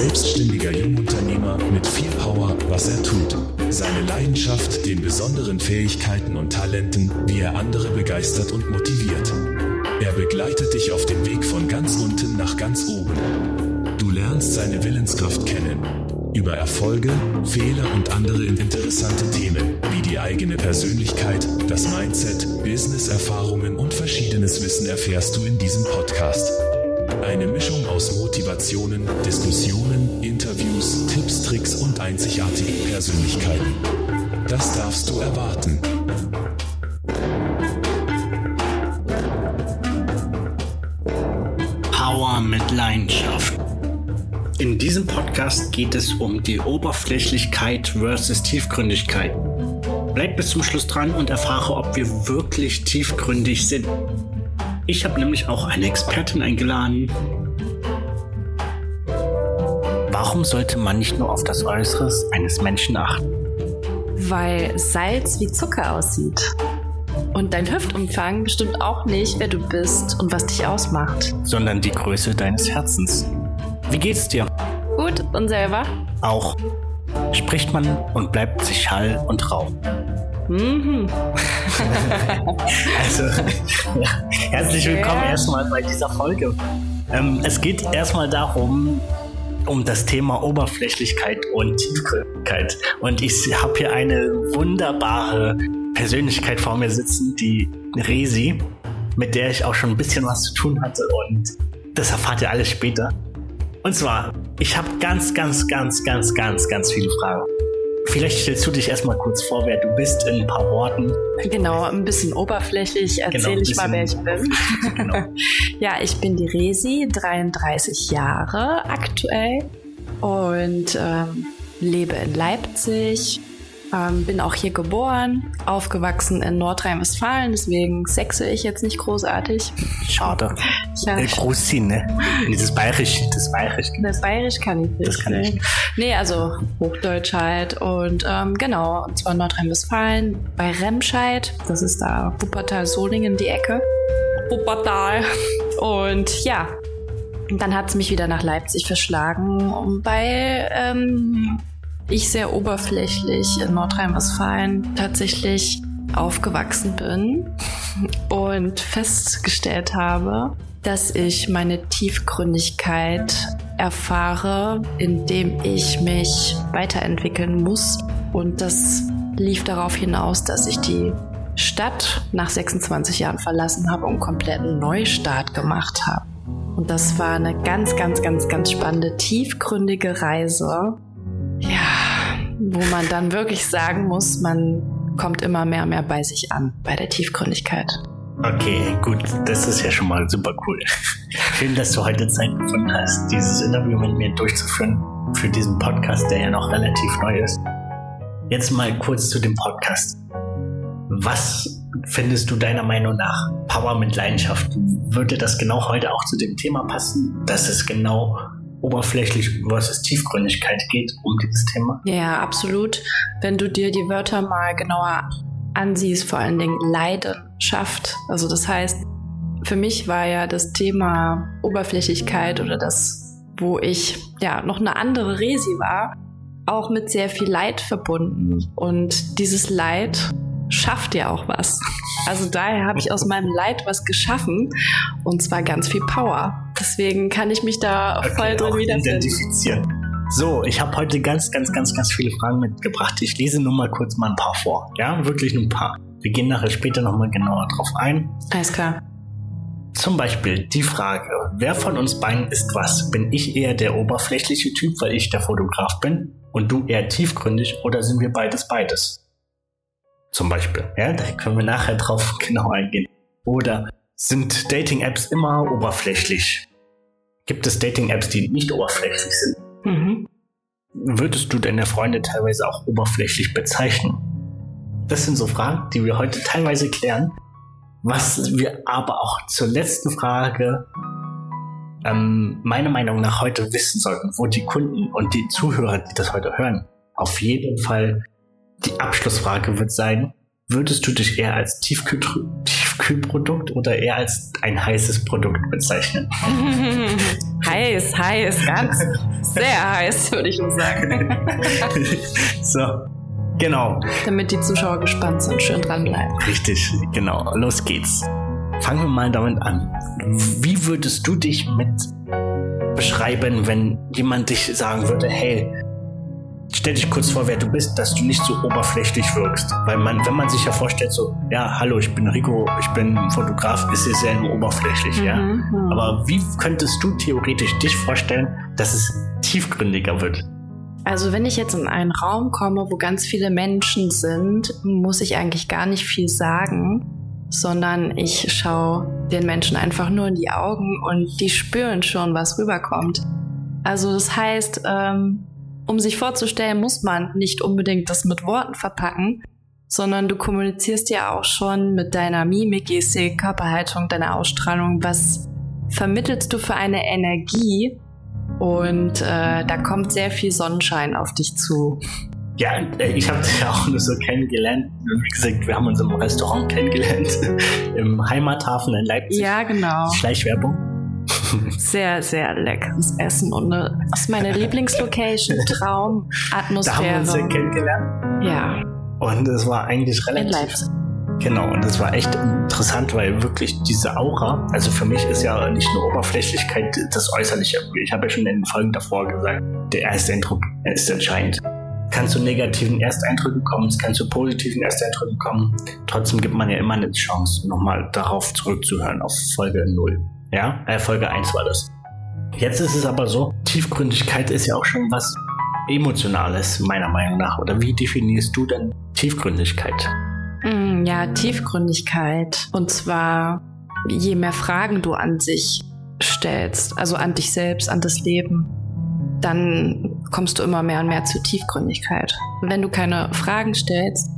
selbstständiger 0.00 0.70
Jungunternehmer 0.72 1.58
mit 1.70 1.86
viel 1.86 2.10
Power, 2.12 2.56
was 2.70 2.88
er 2.88 3.02
tut. 3.02 3.36
Seine 3.68 4.00
Leidenschaft, 4.00 4.86
den 4.86 5.02
besonderen 5.02 5.60
Fähigkeiten 5.60 6.36
und 6.36 6.54
Talenten, 6.54 7.12
wie 7.26 7.40
er 7.40 7.54
andere 7.54 7.90
begeistert 7.90 8.50
und 8.52 8.70
motiviert. 8.70 9.30
Er 10.00 10.12
begleitet 10.12 10.72
dich 10.72 10.90
auf 10.90 11.04
dem 11.04 11.26
Weg 11.26 11.44
von 11.44 11.68
ganz 11.68 11.96
unten 11.96 12.38
nach 12.38 12.56
ganz 12.56 12.88
oben. 12.88 13.12
Du 13.98 14.10
lernst 14.10 14.54
seine 14.54 14.82
Willenskraft 14.82 15.44
kennen. 15.44 15.82
Über 16.32 16.54
Erfolge, 16.54 17.10
Fehler 17.44 17.84
und 17.94 18.10
andere 18.10 18.46
interessante 18.46 19.30
Themen, 19.32 19.74
wie 19.92 20.00
die 20.00 20.18
eigene 20.18 20.56
Persönlichkeit, 20.56 21.46
das 21.68 21.86
Mindset, 21.88 22.46
Business-Erfahrungen 22.64 23.76
und 23.76 23.92
verschiedenes 23.92 24.64
Wissen 24.64 24.86
erfährst 24.86 25.36
du 25.36 25.44
in 25.44 25.58
diesem 25.58 25.84
Podcast. 25.84 26.50
Eine 27.22 27.46
Mischung 27.46 27.86
aus 27.86 28.18
Motivationen, 28.18 29.06
Diskussionen, 29.24 30.22
Interviews, 30.22 31.06
Tipps, 31.06 31.42
Tricks 31.42 31.74
und 31.76 32.00
einzigartigen 32.00 32.90
Persönlichkeiten. 32.90 33.74
Das 34.48 34.76
darfst 34.76 35.08
du 35.10 35.20
erwarten. 35.20 35.78
Power 41.92 42.40
mit 42.40 42.70
Leidenschaft. 42.70 43.54
In 44.58 44.78
diesem 44.78 45.06
Podcast 45.06 45.72
geht 45.72 45.94
es 45.94 46.12
um 46.14 46.42
die 46.42 46.60
Oberflächlichkeit 46.60 47.88
versus 47.88 48.42
Tiefgründigkeit. 48.42 49.34
Bleib 50.14 50.36
bis 50.36 50.50
zum 50.50 50.62
Schluss 50.62 50.86
dran 50.86 51.12
und 51.12 51.30
erfahre, 51.30 51.74
ob 51.76 51.96
wir 51.96 52.06
wirklich 52.28 52.84
tiefgründig 52.84 53.66
sind. 53.68 53.86
Ich 54.90 55.04
habe 55.04 55.20
nämlich 55.20 55.48
auch 55.48 55.68
eine 55.68 55.86
Expertin 55.86 56.42
eingeladen. 56.42 57.08
Warum 60.10 60.42
sollte 60.42 60.80
man 60.80 60.98
nicht 60.98 61.16
nur 61.16 61.30
auf 61.30 61.44
das 61.44 61.64
Äußeres 61.64 62.26
eines 62.32 62.60
Menschen 62.60 62.96
achten? 62.96 63.32
Weil 64.28 64.76
Salz 64.76 65.38
wie 65.38 65.46
Zucker 65.46 65.92
aussieht. 65.94 66.56
Und 67.34 67.54
dein 67.54 67.72
Hüftumfang 67.72 68.42
bestimmt 68.42 68.82
auch 68.82 69.04
nicht, 69.04 69.38
wer 69.38 69.46
du 69.46 69.64
bist 69.68 70.18
und 70.18 70.32
was 70.32 70.46
dich 70.46 70.66
ausmacht. 70.66 71.36
Sondern 71.44 71.80
die 71.80 71.92
Größe 71.92 72.34
deines 72.34 72.68
Herzens. 72.68 73.30
Wie 73.92 73.98
geht's 73.98 74.26
dir? 74.26 74.46
Gut, 74.96 75.22
und 75.32 75.48
selber? 75.48 75.84
Auch. 76.20 76.56
Spricht 77.30 77.72
man 77.72 77.86
und 78.14 78.32
bleibt 78.32 78.64
sich 78.64 78.82
Schall 78.82 79.24
und 79.28 79.52
Rauch. 79.52 79.70
Mhm. 80.50 81.06
also, 82.98 83.22
ja, 84.00 84.08
herzlich 84.50 84.84
willkommen 84.84 85.22
ja. 85.22 85.30
erstmal 85.30 85.64
bei 85.70 85.80
dieser 85.80 86.10
Folge. 86.10 86.52
Ähm, 87.12 87.40
es 87.44 87.60
geht 87.60 87.84
erstmal 87.92 88.28
darum, 88.28 89.00
um 89.66 89.84
das 89.84 90.04
Thema 90.06 90.42
Oberflächlichkeit 90.42 91.38
und 91.54 91.76
Tiefgründigkeit. 91.76 92.76
Und 92.98 93.22
ich 93.22 93.32
habe 93.62 93.74
hier 93.78 93.92
eine 93.92 94.28
wunderbare 94.56 95.56
Persönlichkeit 95.94 96.60
vor 96.60 96.76
mir 96.76 96.90
sitzen, 96.90 97.36
die 97.36 97.70
Resi, 97.96 98.58
mit 99.16 99.36
der 99.36 99.50
ich 99.50 99.64
auch 99.64 99.74
schon 99.74 99.90
ein 99.90 99.96
bisschen 99.96 100.24
was 100.24 100.42
zu 100.42 100.54
tun 100.54 100.82
hatte. 100.82 101.04
Und 101.28 101.48
das 101.94 102.10
erfahrt 102.10 102.42
ihr 102.42 102.50
alles 102.50 102.70
später. 102.70 103.10
Und 103.84 103.94
zwar, 103.94 104.32
ich 104.58 104.76
habe 104.76 104.88
ganz, 104.98 105.32
ganz, 105.32 105.64
ganz, 105.68 106.02
ganz, 106.02 106.34
ganz, 106.34 106.68
ganz 106.68 106.90
viele 106.90 107.08
Fragen. 107.20 107.44
Vielleicht 108.06 108.38
stellst 108.38 108.66
du 108.66 108.70
dich 108.70 108.88
erstmal 108.88 109.16
kurz 109.18 109.42
vor, 109.44 109.64
wer 109.66 109.80
du 109.80 109.88
bist 109.94 110.26
in 110.26 110.40
ein 110.40 110.46
paar 110.46 110.64
Worten. 110.70 111.12
Genau, 111.48 111.84
ein 111.84 112.04
bisschen 112.04 112.32
oberflächlich 112.32 113.22
erzähle 113.22 113.56
genau, 113.56 113.60
ich 113.60 113.76
mal, 113.76 113.92
wer 113.92 114.04
ich 114.04 114.16
bin. 114.16 114.52
Genau. 114.96 115.34
ja, 115.80 115.92
ich 116.02 116.16
bin 116.16 116.36
die 116.36 116.46
Resi, 116.46 117.08
33 117.10 118.10
Jahre 118.10 118.84
aktuell 118.86 119.64
und 120.20 120.98
ähm, 121.00 121.46
lebe 121.80 122.14
in 122.16 122.34
Leipzig, 122.34 123.40
ähm, 123.92 124.24
bin 124.24 124.40
auch 124.40 124.54
hier 124.54 124.70
geboren, 124.70 125.52
aufgewachsen 125.66 126.42
in 126.42 126.58
Nordrhein-Westfalen, 126.58 127.52
deswegen 127.52 128.06
sexe 128.06 128.48
ich 128.48 128.62
jetzt 128.62 128.82
nicht 128.82 128.98
großartig. 128.98 129.72
Schade. 130.08 130.54
Ja. 131.06 131.16
Äh, 131.16 131.26
Großziehen, 131.26 131.86
ne? 131.86 132.06
Das 132.50 132.74
Bayerisch, 132.74 133.22
das 133.32 133.50
Bayerisch. 133.52 133.88
Das 134.02 134.20
Bayerisch 134.20 134.60
kann 134.60 134.84
ich 134.84 134.90
nicht. 134.90 135.08
Das 135.08 135.24
kann 135.24 135.34
ich. 135.40 135.54
Ne? 135.54 135.60
Nee, 135.96 136.14
also 136.14 136.58
Hochdeutsch 136.78 137.32
halt. 137.32 137.80
Und 137.80 138.26
ähm, 138.28 138.58
genau, 138.58 139.04
und 139.04 139.16
zwar 139.16 139.32
Nordrhein-Westfalen 139.32 140.36
bei 140.56 140.72
Remscheid. 140.72 141.54
Das 141.68 141.80
ist 141.80 142.02
da 142.02 142.34
Wuppertal-Solingen 142.40 143.38
die 143.38 143.46
Ecke. 143.46 143.80
Wuppertal. 144.50 145.24
Und 145.80 146.44
ja, 146.44 146.68
dann 147.58 147.74
hat 147.74 147.88
es 147.88 147.94
mich 147.94 148.10
wieder 148.10 148.28
nach 148.28 148.42
Leipzig 148.42 148.86
verschlagen, 148.86 149.72
weil 150.04 150.70
ähm, 150.74 151.60
ich 152.10 152.30
sehr 152.30 152.52
oberflächlich 152.52 153.60
in 153.60 153.74
Nordrhein-Westfalen 153.74 154.94
tatsächlich 154.96 155.82
aufgewachsen 156.14 156.96
bin 156.96 157.54
und 158.28 158.80
festgestellt 158.80 159.94
habe, 159.94 160.56
dass 160.82 161.14
ich 161.14 161.48
meine 161.48 161.86
Tiefgründigkeit 161.88 163.34
erfahre, 163.78 164.82
indem 164.98 165.62
ich 165.62 166.00
mich 166.00 166.56
weiterentwickeln 166.72 167.62
muss. 167.62 167.98
Und 168.32 168.60
das 168.60 169.02
lief 169.36 169.64
darauf 169.64 169.94
hinaus, 169.94 170.44
dass 170.44 170.66
ich 170.66 170.78
die 170.78 171.12
Stadt 171.54 172.22
nach 172.32 172.48
26 172.48 173.18
Jahren 173.18 173.38
verlassen 173.38 173.90
habe 173.90 174.06
und 174.06 174.20
kompletten 174.20 174.78
Neustart 174.78 175.54
gemacht 175.54 176.06
habe. 176.06 176.26
Und 176.76 176.88
das 176.88 177.18
war 177.18 177.34
eine 177.34 177.54
ganz, 177.62 177.96
ganz, 177.96 178.22
ganz, 178.22 178.48
ganz 178.48 178.70
spannende, 178.70 179.16
tiefgründige 179.16 180.22
Reise. 180.22 180.96
Ja, 181.60 181.99
wo 182.60 182.80
man 182.90 183.08
dann 183.08 183.32
wirklich 183.32 183.66
sagen 183.66 184.06
muss, 184.06 184.40
man 184.40 185.16
kommt 185.16 185.40
immer 185.42 185.64
mehr 185.64 185.84
und 185.84 185.88
mehr 185.88 186.02
bei 186.02 186.22
sich 186.22 186.52
an, 186.52 186.74
bei 186.82 186.94
der 186.94 187.08
Tiefgründigkeit. 187.08 187.90
Okay, 188.42 188.96
gut, 189.02 189.22
das 189.46 189.66
ist 189.66 189.82
ja 189.82 189.90
schon 189.90 190.08
mal 190.08 190.28
super 190.28 190.54
cool. 190.66 190.78
Schön, 191.54 191.74
dass 191.74 191.92
du 191.92 192.04
heute 192.04 192.28
Zeit 192.28 192.50
gefunden 192.58 192.92
hast, 192.92 193.28
dieses 193.28 193.62
Interview 193.62 193.98
mit 193.98 194.16
mir 194.16 194.34
durchzuführen 194.34 195.02
für 195.34 195.48
diesen 195.48 195.78
Podcast, 195.78 196.30
der 196.30 196.40
ja 196.40 196.50
noch 196.50 196.70
relativ 196.70 197.18
neu 197.22 197.38
ist. 197.40 197.58
Jetzt 198.50 198.70
mal 198.70 198.98
kurz 198.98 199.30
zu 199.30 199.38
dem 199.38 199.54
Podcast. 199.54 200.18
Was 201.08 201.82
findest 202.06 202.50
du 202.50 202.56
deiner 202.56 202.82
Meinung 202.82 203.16
nach 203.16 203.52
Power 203.68 203.98
mit 203.98 204.16
Leidenschaft? 204.16 204.70
Würde 204.76 205.36
das 205.36 205.58
genau 205.58 205.88
heute 205.88 206.12
auch 206.12 206.24
zu 206.26 206.36
dem 206.36 206.56
Thema 206.56 206.84
passen, 206.86 207.42
dass 207.46 207.68
es 207.68 207.84
genau 207.86 208.38
oberflächlich 208.82 209.62
versus 209.68 210.02
Tiefgründigkeit 210.02 210.82
geht 210.90 211.12
um 211.22 211.36
dieses 211.42 211.64
Thema? 211.66 212.00
Ja, 212.04 212.40
absolut. 212.40 213.02
Wenn 213.42 213.58
du 213.58 213.68
dir 213.68 213.90
die 213.90 214.08
Wörter 214.08 214.42
mal 214.42 214.74
genauer 214.74 215.28
ansiehst, 215.74 216.28
vor 216.28 216.38
allen 216.38 216.58
Dingen 216.58 216.78
Leidenschaft. 216.90 218.16
Also 218.28 218.48
das 218.48 218.66
heißt, 218.66 219.04
für 219.62 219.76
mich 219.76 220.08
war 220.08 220.26
ja 220.26 220.46
das 220.46 220.72
Thema 220.72 221.48
Oberflächlichkeit 221.62 222.60
oder 222.60 222.78
das, 222.78 223.38
wo 223.58 223.78
ich 223.78 224.18
ja 224.40 224.62
noch 224.62 224.78
eine 224.78 224.96
andere 224.96 225.38
Resi 225.38 225.78
war, 225.78 226.16
auch 226.66 226.90
mit 226.90 227.10
sehr 227.10 227.28
viel 227.28 227.48
Leid 227.48 227.80
verbunden. 227.80 228.72
Und 228.74 229.38
dieses 229.38 229.70
Leid 229.70 230.30
schafft 230.68 231.14
ja 231.14 231.30
auch 231.30 231.48
was. 231.48 231.78
Also 232.26 232.48
daher 232.48 232.86
habe 232.86 232.98
ich 232.98 233.12
aus 233.12 233.26
meinem 233.26 233.48
Leid 233.54 233.82
was 233.86 234.04
geschaffen 234.04 234.70
und 235.24 235.42
zwar 235.42 235.62
ganz 235.62 235.88
viel 235.88 236.02
Power. 236.06 236.69
Deswegen 236.80 237.28
kann 237.28 237.50
ich 237.50 237.62
mich 237.62 237.78
da 237.78 238.18
okay, 238.18 238.30
voll 238.34 238.56
drin 238.56 238.74
wiederfinden. 238.78 240.00
So, 240.30 240.62
ich 240.64 240.80
habe 240.80 240.96
heute 240.96 241.20
ganz, 241.20 241.50
ganz, 241.50 241.72
ganz, 241.72 241.94
ganz 241.94 242.12
viele 242.12 242.30
Fragen 242.38 242.60
mitgebracht. 242.60 243.20
Ich 243.20 243.36
lese 243.36 243.60
nur 243.60 243.72
mal 243.72 243.90
kurz 243.90 244.16
mal 244.16 244.30
ein 244.30 244.36
paar 244.36 244.54
vor. 244.54 244.92
Ja, 244.96 245.24
wirklich 245.26 245.52
nur 245.52 245.64
ein 245.64 245.68
paar. 245.68 245.98
Wir 246.20 246.30
gehen 246.30 246.48
nachher 246.48 246.70
später 246.70 247.02
nochmal 247.02 247.30
genauer 247.30 247.66
drauf 247.74 247.88
ein. 247.96 248.30
Alles 248.52 248.72
klar. 248.72 249.02
Zum 249.94 250.16
Beispiel 250.16 250.68
die 250.68 250.82
Frage, 250.82 251.52
wer 251.56 251.74
von 251.74 251.98
uns 251.98 252.20
beiden 252.20 252.48
ist 252.48 252.72
was? 252.74 253.10
Bin 253.10 253.32
ich 253.32 253.56
eher 253.56 253.74
der 253.74 253.96
oberflächliche 253.96 254.72
Typ, 254.72 254.94
weil 255.00 255.12
ich 255.12 255.30
der 255.30 255.40
Fotograf 255.40 256.00
bin? 256.00 256.34
Und 256.52 256.70
du 256.70 256.86
eher 256.86 257.08
tiefgründig 257.08 257.78
oder 257.84 258.02
sind 258.02 258.20
wir 258.20 258.32
beides 258.32 258.68
beides? 258.68 259.28
Zum 260.32 260.48
Beispiel. 260.48 260.84
Ja, 260.96 261.12
da 261.12 261.24
können 261.32 261.56
wir 261.56 261.64
nachher 261.64 261.96
drauf 261.96 262.38
genau 262.46 262.70
eingehen. 262.70 263.06
Oder 263.44 263.90
sind 264.14 264.70
Dating-Apps 264.70 265.26
immer 265.26 265.70
oberflächlich? 265.70 266.68
Gibt 267.50 267.66
es 267.66 267.80
Dating-Apps, 267.80 268.28
die 268.28 268.48
nicht 268.48 268.70
oberflächlich 268.70 269.36
sind? 269.36 269.56
Mhm. 269.84 270.28
Würdest 270.94 271.52
du 271.52 271.58
deine 271.58 271.84
Freunde 271.84 272.22
teilweise 272.22 272.64
auch 272.68 272.86
oberflächlich 272.86 273.54
bezeichnen? 273.54 274.16
Das 275.08 275.24
sind 275.24 275.34
so 275.34 275.48
Fragen, 275.48 275.90
die 275.90 276.04
wir 276.04 276.16
heute 276.16 276.40
teilweise 276.44 276.88
klären. 276.88 277.32
Was 278.04 278.56
wir 278.56 278.82
aber 278.86 279.20
auch 279.20 279.44
zur 279.48 279.66
letzten 279.66 280.12
Frage 280.12 280.86
ähm, 282.04 282.60
meiner 282.62 282.90
Meinung 282.90 283.20
nach 283.20 283.40
heute 283.40 283.72
wissen 283.72 283.98
sollten, 284.00 284.30
wo 284.36 284.46
die 284.46 284.64
Kunden 284.64 285.12
und 285.12 285.34
die 285.34 285.48
Zuhörer, 285.48 285.98
die 285.98 286.14
das 286.14 286.32
heute 286.32 286.56
hören, 286.56 286.86
auf 287.14 287.42
jeden 287.42 287.78
Fall 287.78 288.22
die 288.86 289.00
Abschlussfrage 289.00 289.76
wird 289.76 289.90
sein, 289.90 290.34
würdest 290.68 291.04
du 291.04 291.10
dich 291.10 291.36
eher 291.36 291.54
als 291.54 291.80
tiefgründig 291.80 292.79
Kühlprodukt 293.00 293.74
oder 293.74 293.98
eher 293.98 294.16
als 294.16 294.52
ein 294.62 294.84
heißes 294.84 295.24
Produkt 295.24 295.58
bezeichnen? 295.70 296.28
heiß, 297.66 298.16
heiß, 298.16 298.66
ganz 298.66 299.02
sehr 299.42 299.96
heiß, 299.96 300.32
würde 300.32 300.48
ich 300.50 300.58
nur 300.58 300.70
sagen. 300.78 301.34
so, 302.62 302.80
genau. 303.58 304.00
Damit 304.26 304.52
die 304.52 304.60
Zuschauer 304.60 305.00
gespannt 305.00 305.42
sind, 305.42 305.60
schön 305.62 305.80
dranbleiben. 305.80 306.36
Richtig, 306.46 306.92
genau. 307.12 307.54
Los 307.56 307.84
geht's. 307.84 308.22
Fangen 308.80 309.00
wir 309.02 309.08
mal 309.08 309.30
damit 309.30 309.60
an. 309.62 309.90
Wie 310.60 310.86
würdest 310.86 311.26
du 311.26 311.36
dich 311.36 311.68
mit 311.70 311.88
beschreiben, 312.96 313.66
wenn 313.66 313.98
jemand 314.14 314.50
dich 314.50 314.76
sagen 314.76 315.08
würde, 315.08 315.26
hey, 315.26 315.72
stell 316.72 316.94
dich 316.94 317.10
kurz 317.10 317.30
vor, 317.30 317.46
wer 317.46 317.56
du 317.56 317.66
bist, 317.66 317.98
dass 317.98 318.14
du 318.14 318.24
nicht 318.24 318.42
so 318.44 318.54
oberflächlich 318.62 319.26
wirkst. 319.34 319.70
Weil 319.86 319.98
man, 319.98 320.24
wenn 320.24 320.34
man 320.34 320.48
sich 320.48 320.64
ja 320.64 320.72
vorstellt, 320.72 321.12
so, 321.12 321.34
ja, 321.50 321.78
hallo, 321.78 321.98
ich 321.98 322.14
bin 322.14 322.28
Rico, 322.28 322.66
ich 322.80 322.88
bin 322.88 323.18
Fotograf, 323.30 323.90
ist 323.92 324.06
es 324.06 324.20
sehr 324.20 324.34
nur 324.40 324.54
oberflächlich, 324.54 325.20
mhm, 325.20 325.26
ja. 325.26 325.36
Mhm. 325.36 325.92
Aber 325.92 326.24
wie 326.26 326.40
könntest 326.58 327.02
du 327.02 327.16
theoretisch 327.16 327.76
dich 327.78 327.96
vorstellen, 327.96 328.48
dass 328.76 328.94
es 328.94 329.12
tiefgründiger 329.42 330.20
wird? 330.20 330.42
Also 331.04 331.32
wenn 331.32 331.46
ich 331.46 331.56
jetzt 331.56 331.74
in 331.74 331.86
einen 331.86 332.12
Raum 332.12 332.50
komme, 332.50 332.86
wo 332.90 332.96
ganz 332.96 333.24
viele 333.24 333.50
Menschen 333.50 334.10
sind, 334.10 334.72
muss 334.84 335.20
ich 335.20 335.36
eigentlich 335.36 335.66
gar 335.66 335.86
nicht 335.86 336.04
viel 336.04 336.28
sagen, 336.28 337.46
sondern 337.48 338.16
ich 338.16 338.52
schaue 338.52 339.28
den 339.32 339.46
Menschen 339.46 339.76
einfach 339.76 340.10
nur 340.10 340.28
in 340.28 340.34
die 340.34 340.50
Augen 340.50 341.00
und 341.02 341.40
die 341.40 341.48
spüren 341.48 342.02
schon, 342.02 342.34
was 342.34 342.58
rüberkommt. 342.58 343.22
Also 343.82 344.12
das 344.12 344.36
heißt, 344.36 344.82
ähm, 344.86 345.46
um 345.90 345.98
sich 345.98 346.16
vorzustellen, 346.16 346.80
muss 346.80 347.02
man 347.02 347.32
nicht 347.34 347.62
unbedingt 347.62 348.08
das 348.08 348.24
mit 348.24 348.44
Worten 348.44 348.74
verpacken, 348.76 349.42
sondern 349.88 350.28
du 350.28 350.36
kommunizierst 350.36 351.10
ja 351.10 351.36
auch 351.36 351.44
schon 351.44 351.94
mit 351.94 352.14
deiner 352.14 352.44
Mimik, 352.44 352.86
Gestik, 352.86 353.38
Körperhaltung, 353.38 354.08
deiner 354.08 354.36
Ausstrahlung, 354.36 355.02
was 355.02 355.48
vermittelst 355.88 356.52
du 356.52 356.58
für 356.58 356.74
eine 356.74 357.04
Energie 357.04 357.98
und 358.60 359.20
äh, 359.20 359.64
da 359.66 359.78
kommt 359.82 360.12
sehr 360.12 360.30
viel 360.30 360.52
Sonnenschein 360.52 361.16
auf 361.16 361.34
dich 361.34 361.56
zu. 361.56 361.98
Ja, 362.56 362.78
äh, 362.98 363.12
ich 363.12 363.28
habe 363.28 363.42
dich 363.42 363.60
ja 363.60 363.70
auch 363.70 363.88
nur 363.88 363.98
so 363.98 364.12
kennengelernt. 364.24 364.92
Wie 365.02 365.28
gesagt, 365.30 365.66
wir 365.66 365.74
haben 365.74 365.88
uns 365.88 366.00
im 366.00 366.12
Restaurant 366.12 366.70
kennengelernt, 366.70 367.36
im 367.96 368.24
Heimathafen 368.30 368.94
in 368.94 369.06
Leipzig. 369.06 369.40
Ja, 369.40 369.64
genau. 369.64 370.08
Schleichwerbung. 370.12 370.89
Sehr, 371.76 372.22
sehr 372.22 372.54
leckeres 372.54 373.14
Essen 373.18 373.52
und 373.52 373.72
eine, 373.72 373.98
das 374.10 374.22
ist 374.22 374.30
meine 374.30 374.52
Lieblingslocation, 374.52 375.58
Traumatmosphäre. 375.66 376.84
Da 376.84 376.94
haben 376.96 377.04
wir 377.04 377.18
uns 377.18 377.34
ja 377.34 377.46
kennengelernt. 377.46 378.44
Ja. 378.44 378.82
Und 379.20 379.48
es 379.48 379.66
war 379.66 379.84
eigentlich 379.84 380.26
relativ. 380.26 380.46
In 380.46 380.52
Leipzig. 380.52 380.88
Genau, 381.40 381.72
und 381.72 381.82
das 381.82 381.98
war 381.98 382.12
echt 382.12 382.34
interessant, 382.34 383.14
weil 383.14 383.42
wirklich 383.42 383.74
diese 383.84 384.14
Aura, 384.14 384.66
also 384.72 384.90
für 384.90 385.06
mich 385.06 385.24
ist 385.24 385.42
ja 385.42 385.70
nicht 385.70 385.88
nur 385.94 386.08
Oberflächlichkeit 386.08 386.94
das 387.12 387.32
Äußerliche. 387.32 387.78
Ich 388.02 388.12
habe 388.12 388.26
ja 388.26 388.30
schon 388.30 388.46
in 388.46 388.56
den 388.56 388.64
Folgen 388.66 388.92
davor 388.92 389.26
gesagt, 389.26 389.62
der 389.92 390.02
erste 390.02 390.34
Eindruck 390.34 390.62
ist 390.84 391.08
entscheidend. 391.08 391.58
Kannst 392.10 392.34
du 392.34 392.40
negativen 392.40 393.00
Ersteindrücken 393.00 393.64
kommen, 393.64 393.90
kannst 394.02 394.20
du 394.20 394.28
positiven 394.28 394.82
Ersteindrücken 394.82 395.38
kommen. 395.38 395.76
Trotzdem 396.06 396.40
gibt 396.42 396.54
man 396.54 396.68
ja 396.68 396.76
immer 396.76 396.94
eine 396.94 397.10
Chance, 397.10 397.66
nochmal 397.68 398.10
darauf 398.12 398.52
zurückzuhören, 398.52 399.22
auf 399.22 399.32
Folge 399.54 399.82
0. 399.88 400.20
Ja, 400.52 400.82
äh, 400.86 400.98
Folge 400.98 401.30
1 401.30 401.54
war 401.54 401.64
das. 401.64 401.88
Jetzt 402.56 402.80
ist 402.80 402.96
es 402.96 403.06
aber 403.06 403.26
so, 403.26 403.54
Tiefgründigkeit 403.64 404.50
ist 404.50 404.66
ja 404.66 404.74
auch 404.74 404.84
schon 404.84 405.10
was 405.10 405.34
Emotionales, 405.88 406.80
meiner 406.80 407.08
Meinung 407.08 407.38
nach. 407.38 407.58
Oder 407.58 407.80
wie 407.80 407.94
definierst 407.94 408.56
du 408.56 408.66
denn 408.66 408.94
Tiefgründigkeit? 409.14 410.08
Mm, 410.64 411.04
ja, 411.04 411.26
Tiefgründigkeit. 411.28 412.68
Und 412.72 412.90
zwar, 412.90 413.62
je 414.08 414.34
mehr 414.34 414.52
Fragen 414.52 415.02
du 415.02 415.14
an 415.14 415.40
sich 415.40 415.80
stellst, 416.22 416.98
also 416.98 417.16
an 417.16 417.34
dich 417.34 417.52
selbst, 417.52 417.88
an 417.88 418.00
das 418.00 418.20
Leben, 418.20 418.66
dann 419.40 420.22
kommst 420.30 420.58
du 420.58 420.64
immer 420.64 420.82
mehr 420.82 421.00
und 421.00 421.06
mehr 421.06 421.24
zur 421.24 421.42
Tiefgründigkeit. 421.42 422.36
Und 422.60 422.70
wenn 422.70 422.82
du 422.82 422.88
keine 422.88 423.32
Fragen 423.32 423.74
stellst, 423.74 424.28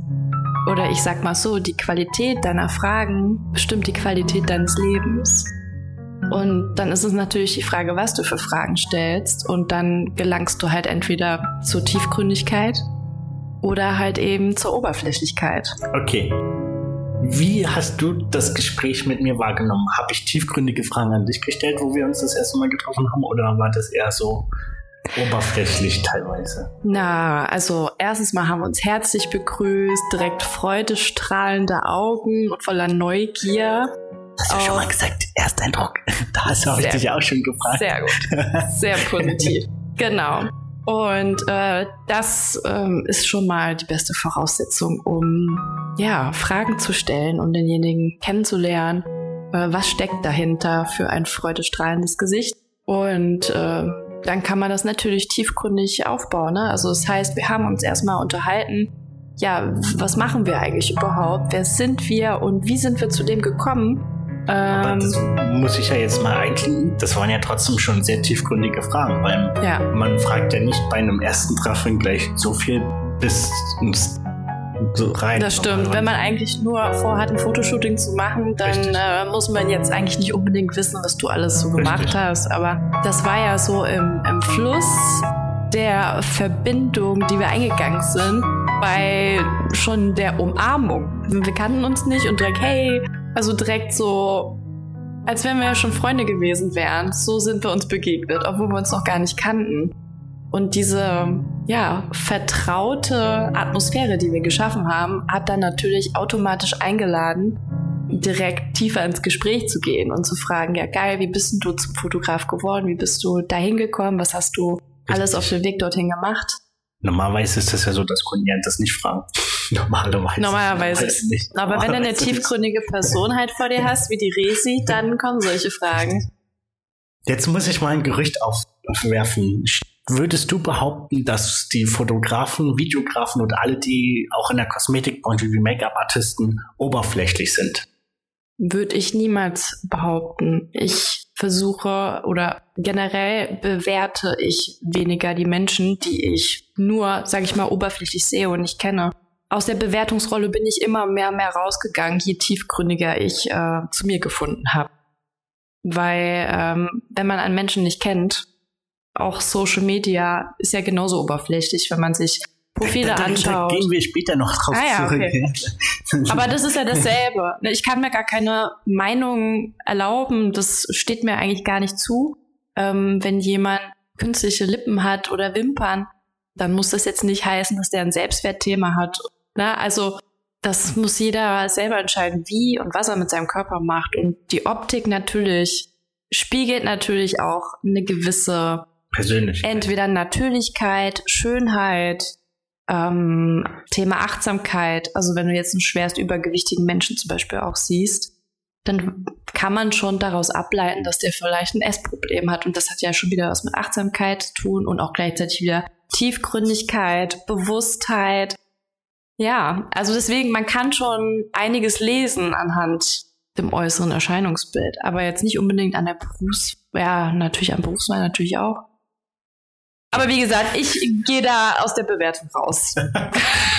oder 0.71 0.89
ich 0.89 1.01
sag 1.01 1.23
mal 1.23 1.35
so, 1.35 1.59
die 1.59 1.75
Qualität 1.75 2.45
deiner 2.45 2.69
Fragen 2.69 3.51
bestimmt 3.51 3.85
die 3.85 3.93
Qualität 3.93 4.49
deines 4.49 4.77
Lebens. 4.77 5.45
Und 6.31 6.75
dann 6.75 6.91
ist 6.91 7.03
es 7.03 7.13
natürlich 7.13 7.53
die 7.53 7.63
Frage, 7.63 7.95
was 7.95 8.13
du 8.13 8.23
für 8.23 8.37
Fragen 8.37 8.77
stellst. 8.77 9.47
Und 9.47 9.71
dann 9.71 10.15
gelangst 10.15 10.61
du 10.63 10.71
halt 10.71 10.87
entweder 10.87 11.61
zur 11.63 11.83
Tiefgründigkeit 11.83 12.77
oder 13.61 13.97
halt 13.97 14.17
eben 14.17 14.55
zur 14.57 14.75
Oberflächlichkeit. 14.75 15.69
Okay. 15.93 16.31
Wie 17.25 17.65
hast 17.65 18.01
du 18.01 18.11
das 18.11 18.53
Gespräch 18.53 19.05
mit 19.05 19.21
mir 19.21 19.37
wahrgenommen? 19.39 19.87
Habe 19.97 20.11
ich 20.11 20.25
tiefgründige 20.25 20.83
Fragen 20.83 21.13
an 21.13 21.25
dich 21.25 21.41
gestellt, 21.41 21.77
wo 21.79 21.95
wir 21.95 22.05
uns 22.05 22.19
das 22.19 22.35
erste 22.35 22.57
Mal 22.57 22.67
getroffen 22.67 23.09
haben, 23.09 23.23
oder 23.23 23.57
war 23.57 23.71
das 23.71 23.93
eher 23.93 24.11
so 24.11 24.49
oberflächlich 25.21 26.01
teilweise? 26.01 26.69
Na, 26.83 27.45
also 27.45 27.89
erstens 27.97 28.33
mal 28.33 28.49
haben 28.49 28.59
wir 28.59 28.65
uns 28.65 28.83
herzlich 28.83 29.29
begrüßt, 29.29 30.03
direkt 30.11 30.43
freudestrahlende 30.43 31.85
Augen 31.85 32.51
und 32.51 32.61
voller 32.61 32.89
Neugier. 32.89 33.87
Hast 34.39 34.53
du 34.53 34.59
schon 34.59 34.75
mal 34.75 34.87
gesagt, 34.87 35.25
Ersteindruck. 35.43 35.99
Da 36.33 36.45
hast 36.45 36.65
du 36.65 36.71
ich 36.79 36.87
dich 36.87 37.09
auch 37.11 37.21
schon 37.21 37.43
gefragt. 37.43 37.79
Sehr 37.79 38.01
gut. 38.01 38.71
Sehr 38.71 38.97
positiv. 39.09 39.65
genau. 39.97 40.45
Und 40.85 41.41
äh, 41.47 41.85
das 42.07 42.59
ähm, 42.65 43.05
ist 43.07 43.27
schon 43.27 43.45
mal 43.45 43.75
die 43.75 43.85
beste 43.85 44.13
Voraussetzung, 44.13 44.99
um 44.99 45.57
ja, 45.97 46.31
Fragen 46.33 46.79
zu 46.79 46.91
stellen 46.91 47.39
und 47.39 47.47
um 47.47 47.53
denjenigen 47.53 48.17
kennenzulernen. 48.19 49.03
Äh, 49.53 49.67
was 49.71 49.87
steckt 49.87 50.25
dahinter 50.25 50.85
für 50.85 51.09
ein 51.09 51.25
freudestrahlendes 51.25 52.17
Gesicht? 52.17 52.55
Und 52.85 53.49
äh, 53.51 53.85
dann 54.23 54.43
kann 54.43 54.59
man 54.59 54.69
das 54.69 54.83
natürlich 54.83 55.27
tiefgründig 55.27 56.07
aufbauen. 56.07 56.55
Ne? 56.55 56.69
Also 56.69 56.89
das 56.89 57.07
heißt, 57.07 57.35
wir 57.35 57.47
haben 57.47 57.67
uns 57.67 57.83
erstmal 57.83 58.21
unterhalten, 58.21 58.91
ja, 59.37 59.73
was 59.95 60.17
machen 60.17 60.45
wir 60.45 60.59
eigentlich 60.59 60.91
überhaupt? 60.91 61.53
Wer 61.53 61.65
sind 61.65 62.07
wir 62.09 62.41
und 62.41 62.67
wie 62.67 62.77
sind 62.77 63.01
wir 63.01 63.09
zu 63.09 63.23
dem 63.23 63.41
gekommen? 63.41 64.03
Aber 64.47 64.95
das 64.95 65.15
ähm, 65.15 65.61
muss 65.61 65.77
ich 65.79 65.89
ja 65.89 65.95
jetzt 65.95 66.21
mal 66.21 66.35
einklinken. 66.37 66.97
Das 66.99 67.15
waren 67.15 67.29
ja 67.29 67.39
trotzdem 67.39 67.77
schon 67.77 68.03
sehr 68.03 68.21
tiefgründige 68.21 68.81
Fragen, 68.81 69.23
weil 69.23 69.53
ja. 69.63 69.79
man 69.79 70.19
fragt 70.19 70.53
ja 70.53 70.59
nicht 70.59 70.81
bei 70.89 70.97
einem 70.97 71.21
ersten 71.21 71.55
Treffen 71.55 71.99
gleich 71.99 72.29
so 72.35 72.53
viel 72.53 72.81
bis 73.19 73.49
so 74.93 75.11
rein. 75.11 75.39
Das 75.39 75.55
stimmt. 75.55 75.93
Wenn 75.93 76.03
man 76.03 76.15
eigentlich 76.15 76.61
nur 76.61 76.93
vorhat, 76.95 77.31
ein 77.31 77.39
Fotoshooting 77.39 77.97
zu 77.97 78.13
machen, 78.13 78.55
dann 78.57 78.93
äh, 78.93 79.25
muss 79.29 79.49
man 79.49 79.69
jetzt 79.69 79.91
eigentlich 79.91 80.19
nicht 80.19 80.33
unbedingt 80.33 80.75
wissen, 80.75 80.99
was 81.03 81.17
du 81.17 81.27
alles 81.27 81.61
so 81.61 81.71
gemacht 81.71 81.99
Richtig. 81.99 82.15
hast. 82.15 82.51
Aber 82.51 82.81
das 83.03 83.23
war 83.25 83.37
ja 83.37 83.57
so 83.57 83.85
im, 83.85 84.21
im 84.27 84.41
Fluss 84.41 85.21
der 85.73 86.21
Verbindung, 86.21 87.25
die 87.27 87.39
wir 87.39 87.47
eingegangen 87.47 88.01
sind, 88.01 88.43
bei 88.81 89.39
schon 89.71 90.13
der 90.13 90.39
Umarmung. 90.39 91.09
Wir 91.27 91.53
kannten 91.53 91.83
uns 91.83 92.05
nicht 92.05 92.27
und 92.27 92.39
direkt, 92.39 92.61
hey, 92.61 93.01
also 93.35 93.53
direkt 93.53 93.93
so, 93.93 94.59
als 95.25 95.43
wenn 95.43 95.57
wir 95.57 95.65
ja 95.65 95.75
schon 95.75 95.91
Freunde 95.91 96.25
gewesen 96.25 96.75
wären. 96.75 97.11
So 97.11 97.39
sind 97.39 97.63
wir 97.63 97.71
uns 97.71 97.87
begegnet, 97.87 98.43
obwohl 98.45 98.69
wir 98.69 98.77
uns 98.77 98.91
noch 98.91 99.03
gar 99.03 99.19
nicht 99.19 99.37
kannten. 99.37 99.91
Und 100.51 100.75
diese, 100.75 101.27
ja, 101.65 102.03
vertraute 102.11 103.51
Atmosphäre, 103.55 104.17
die 104.19 104.31
wir 104.31 104.41
geschaffen 104.41 104.87
haben, 104.87 105.25
hat 105.27 105.49
dann 105.49 105.59
natürlich 105.59 106.15
automatisch 106.15 106.79
eingeladen, 106.79 107.57
direkt 108.07 108.75
tiefer 108.75 109.03
ins 109.03 109.23
Gespräch 109.23 109.67
zu 109.67 109.79
gehen 109.79 110.11
und 110.11 110.25
zu 110.25 110.35
fragen, 110.35 110.75
ja 110.75 110.85
geil, 110.85 111.19
wie 111.19 111.27
bist 111.27 111.55
du 111.63 111.71
zum 111.71 111.95
Fotograf 111.95 112.45
geworden? 112.45 112.87
Wie 112.87 112.95
bist 112.95 113.23
du 113.23 113.41
dahin 113.41 113.77
gekommen? 113.77 114.19
Was 114.19 114.35
hast 114.35 114.55
du 114.57 114.79
alles 115.07 115.33
auf 115.33 115.49
dem 115.49 115.63
Weg 115.63 115.79
dorthin 115.79 116.09
gemacht? 116.09 116.59
Normalerweise 116.99 117.59
ist 117.59 117.73
das 117.73 117.85
ja 117.85 117.91
so, 117.91 118.03
dass 118.03 118.23
Kunden 118.23 118.61
das 118.63 118.77
nicht 118.77 118.93
fragen. 118.93 119.23
Normalerweise. 119.71 120.41
Normalerweise. 120.41 121.27
nicht. 121.27 121.51
Aber 121.55 121.75
Normalerweise 121.75 121.93
wenn 121.93 122.03
du 122.03 122.07
eine 122.09 122.17
tiefgründige 122.17 122.81
Person 122.89 123.35
halt 123.35 123.51
vor 123.51 123.69
dir 123.69 123.83
hast, 123.83 124.09
wie 124.09 124.17
die 124.17 124.31
Resi, 124.31 124.83
dann 124.85 125.17
kommen 125.17 125.41
solche 125.41 125.71
Fragen. 125.71 126.31
Jetzt 127.25 127.47
muss 127.47 127.67
ich 127.67 127.81
mal 127.81 127.89
ein 127.89 128.03
Gerücht 128.03 128.37
aufwerfen. 128.41 129.65
Würdest 130.09 130.51
du 130.51 130.59
behaupten, 130.59 131.23
dass 131.23 131.69
die 131.69 131.85
Fotografen, 131.85 132.77
Videografen 132.77 133.41
und 133.41 133.53
alle, 133.53 133.79
die 133.79 134.27
auch 134.35 134.51
in 134.51 134.57
der 134.57 134.67
Kosmetikbranche 134.67 135.45
wie 135.45 135.59
Make-up-Artisten 135.59 136.59
oberflächlich 136.77 137.53
sind? 137.53 137.87
Würde 138.57 138.95
ich 138.95 139.13
niemals 139.13 139.81
behaupten. 139.89 140.69
Ich 140.73 141.27
versuche 141.35 142.21
oder 142.25 142.61
generell 142.75 143.57
bewerte 143.61 144.35
ich 144.39 144.77
weniger 144.81 145.33
die 145.33 145.45
Menschen, 145.45 145.97
die 145.99 146.33
ich 146.33 146.71
nur, 146.75 147.25
sage 147.25 147.45
ich 147.45 147.55
mal, 147.55 147.69
oberflächlich 147.69 148.25
sehe 148.25 148.49
und 148.49 148.61
nicht 148.61 148.79
kenne. 148.79 149.11
Aus 149.53 149.67
der 149.67 149.75
Bewertungsrolle 149.75 150.49
bin 150.49 150.65
ich 150.65 150.81
immer 150.81 151.05
mehr 151.05 151.29
und 151.29 151.35
mehr 151.35 151.51
rausgegangen, 151.51 152.17
je 152.17 152.33
tiefgründiger 152.33 153.21
ich 153.21 153.51
äh, 153.51 153.81
zu 153.91 154.07
mir 154.07 154.19
gefunden 154.19 154.63
habe. 154.73 154.89
Weil 155.83 156.47
ähm, 156.49 157.03
wenn 157.09 157.27
man 157.27 157.37
einen 157.37 157.53
Menschen 157.53 157.83
nicht 157.83 158.01
kennt, 158.01 158.47
auch 159.13 159.41
Social 159.41 159.83
Media 159.83 160.55
ist 160.57 160.73
ja 160.73 160.81
genauso 160.81 161.19
oberflächlich, 161.21 161.91
wenn 161.91 161.99
man 161.99 162.15
sich 162.15 162.41
Profile 162.73 163.09
da, 163.09 163.15
da, 163.15 163.23
anschaut. 163.25 163.71
Da 163.71 163.75
gehen 163.77 163.91
wir 163.91 164.01
später 164.01 164.35
noch 164.35 164.55
drauf 164.55 164.75
Ah, 164.75 164.87
ja, 164.87 165.07
zurück. 165.07 165.21
okay. 165.21 165.53
Aber 166.31 166.47
das 166.47 166.63
ist 166.63 166.75
ja 166.75 166.83
dasselbe. 166.83 167.57
Ne, 167.61 167.71
Ich 167.71 167.83
kann 167.83 168.01
mir 168.01 168.09
gar 168.09 168.25
keine 168.25 168.71
Meinung 168.85 169.75
erlauben. 169.85 170.51
Das 170.51 170.87
steht 170.89 171.23
mir 171.23 171.37
eigentlich 171.37 171.63
gar 171.63 171.79
nicht 171.79 171.99
zu. 171.99 172.37
Ähm, 172.75 173.23
wenn 173.23 173.39
jemand 173.39 173.81
künstliche 174.17 174.65
Lippen 174.65 175.03
hat 175.03 175.31
oder 175.31 175.53
Wimpern, 175.53 176.07
dann 176.55 176.73
muss 176.73 176.89
das 176.89 177.05
jetzt 177.05 177.23
nicht 177.23 177.45
heißen, 177.45 177.77
dass 177.77 177.91
der 177.91 178.01
ein 178.01 178.11
Selbstwertthema 178.11 178.95
hat. 178.95 179.19
Na, 179.55 179.75
also 179.75 180.19
das 180.61 180.95
muss 180.95 181.19
jeder 181.19 181.67
selber 181.69 181.99
entscheiden, 181.99 182.45
wie 182.47 182.79
und 182.79 182.93
was 182.93 183.09
er 183.09 183.17
mit 183.17 183.29
seinem 183.29 183.47
Körper 183.47 183.79
macht. 183.79 184.15
Und 184.15 184.37
die 184.51 184.65
Optik 184.65 185.07
natürlich 185.07 185.89
spiegelt 186.31 186.83
natürlich 186.83 187.39
auch 187.39 187.73
eine 187.83 188.03
gewisse 188.03 188.85
Persönlich. 189.11 189.63
entweder 189.63 190.07
Natürlichkeit, 190.07 191.21
Schönheit, 191.27 192.23
ähm, 192.89 193.65
Thema 193.91 194.17
Achtsamkeit. 194.21 195.15
Also 195.15 195.35
wenn 195.35 195.47
du 195.47 195.53
jetzt 195.53 195.73
einen 195.73 195.81
schwerst 195.81 196.17
übergewichtigen 196.17 196.85
Menschen 196.85 197.17
zum 197.17 197.27
Beispiel 197.27 197.59
auch 197.59 197.75
siehst, 197.75 198.33
dann 198.85 199.25
kann 199.53 199.73
man 199.73 199.91
schon 199.91 200.19
daraus 200.19 200.49
ableiten, 200.49 201.03
dass 201.03 201.17
der 201.17 201.31
vielleicht 201.31 201.75
ein 201.75 201.81
Essproblem 201.81 202.51
hat. 202.51 202.65
Und 202.65 202.75
das 202.75 202.89
hat 202.89 203.01
ja 203.01 203.13
schon 203.13 203.31
wieder 203.31 203.49
was 203.49 203.63
mit 203.63 203.75
Achtsamkeit 203.75 204.43
zu 204.43 204.53
tun 204.53 204.87
und 204.87 204.99
auch 204.99 205.13
gleichzeitig 205.13 205.61
wieder 205.61 205.85
Tiefgründigkeit, 206.11 207.45
Bewusstheit. 207.47 208.55
Ja, 209.37 209.89
also 209.93 210.13
deswegen, 210.13 210.51
man 210.51 210.65
kann 210.65 210.93
schon 210.93 211.45
einiges 211.53 211.99
lesen 211.99 212.53
anhand 212.53 213.23
dem 213.57 213.73
äußeren 213.73 214.11
Erscheinungsbild, 214.11 214.97
aber 215.03 215.23
jetzt 215.23 215.43
nicht 215.43 215.59
unbedingt 215.59 215.95
an 215.95 216.05
der 216.05 216.15
Berufs-, 216.15 216.77
ja, 216.93 217.31
natürlich 217.33 217.73
am 217.73 217.81
Berufswahl 217.81 218.19
natürlich 218.19 218.57
auch. 218.57 218.77
Aber 220.11 220.27
wie 220.27 220.39
gesagt, 220.39 220.77
ich 220.77 220.93
gehe 221.25 221.41
da 221.41 221.77
aus 221.79 221.95
der 221.95 222.03
Bewertung 222.03 222.47
raus. 222.53 222.93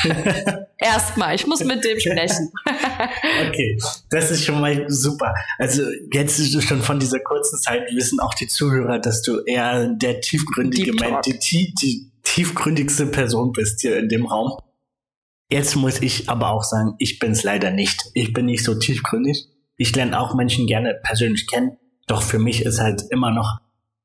Erstmal, 0.78 1.34
ich 1.36 1.46
muss 1.46 1.62
mit 1.64 1.84
dem 1.84 1.98
sprechen. 2.00 2.50
Okay, 3.48 3.78
das 4.10 4.30
ist 4.32 4.44
schon 4.44 4.60
mal 4.60 4.84
super. 4.90 5.34
Also 5.58 5.82
jetzt 6.12 6.62
schon 6.62 6.82
von 6.82 6.98
dieser 6.98 7.20
kurzen 7.20 7.58
Zeit 7.60 7.82
wissen 7.94 8.18
auch 8.20 8.34
die 8.34 8.46
Zuhörer, 8.48 8.98
dass 8.98 9.22
du 9.22 9.40
eher 9.44 9.86
der 9.88 10.20
tiefgründige 10.20 10.92
Mensch, 10.92 11.20
die, 11.24 11.38
tie- 11.38 11.74
die 11.80 12.10
tiefgründigste 12.24 13.06
Person 13.06 13.52
bist 13.52 13.80
hier 13.80 13.98
in 13.98 14.08
dem 14.08 14.26
Raum. 14.26 14.56
Jetzt 15.54 15.76
muss 15.76 16.02
ich 16.02 16.28
aber 16.28 16.50
auch 16.50 16.64
sagen, 16.64 16.96
ich 16.98 17.20
bin 17.20 17.30
es 17.30 17.44
leider 17.44 17.70
nicht. 17.70 18.10
Ich 18.12 18.32
bin 18.32 18.46
nicht 18.46 18.64
so 18.64 18.74
tiefgründig. 18.74 19.46
Ich 19.76 19.94
lerne 19.94 20.18
auch 20.18 20.34
Menschen 20.34 20.66
gerne 20.66 20.98
persönlich 21.04 21.46
kennen. 21.46 21.76
Doch 22.08 22.22
für 22.22 22.40
mich 22.40 22.62
ist 22.62 22.80
halt 22.80 23.04
immer 23.10 23.30
noch 23.30 23.60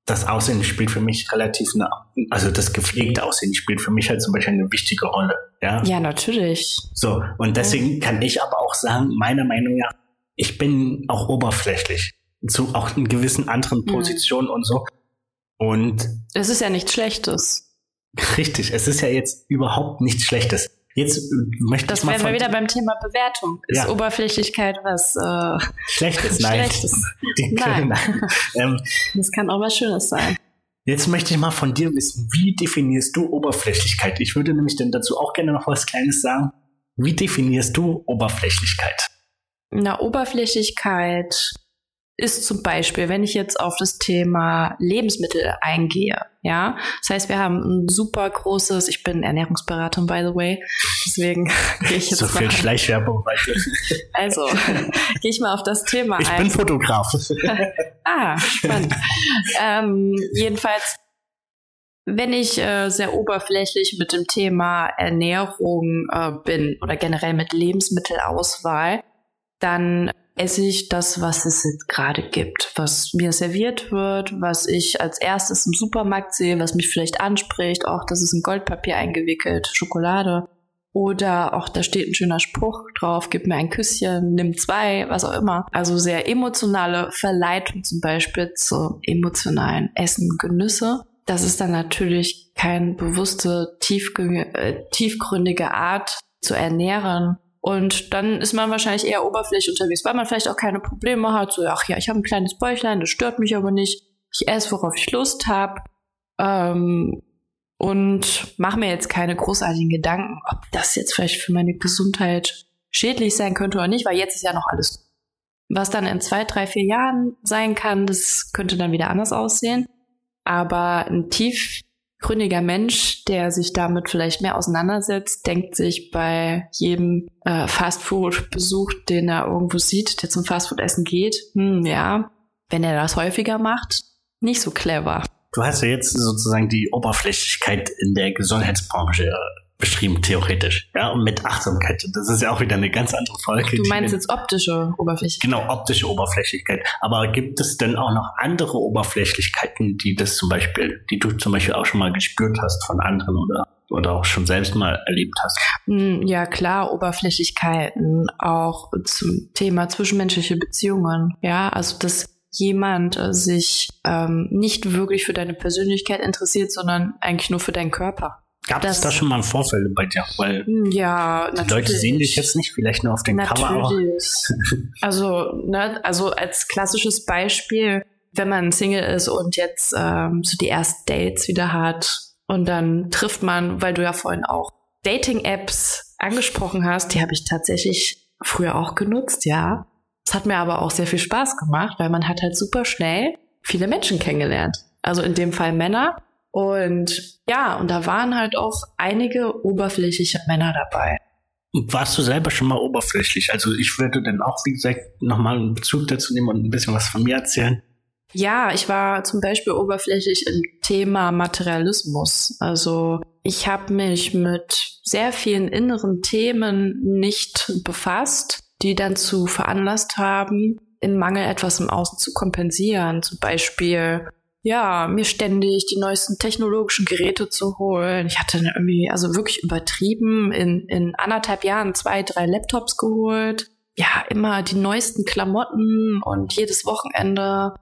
das 0.06 0.28
Aussehen 0.28 0.64
spielt 0.64 0.92
für 0.92 1.02
mich 1.02 1.32
relativ 1.32 1.72
eine, 1.74 1.90
also 2.30 2.52
das 2.52 2.72
gepflegte 2.72 3.24
Aussehen 3.24 3.56
spielt 3.56 3.82
für 3.82 3.90
mich 3.90 4.12
halt 4.12 4.22
zum 4.22 4.32
Beispiel 4.32 4.54
eine 4.54 4.72
wichtige 4.72 5.08
Rolle. 5.08 5.34
Ja. 5.60 5.84
Ja, 5.86 6.00
natürlich. 6.00 6.78
So, 6.94 7.24
und 7.40 7.58
deswegen 7.58 8.00
kann 8.00 8.22
ich 8.22 8.44
aber 8.44 8.60
auch 8.60 8.76
sagen, 8.76 9.10
meiner 9.18 9.44
Meinung 9.44 9.76
nach, 9.76 9.94
ich 10.36 10.60
bin 10.60 11.06
auch 11.08 11.30
oberflächlich. 11.30 12.12
Zu 12.48 12.76
auch 12.76 12.96
in 12.96 13.08
gewissen 13.08 13.50
anderen 13.50 13.80
Mhm. 13.80 13.86
Positionen 13.88 14.50
und 14.50 14.68
so. 14.68 14.86
Und 15.58 16.08
Es 16.36 16.50
ist 16.50 16.62
ja 16.62 16.70
nichts 16.70 16.94
Schlechtes. 16.94 17.76
richtig, 18.38 18.72
es 18.72 18.88
ist 18.88 19.02
ja 19.02 19.08
jetzt 19.08 19.46
überhaupt 19.50 20.02
nichts 20.02 20.26
Schlechtes. 20.26 20.70
Jetzt 21.00 21.18
äh, 21.32 21.36
möchte 21.60 21.88
Das 21.88 22.00
ich 22.00 22.06
mal 22.06 22.12
wären 22.14 22.26
wir 22.28 22.34
wieder 22.34 22.50
beim 22.50 22.68
Thema 22.68 22.94
Bewertung. 23.02 23.62
Ist 23.68 23.78
Ja. 23.78 23.90
Oberflächlichkeit 23.90 24.78
was 24.84 25.16
äh, 25.16 25.66
Schlechtes, 25.88 26.40
nein. 26.40 26.66
Schlechtes? 26.70 27.04
Die- 27.38 27.54
Nein. 27.56 27.94
ähm, 28.56 28.80
Das 29.16 29.32
kann 29.32 29.50
auch 29.50 29.60
was 29.62 29.76
Schönes 29.78 30.10
sein. 30.10 30.38
jetzt 30.86 31.08
möchte 31.08 31.34
ich 31.34 31.40
mal 31.40 31.52
von 31.52 31.74
dir 31.74 31.92
wissen, 31.94 32.28
wie 32.34 32.56
definierst 32.56 33.16
du 33.16 33.26
Oberflächlichkeit? 33.30 34.20
Ich 34.20 34.36
würde 34.36 34.54
nämlich 34.54 34.76
dann 34.76 34.92
dazu 34.92 35.18
auch 35.18 35.34
gerne 35.34 35.52
noch 35.54 35.68
was 35.68 35.86
Kleines 35.86 36.22
sagen. 36.22 36.52
Wie 36.98 37.14
definierst 37.14 37.76
du 37.78 38.04
Oberflächlichkeit? 38.08 39.08
Na, 39.72 40.00
Oberflächlichkeit 40.00 41.54
ist 42.20 42.46
zum 42.46 42.64
Beispiel, 42.64 43.10
wenn 43.10 43.24
ich 43.24 43.34
jetzt 43.34 43.60
auf 43.60 43.76
das 43.78 43.98
Thema 43.98 44.76
Lebensmittel 44.80 45.56
eingehe, 45.62 46.18
ja. 46.42 46.78
Das 47.02 47.10
heißt, 47.10 47.30
wir 47.30 47.40
haben 47.40 47.58
ein 47.58 47.90
super 47.90 48.30
großes, 48.30 48.88
ich 48.88 49.04
bin 49.04 49.24
Ernährungsberaterin, 49.24 50.06
by 50.08 50.22
the 50.28 50.36
way, 50.36 50.64
deswegen 51.06 51.46
gehe 51.88 51.98
ich 51.98 52.10
jetzt 52.10 52.20
So 52.20 52.28
viel 52.28 52.48
mal, 52.48 52.52
Schleichwerbung 52.52 53.24
heute. 53.26 53.60
also, 54.14 54.48
gehe 55.22 55.32
ich 55.32 55.40
mal 55.40 55.54
auf 55.54 55.64
das 55.64 55.84
Thema 55.84 56.20
Ich 56.20 56.30
ein. 56.30 56.44
bin 56.44 56.52
Fotograf. 56.52 57.14
Ah, 58.04 58.38
spannend. 58.38 58.94
ähm, 59.62 60.16
jedenfalls, 60.34 60.96
wenn 62.06 62.34
ich 62.34 62.58
äh, 62.58 62.90
sehr 62.90 63.14
oberflächlich 63.14 63.98
mit 64.00 64.14
dem 64.14 64.26
Thema 64.26 64.88
Ernährung 64.88 66.08
äh, 66.12 66.32
bin 66.44 66.78
oder 66.82 66.96
generell 66.96 67.34
mit 67.34 67.54
Lebensmittelauswahl, 67.54 69.04
dann 69.60 70.12
esse 70.40 70.66
ich 70.66 70.88
das, 70.88 71.20
was 71.20 71.46
es 71.46 71.66
jetzt 71.66 71.90
gerade 71.90 72.30
gibt, 72.30 72.72
was 72.76 73.14
mir 73.14 73.34
serviert 73.34 73.92
wird, 73.92 74.34
was 74.40 74.68
ich 74.68 75.02
als 75.02 75.20
erstes 75.20 75.66
im 75.66 75.74
Supermarkt 75.74 76.34
sehe, 76.34 76.58
was 76.60 76.76
mich 76.76 76.88
vielleicht 76.90 77.20
anspricht. 77.20 77.86
Auch 77.86 78.06
das 78.06 78.22
ist 78.22 78.34
in 78.34 78.42
Goldpapier 78.42 78.96
eingewickelt, 78.96 79.70
Schokolade. 79.74 80.48
Oder 80.94 81.54
auch 81.54 81.70
da 81.70 81.84
steht 81.84 82.08
ein 82.08 82.16
schöner 82.16 82.40
Spruch 82.40 82.84
drauf, 83.00 83.30
gib 83.30 83.48
mir 83.48 83.56
ein 83.56 83.70
Küsschen, 83.70 84.34
nimm 84.34 84.58
zwei, 84.58 85.06
was 85.10 85.24
auch 85.24 85.40
immer. 85.40 85.68
Also 85.72 85.98
sehr 85.98 86.28
emotionale 86.28 87.12
Verleitung 87.12 87.84
zum 87.84 88.00
Beispiel 88.00 88.54
zu 88.56 89.00
emotionalen 89.04 89.90
Essen, 89.94 90.38
Genüsse. 90.40 91.02
Das 91.26 91.44
ist 91.44 91.62
dann 91.62 91.72
natürlich 91.72 92.54
keine 92.56 92.94
bewusste, 92.94 93.78
äh, 93.82 94.74
tiefgründige 94.90 95.72
Art 95.72 96.18
zu 96.42 96.56
ernähren. 96.56 97.38
Und 97.62 98.14
dann 98.14 98.42
ist 98.42 98.54
man 98.54 98.72
wahrscheinlich 98.72 99.06
eher 99.06 99.26
oberflächlich 99.26 99.70
unterwegs, 99.70 100.06
weil 100.06 100.14
man 100.14 100.26
vielleicht 100.26 100.48
auch 100.48 100.56
keine 100.56 100.80
Probleme 100.80 101.34
hat. 101.34 101.52
So, 101.54 101.66
ach 101.68 101.88
ja, 101.88 101.98
ich 101.98 102.08
habe 102.08 102.20
ein 102.20 102.24
kleines 102.24 102.58
Bäuchlein, 102.58 103.00
das 103.00 103.10
stört 103.10 103.40
mich 103.40 103.56
aber 103.56 103.72
nicht. 103.72 104.04
Ich 104.32 104.48
esse, 104.48 104.72
worauf 104.72 104.96
ich 104.96 105.12
Lust 105.12 105.48
habe. 105.48 105.82
Ähm, 106.40 107.22
und 107.78 108.54
mache 108.58 108.80
mir 108.80 108.90
jetzt 108.90 109.10
keine 109.10 109.36
großartigen 109.36 109.90
Gedanken, 109.90 110.42
ob 110.50 110.60
das 110.72 110.96
jetzt 110.96 111.14
vielleicht 111.16 111.42
für 111.42 111.54
meine 111.54 111.76
Gesundheit 111.76 112.66
schädlich 112.92 113.36
sein 113.36 113.54
könnte 113.54 113.78
oder 113.78 113.88
nicht, 113.88 114.06
weil 114.06 114.18
jetzt 114.18 114.36
ist 114.36 114.44
ja 114.44 114.54
noch 114.54 114.68
alles. 114.68 115.10
Was 115.70 115.90
dann 115.90 116.06
in 116.06 116.20
zwei, 116.20 116.44
drei, 116.44 116.68
vier 116.68 116.84
Jahren 116.84 117.38
sein 117.44 117.76
kann, 117.76 118.06
das 118.06 118.52
könnte 118.54 118.76
dann 118.76 118.92
wieder 118.92 119.10
anders 119.10 119.32
aussehen. 119.32 119.86
Aber 120.44 121.06
ein 121.06 121.30
tiefgründiger 122.20 122.62
Mensch, 122.62 123.24
der 123.26 123.52
sich 123.52 123.74
damit 123.74 124.10
vielleicht 124.10 124.42
mehr 124.42 124.58
auseinandersetzt, 124.58 125.48
denkt 125.48 125.76
sich 125.76 126.12
bei 126.12 126.68
jedem 126.74 127.28
äh, 127.46 127.68
Fastfood-Besuch, 127.68 128.92
den 129.08 129.30
er 129.30 129.48
irgendwo 129.48 129.78
sieht, 129.78 130.22
der 130.22 130.30
zum 130.30 130.44
Fastfood-Essen 130.44 131.04
geht, 131.04 131.36
hm, 131.54 131.86
ja, 131.86 132.32
wenn 132.70 132.84
er 132.84 132.96
das 132.96 133.16
häufiger 133.16 133.58
macht, 133.58 134.04
nicht 134.42 134.62
so 134.62 134.72
clever. 134.72 135.24
Du 135.54 135.64
hast 135.64 135.82
ja 135.82 135.90
jetzt 135.90 136.12
sozusagen 136.12 136.70
die 136.70 136.90
Oberflächlichkeit 136.92 137.90
in 138.00 138.14
der 138.14 138.34
Gesundheitsbranche 138.34 139.26
äh, 139.26 139.69
beschrieben, 139.80 140.22
theoretisch. 140.22 140.90
Ja, 140.94 141.10
und 141.10 141.24
mit 141.24 141.46
Achtsamkeit. 141.46 142.04
Das 142.14 142.30
ist 142.30 142.42
ja 142.42 142.52
auch 142.52 142.60
wieder 142.60 142.76
eine 142.76 142.92
ganz 142.92 143.14
andere 143.14 143.38
Folge. 143.44 143.78
Du 143.78 143.84
meinst 143.88 144.14
jetzt 144.14 144.30
optische 144.30 144.94
Oberflächlichkeit? 144.98 145.50
Genau, 145.50 145.72
optische 145.74 146.08
Oberflächlichkeit. 146.10 146.86
Aber 147.00 147.32
gibt 147.32 147.60
es 147.60 147.78
denn 147.78 147.96
auch 147.96 148.14
noch 148.14 148.34
andere 148.38 148.78
Oberflächlichkeiten, 148.78 149.98
die 149.98 150.16
das 150.16 150.36
zum 150.36 150.50
Beispiel, 150.50 151.06
die 151.10 151.18
du 151.18 151.32
zum 151.32 151.54
Beispiel 151.54 151.74
auch 151.74 151.86
schon 151.86 152.00
mal 152.00 152.12
gespürt 152.12 152.60
hast 152.62 152.86
von 152.86 153.00
anderen 153.00 153.38
oder, 153.38 153.68
oder 153.90 154.12
auch 154.12 154.26
schon 154.26 154.46
selbst 154.46 154.76
mal 154.76 155.02
erlebt 155.08 155.36
hast? 155.42 155.58
Hm, 155.86 156.28
Ja, 156.28 156.46
klar, 156.46 156.92
Oberflächlichkeiten, 156.92 158.28
auch 158.38 158.92
zum 159.06 159.50
Thema 159.54 159.88
zwischenmenschliche 159.88 160.58
Beziehungen. 160.58 161.36
Ja, 161.42 161.70
also 161.70 161.98
dass 162.00 162.36
jemand 162.52 163.18
äh, 163.18 163.34
sich 163.34 163.88
ähm, 164.04 164.48
nicht 164.52 164.92
wirklich 164.94 165.26
für 165.26 165.34
deine 165.34 165.54
Persönlichkeit 165.54 166.20
interessiert, 166.20 166.74
sondern 166.74 167.14
eigentlich 167.22 167.50
nur 167.50 167.60
für 167.62 167.72
deinen 167.72 167.92
Körper. 167.92 168.44
Gab 168.70 168.86
es 168.86 169.02
da 169.02 169.10
schon 169.10 169.28
mal 169.28 169.42
Vorfälle 169.42 169.90
bei 169.90 170.06
dir? 170.06 170.24
Weil 170.38 170.66
Hm, 170.66 170.92
Ja, 170.92 171.52
die. 171.52 171.70
Leute 171.70 171.92
sehen 171.92 172.20
dich 172.20 172.36
jetzt 172.36 172.56
nicht, 172.56 172.72
vielleicht 172.72 173.04
nur 173.04 173.14
auf 173.14 173.24
Cover, 173.24 173.70
aber 173.70 173.82
Natürlich. 173.82 174.46
Also, 175.02 175.54
ne, 175.66 176.00
also 176.06 176.32
als 176.32 176.68
klassisches 176.68 177.26
Beispiel, 177.26 178.06
wenn 178.34 178.48
man 178.48 178.72
Single 178.72 179.04
ist 179.16 179.28
und 179.28 179.56
jetzt 179.56 179.96
ähm, 179.98 180.44
so 180.44 180.56
die 180.56 180.70
ersten 180.70 181.04
Dates 181.08 181.48
wieder 181.48 181.74
hat 181.74 182.20
und 182.48 182.66
dann 182.66 183.10
trifft 183.10 183.42
man, 183.42 183.82
weil 183.82 183.96
du 183.96 184.04
ja 184.04 184.14
vorhin 184.14 184.46
auch 184.46 184.72
Dating-Apps 185.04 186.16
angesprochen 186.20 186.86
hast, 186.86 187.14
die 187.14 187.22
habe 187.22 187.34
ich 187.34 187.46
tatsächlich 187.46 188.28
früher 188.42 188.76
auch 188.76 188.94
genutzt, 188.94 189.46
ja. 189.46 189.88
Es 190.28 190.36
hat 190.36 190.46
mir 190.46 190.58
aber 190.58 190.84
auch 190.84 190.92
sehr 190.92 191.08
viel 191.08 191.18
Spaß 191.18 191.58
gemacht, 191.58 191.96
weil 191.98 192.10
man 192.10 192.28
hat 192.28 192.44
halt 192.44 192.56
super 192.56 192.86
schnell 192.86 193.34
viele 193.64 193.88
Menschen 193.88 194.20
kennengelernt. 194.20 194.78
Also 195.02 195.24
in 195.24 195.34
dem 195.34 195.54
Fall 195.54 195.74
Männer. 195.74 196.18
Und 196.52 197.40
ja, 197.48 197.76
und 197.78 197.90
da 197.90 198.06
waren 198.06 198.36
halt 198.36 198.58
auch 198.58 198.84
einige 198.98 199.66
oberflächliche 199.66 200.40
Männer 200.48 200.74
dabei. 200.74 201.18
warst 201.74 202.18
du 202.18 202.22
selber 202.22 202.50
schon 202.50 202.68
mal 202.68 202.78
oberflächlich? 202.78 203.54
Also 203.54 203.74
ich 203.74 203.98
würde 204.00 204.22
dann 204.24 204.42
auch, 204.42 204.58
wie 204.66 204.74
gesagt, 204.74 205.22
nochmal 205.22 205.58
einen 205.58 205.76
Bezug 205.76 206.08
dazu 206.08 206.34
nehmen 206.34 206.50
und 206.50 206.66
ein 206.66 206.70
bisschen 206.70 206.94
was 206.94 207.08
von 207.08 207.24
mir 207.24 207.36
erzählen. 207.36 207.82
Ja, 208.34 208.72
ich 208.74 208.88
war 208.88 209.24
zum 209.24 209.42
Beispiel 209.42 209.74
oberflächlich 209.74 210.46
im 210.48 210.62
Thema 210.82 211.32
Materialismus. 211.32 212.58
Also 212.60 213.22
ich 213.44 213.68
habe 213.68 213.94
mich 213.94 214.34
mit 214.34 215.00
sehr 215.04 215.32
vielen 215.32 215.68
inneren 215.68 216.22
Themen 216.22 217.00
nicht 217.02 217.72
befasst, 217.84 218.60
die 218.82 218.96
dann 218.96 219.16
zu 219.16 219.48
veranlasst 219.48 220.18
haben, 220.18 220.78
im 221.00 221.18
Mangel 221.18 221.46
etwas 221.46 221.80
im 221.80 221.90
Außen 221.90 222.20
zu 222.20 222.34
kompensieren. 222.34 223.24
Zum 223.24 223.40
Beispiel, 223.40 224.28
ja, 224.62 225.08
mir 225.08 225.26
ständig 225.26 225.86
die 225.86 226.00
neuesten 226.00 226.38
technologischen 226.38 227.06
Geräte 227.06 227.50
zu 227.50 227.78
holen. 227.78 228.28
Ich 228.28 228.40
hatte 228.40 228.58
irgendwie, 228.76 229.10
also 229.10 229.36
wirklich 229.36 229.64
übertrieben, 229.64 230.52
in, 230.52 230.86
in 230.88 231.16
anderthalb 231.16 231.64
Jahren 231.64 231.96
zwei, 231.96 232.24
drei 232.24 232.46
Laptops 232.46 232.98
geholt. 232.98 233.70
Ja, 233.96 234.24
immer 234.30 234.62
die 234.64 234.76
neuesten 234.76 235.26
Klamotten 235.26 236.22
und 236.24 236.54
jedes 236.54 236.86
Wochenende 236.86 237.74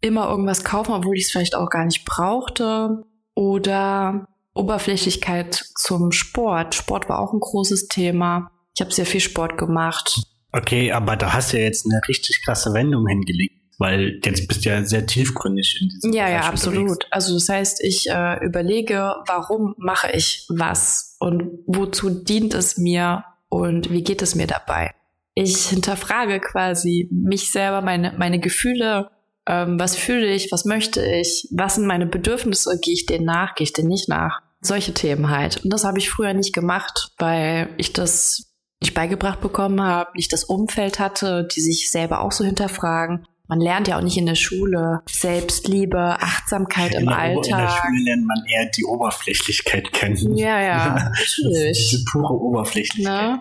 immer 0.00 0.28
irgendwas 0.28 0.64
kaufen, 0.64 0.92
obwohl 0.92 1.16
ich 1.16 1.24
es 1.24 1.30
vielleicht 1.30 1.54
auch 1.54 1.70
gar 1.70 1.84
nicht 1.84 2.04
brauchte. 2.04 3.04
Oder 3.34 4.26
Oberflächlichkeit 4.54 5.64
zum 5.76 6.12
Sport. 6.12 6.74
Sport 6.74 7.08
war 7.08 7.20
auch 7.20 7.32
ein 7.32 7.40
großes 7.40 7.88
Thema. 7.88 8.50
Ich 8.74 8.80
habe 8.80 8.92
sehr 8.92 9.06
viel 9.06 9.20
Sport 9.20 9.56
gemacht. 9.56 10.22
Okay, 10.52 10.92
aber 10.92 11.16
da 11.16 11.32
hast 11.32 11.52
du 11.52 11.58
ja 11.58 11.64
jetzt 11.64 11.86
eine 11.86 12.00
richtig 12.08 12.42
krasse 12.44 12.74
Wendung 12.74 13.06
hingelegt, 13.06 13.61
weil 13.82 14.20
jetzt 14.24 14.46
bist 14.46 14.64
du 14.64 14.68
ja 14.68 14.84
sehr 14.84 15.06
tiefgründig 15.06 15.78
in 15.80 15.88
diesem 15.88 16.12
Ja, 16.12 16.26
Bereich 16.26 16.42
ja, 16.44 16.48
absolut. 16.48 16.78
unterwegs. 16.78 17.06
Also 17.10 17.34
das 17.34 17.48
heißt, 17.48 17.82
ich 17.82 18.08
äh, 18.08 18.44
überlege, 18.44 19.16
warum 19.26 19.74
mache 19.76 20.12
ich 20.12 20.46
was 20.48 21.16
und 21.18 21.58
wozu 21.66 22.08
dient 22.08 22.54
es 22.54 22.78
mir 22.78 23.24
und 23.48 23.90
wie 23.90 24.04
geht 24.04 24.22
es 24.22 24.36
mir 24.36 24.46
dabei. 24.46 24.92
Ich 25.34 25.66
hinterfrage 25.66 26.38
quasi 26.38 27.08
mich 27.10 27.50
selber, 27.50 27.82
meine, 27.82 28.14
meine 28.16 28.38
Gefühle, 28.38 29.10
ähm, 29.48 29.80
was 29.80 29.96
fühle 29.96 30.32
ich, 30.32 30.52
was 30.52 30.64
möchte 30.64 31.04
ich, 31.04 31.48
was 31.50 31.74
sind 31.74 31.86
meine 31.86 32.06
Bedürfnisse, 32.06 32.78
gehe 32.80 32.94
ich 32.94 33.06
denen 33.06 33.24
nach, 33.24 33.56
gehe 33.56 33.64
ich 33.64 33.72
denen 33.72 33.88
nicht 33.88 34.08
nach. 34.08 34.42
Solche 34.60 34.94
Themen 34.94 35.28
halt. 35.28 35.64
Und 35.64 35.72
das 35.72 35.84
habe 35.84 35.98
ich 35.98 36.08
früher 36.08 36.34
nicht 36.34 36.54
gemacht, 36.54 37.08
weil 37.18 37.70
ich 37.78 37.92
das 37.92 38.52
nicht 38.80 38.94
beigebracht 38.94 39.40
bekommen 39.40 39.82
habe, 39.82 40.10
nicht 40.14 40.32
das 40.32 40.44
Umfeld 40.44 41.00
hatte, 41.00 41.48
die 41.52 41.60
sich 41.60 41.90
selber 41.90 42.20
auch 42.20 42.32
so 42.32 42.44
hinterfragen. 42.44 43.26
Man 43.52 43.60
lernt 43.60 43.86
ja 43.86 43.98
auch 43.98 44.02
nicht 44.02 44.16
in 44.16 44.24
der 44.24 44.34
Schule 44.34 45.02
Selbstliebe, 45.10 45.98
Achtsamkeit 45.98 46.94
in 46.94 47.02
im 47.02 47.08
Ober- 47.08 47.26
in 47.26 47.42
der 47.42 47.58
Alltag. 47.58 47.82
Schule 47.84 48.02
lernt 48.04 48.26
man 48.26 48.42
eher 48.46 48.70
die 48.70 48.86
Oberflächlichkeit 48.86 49.92
kennen. 49.92 50.38
Ja, 50.38 50.58
ja, 50.62 50.94
natürlich. 50.94 51.90
Diese 51.90 52.02
pure 52.10 52.32
Oberflächlichkeit. 52.32 53.32
Ne? 53.32 53.40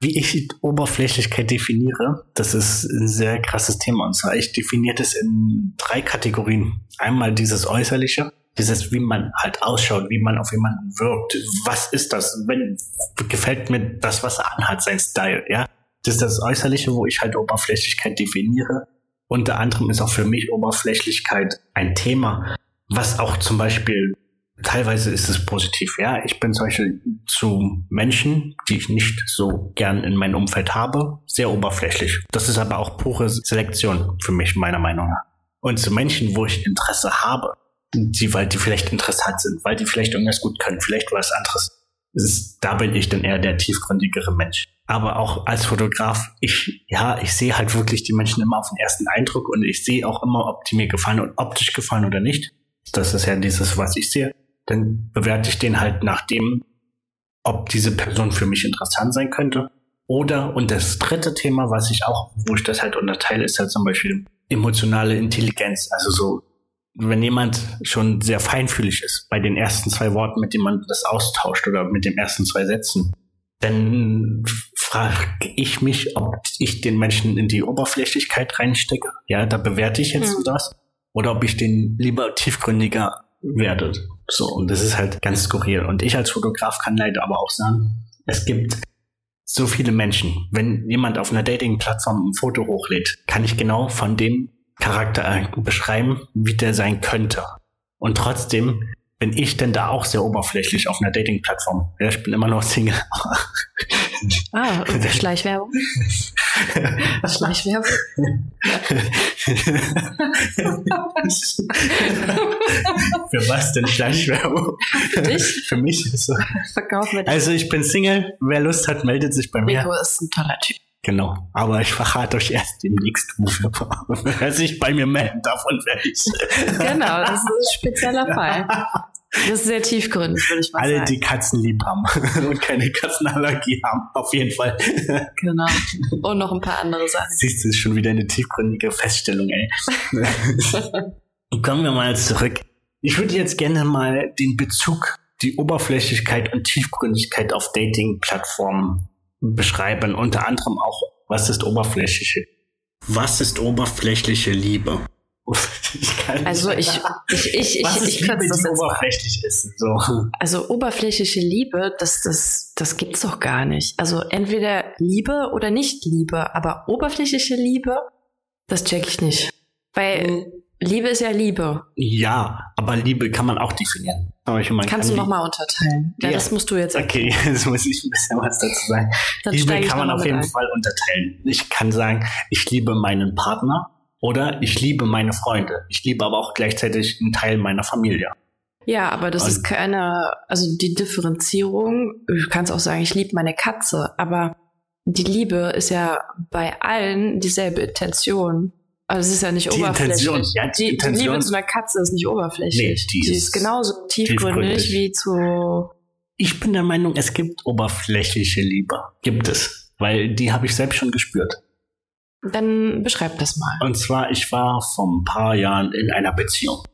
Wie 0.00 0.18
ich 0.18 0.48
Oberflächlichkeit 0.60 1.52
definiere, 1.52 2.24
das 2.34 2.52
ist 2.52 2.82
ein 2.90 3.06
sehr 3.06 3.40
krasses 3.40 3.78
Thema. 3.78 4.06
Und 4.06 4.14
zwar, 4.14 4.34
ich 4.34 4.50
definiere 4.50 4.96
das 4.96 5.14
in 5.14 5.74
drei 5.76 6.02
Kategorien. 6.02 6.80
Einmal 6.98 7.32
dieses 7.32 7.64
Äußerliche, 7.64 8.32
dieses, 8.58 8.90
wie 8.90 8.98
man 8.98 9.30
halt 9.40 9.62
ausschaut, 9.62 10.10
wie 10.10 10.20
man 10.20 10.36
auf 10.36 10.50
jemanden 10.50 10.90
wirkt. 10.98 11.36
Was 11.64 11.92
ist 11.92 12.12
das? 12.12 12.42
Wenn, 12.48 12.76
gefällt 13.28 13.70
mir 13.70 13.98
das, 14.00 14.24
was 14.24 14.40
er 14.40 14.58
anhat, 14.58 14.82
sein 14.82 14.98
Style, 14.98 15.44
ja? 15.48 15.66
Das 16.02 16.14
ist 16.14 16.22
das 16.22 16.42
Äußerliche, 16.42 16.92
wo 16.92 17.06
ich 17.06 17.20
halt 17.20 17.36
Oberflächlichkeit 17.36 18.18
definiere. 18.18 18.88
Unter 19.28 19.60
anderem 19.60 19.90
ist 19.90 20.00
auch 20.00 20.10
für 20.10 20.24
mich 20.24 20.50
Oberflächlichkeit 20.50 21.60
ein 21.74 21.94
Thema, 21.94 22.56
was 22.88 23.18
auch 23.18 23.36
zum 23.36 23.58
Beispiel 23.58 24.14
teilweise 24.62 25.10
ist 25.10 25.28
es 25.28 25.44
positiv. 25.44 25.96
Ja, 25.98 26.24
ich 26.24 26.40
bin 26.40 26.52
zum 26.52 26.66
Beispiel 26.66 27.00
zu 27.26 27.84
Menschen, 27.90 28.56
die 28.68 28.78
ich 28.78 28.88
nicht 28.88 29.22
so 29.26 29.72
gern 29.74 30.02
in 30.04 30.16
meinem 30.16 30.34
Umfeld 30.34 30.74
habe, 30.74 31.18
sehr 31.26 31.50
oberflächlich. 31.50 32.24
Das 32.32 32.48
ist 32.48 32.58
aber 32.58 32.78
auch 32.78 32.96
pure 32.96 33.28
Selektion 33.28 34.18
für 34.22 34.32
mich, 34.32 34.56
meiner 34.56 34.78
Meinung 34.78 35.10
nach. 35.10 35.22
Und 35.60 35.78
zu 35.78 35.92
Menschen, 35.92 36.34
wo 36.34 36.46
ich 36.46 36.66
Interesse 36.66 37.10
habe, 37.22 37.52
die, 37.94 38.32
weil 38.34 38.46
die 38.46 38.58
vielleicht 38.58 38.92
interessant 38.92 39.40
sind, 39.40 39.64
weil 39.64 39.76
die 39.76 39.86
vielleicht 39.86 40.14
irgendwas 40.14 40.40
gut 40.40 40.58
können, 40.58 40.80
vielleicht 40.80 41.10
was 41.12 41.32
anderes. 41.32 41.70
Ist, 42.14 42.58
da 42.60 42.74
bin 42.74 42.94
ich 42.94 43.08
dann 43.08 43.24
eher 43.24 43.38
der 43.38 43.58
tiefgründigere 43.58 44.34
Mensch. 44.34 44.66
Aber 44.90 45.18
auch 45.18 45.46
als 45.46 45.66
Fotograf, 45.66 46.30
ich, 46.40 46.82
ja, 46.88 47.20
ich 47.20 47.34
sehe 47.34 47.58
halt 47.58 47.74
wirklich 47.74 48.04
die 48.04 48.14
Menschen 48.14 48.42
immer 48.42 48.58
auf 48.58 48.70
den 48.70 48.78
ersten 48.78 49.06
Eindruck 49.06 49.50
und 49.50 49.62
ich 49.62 49.84
sehe 49.84 50.08
auch 50.08 50.22
immer, 50.22 50.46
ob 50.46 50.64
die 50.64 50.76
mir 50.76 50.88
gefallen 50.88 51.20
und 51.20 51.34
optisch 51.36 51.74
gefallen 51.74 52.06
oder 52.06 52.20
nicht. 52.20 52.52
Das 52.94 53.12
ist 53.12 53.26
ja 53.26 53.36
dieses, 53.36 53.76
was 53.76 53.96
ich 53.96 54.10
sehe. 54.10 54.34
Dann 54.64 55.10
bewerte 55.12 55.50
ich 55.50 55.58
den 55.58 55.78
halt 55.78 56.02
nach 56.02 56.26
dem, 56.26 56.64
ob 57.44 57.68
diese 57.68 57.94
Person 57.94 58.32
für 58.32 58.46
mich 58.46 58.64
interessant 58.64 59.12
sein 59.12 59.28
könnte. 59.28 59.70
Oder, 60.06 60.56
und 60.56 60.70
das 60.70 60.98
dritte 60.98 61.34
Thema, 61.34 61.70
was 61.70 61.90
ich 61.90 62.06
auch, 62.06 62.32
wo 62.46 62.54
ich 62.54 62.62
das 62.62 62.82
halt 62.82 62.96
unterteile, 62.96 63.44
ist 63.44 63.58
halt 63.58 63.70
zum 63.70 63.84
Beispiel 63.84 64.24
emotionale 64.48 65.18
Intelligenz. 65.18 65.90
Also 65.92 66.10
so, 66.10 66.42
wenn 66.94 67.22
jemand 67.22 67.60
schon 67.82 68.22
sehr 68.22 68.40
feinfühlig 68.40 69.02
ist 69.02 69.28
bei 69.28 69.38
den 69.38 69.58
ersten 69.58 69.90
zwei 69.90 70.14
Worten, 70.14 70.40
mit 70.40 70.54
denen 70.54 70.64
man 70.64 70.82
das 70.88 71.04
austauscht 71.04 71.68
oder 71.68 71.84
mit 71.84 72.06
den 72.06 72.16
ersten 72.16 72.46
zwei 72.46 72.64
Sätzen, 72.64 73.12
dann 73.60 74.44
frage 74.88 75.52
ich 75.56 75.82
mich, 75.82 76.16
ob 76.16 76.36
ich 76.58 76.80
den 76.80 76.98
Menschen 76.98 77.36
in 77.36 77.46
die 77.46 77.62
Oberflächlichkeit 77.62 78.58
reinstecke. 78.58 79.10
Ja, 79.26 79.44
da 79.44 79.58
bewerte 79.58 80.00
ich 80.00 80.14
jetzt 80.14 80.34
Hm. 80.34 80.44
das. 80.44 80.74
Oder 81.12 81.32
ob 81.32 81.44
ich 81.44 81.58
den 81.58 81.96
lieber 81.98 82.34
tiefgründiger 82.34 83.24
werde. 83.42 83.92
So, 84.28 84.46
und 84.46 84.70
das 84.70 84.82
ist 84.82 84.96
halt 84.96 85.20
ganz 85.20 85.44
skurril. 85.44 85.84
Und 85.84 86.02
ich 86.02 86.16
als 86.16 86.30
Fotograf 86.30 86.78
kann 86.78 86.96
leider 86.96 87.22
aber 87.22 87.38
auch 87.38 87.50
sagen, 87.50 88.06
es 88.24 88.46
gibt 88.46 88.78
so 89.44 89.66
viele 89.66 89.92
Menschen. 89.92 90.48
Wenn 90.52 90.88
jemand 90.88 91.18
auf 91.18 91.32
einer 91.32 91.42
Dating-Plattform 91.42 92.30
ein 92.30 92.34
Foto 92.34 92.66
hochlädt, 92.66 93.18
kann 93.26 93.44
ich 93.44 93.56
genau 93.58 93.88
von 93.88 94.16
dem 94.16 94.50
Charakter 94.76 95.50
beschreiben, 95.56 96.22
wie 96.34 96.54
der 96.54 96.72
sein 96.72 97.00
könnte. 97.02 97.44
Und 97.98 98.16
trotzdem 98.16 98.88
bin 99.18 99.32
ich 99.36 99.56
denn 99.56 99.72
da 99.72 99.88
auch 99.88 100.04
sehr 100.04 100.22
oberflächlich 100.22 100.88
auf 100.88 101.00
einer 101.00 101.10
Dating-Plattform. 101.10 101.92
Ja, 101.98 102.08
ich 102.08 102.22
bin 102.22 102.32
immer 102.32 102.48
noch 102.48 102.62
Single. 102.62 102.94
Ah, 104.52 104.84
Schleichwerbung. 105.10 105.70
Schleichwerbung. 107.24 107.84
Für 113.30 113.48
was 113.48 113.72
denn 113.74 113.86
Schleichwerbung? 113.86 114.76
Für 115.12 115.22
dich? 115.22 115.66
Für 115.68 115.76
mich 115.76 116.12
ist 116.12 116.26
so. 116.26 116.34
Verkauf 116.72 117.12
mit. 117.12 117.28
Also 117.28 117.52
ich 117.52 117.68
bin 117.68 117.84
Single. 117.84 118.36
Wer 118.40 118.58
Lust 118.60 118.88
hat, 118.88 119.04
meldet 119.04 119.34
sich 119.34 119.52
bei 119.52 119.60
mir. 119.60 119.80
Rico 119.80 119.92
ist 120.00 120.20
ein 120.22 120.30
toller 120.30 120.58
Typ. 120.60 120.78
Genau. 121.02 121.48
Aber 121.52 121.80
ich 121.80 121.92
verrate 121.92 122.36
euch 122.36 122.50
erst 122.50 122.82
demnächst, 122.82 123.32
wofür 123.38 123.70
wer 124.08 124.52
sich 124.52 124.78
bei 124.78 124.92
mir 124.92 125.06
melden 125.06 125.40
darf 125.42 125.64
und 125.68 125.82
wer 125.86 125.96
nicht. 126.04 126.24
Genau, 126.78 127.20
das 127.24 127.40
ist 127.40 127.46
ein 127.46 127.78
spezieller 127.78 128.34
Fall. 128.34 128.66
Das 129.30 129.48
ist 129.50 129.64
sehr 129.64 129.82
tiefgründig, 129.82 130.48
würde 130.48 130.60
ich 130.60 130.72
mal 130.72 130.82
Alle, 130.82 130.96
sagen. 130.96 131.06
die 131.06 131.20
Katzen 131.20 131.62
lieb 131.62 131.82
haben 131.84 132.02
und 132.48 132.60
keine 132.60 132.90
Katzenallergie 132.90 133.80
haben, 133.84 134.08
auf 134.14 134.32
jeden 134.32 134.50
Fall. 134.50 134.76
Genau. 135.36 135.66
Und 136.22 136.38
noch 136.38 136.50
ein 136.50 136.60
paar 136.60 136.78
andere 136.78 137.06
Sachen. 137.08 137.36
Siehst 137.36 137.62
du, 137.62 137.68
ist 137.68 137.76
schon 137.76 137.94
wieder 137.94 138.10
eine 138.10 138.26
tiefgründige 138.26 138.90
Feststellung, 138.90 139.48
ey. 139.50 139.68
Kommen 141.62 141.84
wir 141.84 141.92
mal 141.92 142.16
zurück. 142.16 142.60
Ich 143.02 143.18
würde 143.18 143.34
jetzt 143.34 143.58
gerne 143.58 143.84
mal 143.84 144.32
den 144.38 144.56
Bezug, 144.56 145.18
die 145.42 145.56
Oberflächlichkeit 145.56 146.52
und 146.52 146.64
Tiefgründigkeit 146.64 147.52
auf 147.52 147.70
Dating-Plattformen 147.72 149.08
beschreiben. 149.40 150.14
Unter 150.14 150.46
anderem 150.46 150.78
auch, 150.78 151.02
was 151.28 151.48
ist 151.48 151.64
oberflächliche? 151.64 152.46
Was 153.06 153.40
ist 153.40 153.58
oberflächliche 153.58 154.50
Liebe? 154.50 155.00
Ich 155.94 156.16
kann 156.18 156.36
nicht 156.36 156.46
Also 156.46 156.70
ich, 156.70 156.86
sagen, 156.86 157.14
ich, 157.30 157.54
ich, 157.54 157.82
was 157.82 158.02
ich, 158.02 158.20
ich 158.20 158.28
kürze 158.28 158.48
das 158.48 158.62
jetzt 158.62 158.78
oberflächlich 158.78 159.44
ist. 159.44 159.78
So. 159.78 159.98
Also 160.38 160.68
oberflächliche 160.68 161.40
Liebe, 161.40 161.94
das, 161.98 162.20
das, 162.22 162.72
das 162.74 162.96
gibt's 162.98 163.20
doch 163.22 163.40
gar 163.40 163.64
nicht. 163.64 163.98
Also 163.98 164.20
entweder 164.20 164.92
Liebe 164.98 165.50
oder 165.54 165.70
nicht 165.70 166.04
Liebe, 166.04 166.54
aber 166.54 166.84
oberflächliche 166.88 167.54
Liebe, 167.54 167.98
das 168.66 168.84
check 168.84 169.06
ich 169.06 169.22
nicht. 169.22 169.50
Weil 169.94 170.52
Liebe 170.80 171.08
ist 171.08 171.20
ja 171.20 171.30
Liebe. 171.30 171.84
Ja, 171.96 172.72
aber 172.76 172.96
Liebe 172.96 173.30
kann 173.30 173.46
man 173.46 173.58
auch 173.58 173.72
definieren. 173.72 174.32
Aber 174.44 174.60
ich 174.60 174.70
meine, 174.70 174.88
Kannst 174.88 175.10
du 175.10 175.14
kann 175.14 175.24
nochmal 175.24 175.44
unterteilen? 175.44 176.14
Ja, 176.22 176.28
Ja. 176.30 176.34
das 176.36 176.50
musst 176.52 176.70
du 176.70 176.76
jetzt 176.76 176.94
Okay, 176.96 177.34
jetzt 177.44 177.66
muss 177.66 177.84
ich 177.84 178.04
ein 178.04 178.10
bisschen 178.10 178.38
was 178.38 178.58
dazu 178.58 178.86
sagen. 178.88 179.10
Dann 179.44 179.54
Liebe 179.54 179.80
kann 179.82 179.98
man 179.98 180.10
auf 180.10 180.24
jeden 180.24 180.38
ein. 180.38 180.44
Fall 180.44 180.68
unterteilen. 180.74 181.40
Ich 181.44 181.68
kann 181.68 181.90
sagen, 181.92 182.26
ich 182.50 182.70
liebe 182.70 182.94
meinen 182.94 183.34
Partner 183.34 183.90
oder 184.20 184.62
ich 184.62 184.80
liebe 184.80 185.04
meine 185.04 185.32
Freunde. 185.32 185.84
Ich 185.88 186.04
liebe 186.04 186.24
aber 186.24 186.38
auch 186.38 186.54
gleichzeitig 186.54 187.18
einen 187.20 187.32
Teil 187.32 187.58
meiner 187.58 187.82
Familie. 187.84 188.30
Ja, 188.86 189.10
aber 189.10 189.30
das 189.30 189.42
Und- 189.42 189.48
ist 189.50 189.62
keine, 189.64 190.30
also 190.48 190.64
die 190.78 190.94
Differenzierung, 190.94 192.14
du 192.26 192.48
kannst 192.48 192.72
auch 192.72 192.78
sagen, 192.78 193.02
ich 193.02 193.14
liebe 193.14 193.30
meine 193.34 193.54
Katze, 193.54 194.14
aber 194.16 194.56
die 195.04 195.24
Liebe 195.24 195.72
ist 195.76 195.90
ja 195.90 196.20
bei 196.50 196.80
allen 196.80 197.40
dieselbe 197.40 197.80
Intention. 197.82 198.72
Also 199.10 199.28
es 199.28 199.36
ist 199.36 199.42
ja 199.42 199.50
nicht 199.52 199.72
Die 199.72 199.78
oberflächlich. 199.80 200.26
Intention, 200.26 200.52
ja, 200.54 200.66
die 200.66 200.70
die, 200.70 200.84
die 200.84 200.94
Intention- 200.94 201.32
Liebe 201.34 201.44
zu 201.44 201.54
einer 201.54 201.66
Katze 201.66 202.00
ist 202.02 202.12
nicht 202.12 202.26
oberflächlich. 202.28 202.76
Nee, 202.82 202.94
die 203.12 203.20
die 203.20 203.30
ist 203.32 203.44
ist 203.48 203.52
genauso 203.52 204.06
tiefgründig, 204.08 204.76
tiefgründig. 204.76 204.92
wie 204.92 205.12
zu. 205.12 205.90
Ich 206.36 206.60
bin 206.60 206.72
der 206.74 206.82
Meinung, 206.84 207.16
es 207.16 207.32
gibt 207.32 207.64
oberflächliche 207.66 208.60
Liebe. 208.60 209.02
Gibt 209.22 209.48
es. 209.48 209.92
Weil 209.98 210.34
die 210.34 210.52
habe 210.52 210.66
ich 210.66 210.76
selbst 210.76 210.96
schon 210.98 211.10
gespürt. 211.10 211.62
Dann 212.52 213.02
beschreib 213.02 213.38
das 213.38 213.56
mal. 213.56 213.78
Und 213.84 213.96
zwar, 213.96 214.30
ich 214.30 214.52
war 214.52 214.80
vor 214.94 215.06
ein 215.08 215.24
paar 215.24 215.54
Jahren 215.56 215.92
in 215.92 216.12
einer 216.12 216.32
Beziehung. 216.32 216.84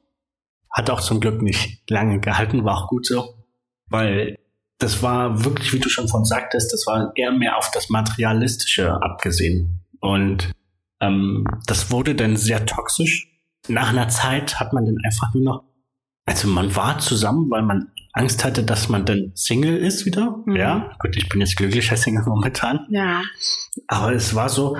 Hat 0.70 0.88
auch 0.88 1.00
zum 1.00 1.20
Glück 1.20 1.42
nicht 1.42 1.82
lange 1.90 2.20
gehalten, 2.20 2.64
war 2.64 2.78
auch 2.84 2.88
gut 2.88 3.06
so. 3.06 3.34
weil 3.88 4.38
das 4.78 5.02
war 5.02 5.44
wirklich, 5.44 5.72
wie 5.72 5.78
du 5.78 5.88
schon 5.88 6.08
von 6.08 6.24
sagtest, 6.24 6.72
das 6.72 6.86
war 6.86 7.12
eher 7.14 7.30
mehr 7.32 7.56
auf 7.58 7.70
das 7.70 7.90
Materialistische 7.90 8.92
abgesehen. 9.02 9.80
Und 10.00 10.50
ähm, 11.06 11.44
das 11.66 11.90
wurde 11.90 12.14
dann 12.14 12.36
sehr 12.36 12.66
toxisch. 12.66 13.28
Nach 13.68 13.90
einer 13.90 14.08
Zeit 14.08 14.60
hat 14.60 14.72
man 14.72 14.84
dann 14.84 14.98
einfach 15.04 15.32
nur 15.34 15.42
noch, 15.42 15.64
also 16.26 16.48
man 16.48 16.74
war 16.76 16.98
zusammen, 16.98 17.50
weil 17.50 17.62
man 17.62 17.90
Angst 18.12 18.44
hatte, 18.44 18.62
dass 18.62 18.88
man 18.88 19.04
dann 19.04 19.32
Single 19.34 19.76
ist 19.76 20.06
wieder. 20.06 20.42
Mhm. 20.46 20.56
Ja, 20.56 20.96
gut, 21.00 21.16
ich 21.16 21.28
bin 21.28 21.40
jetzt 21.40 21.56
glücklicher 21.56 21.96
Single 21.96 22.24
momentan. 22.26 22.86
Ja. 22.90 23.22
Aber 23.88 24.12
es 24.12 24.34
war 24.34 24.48
so 24.48 24.76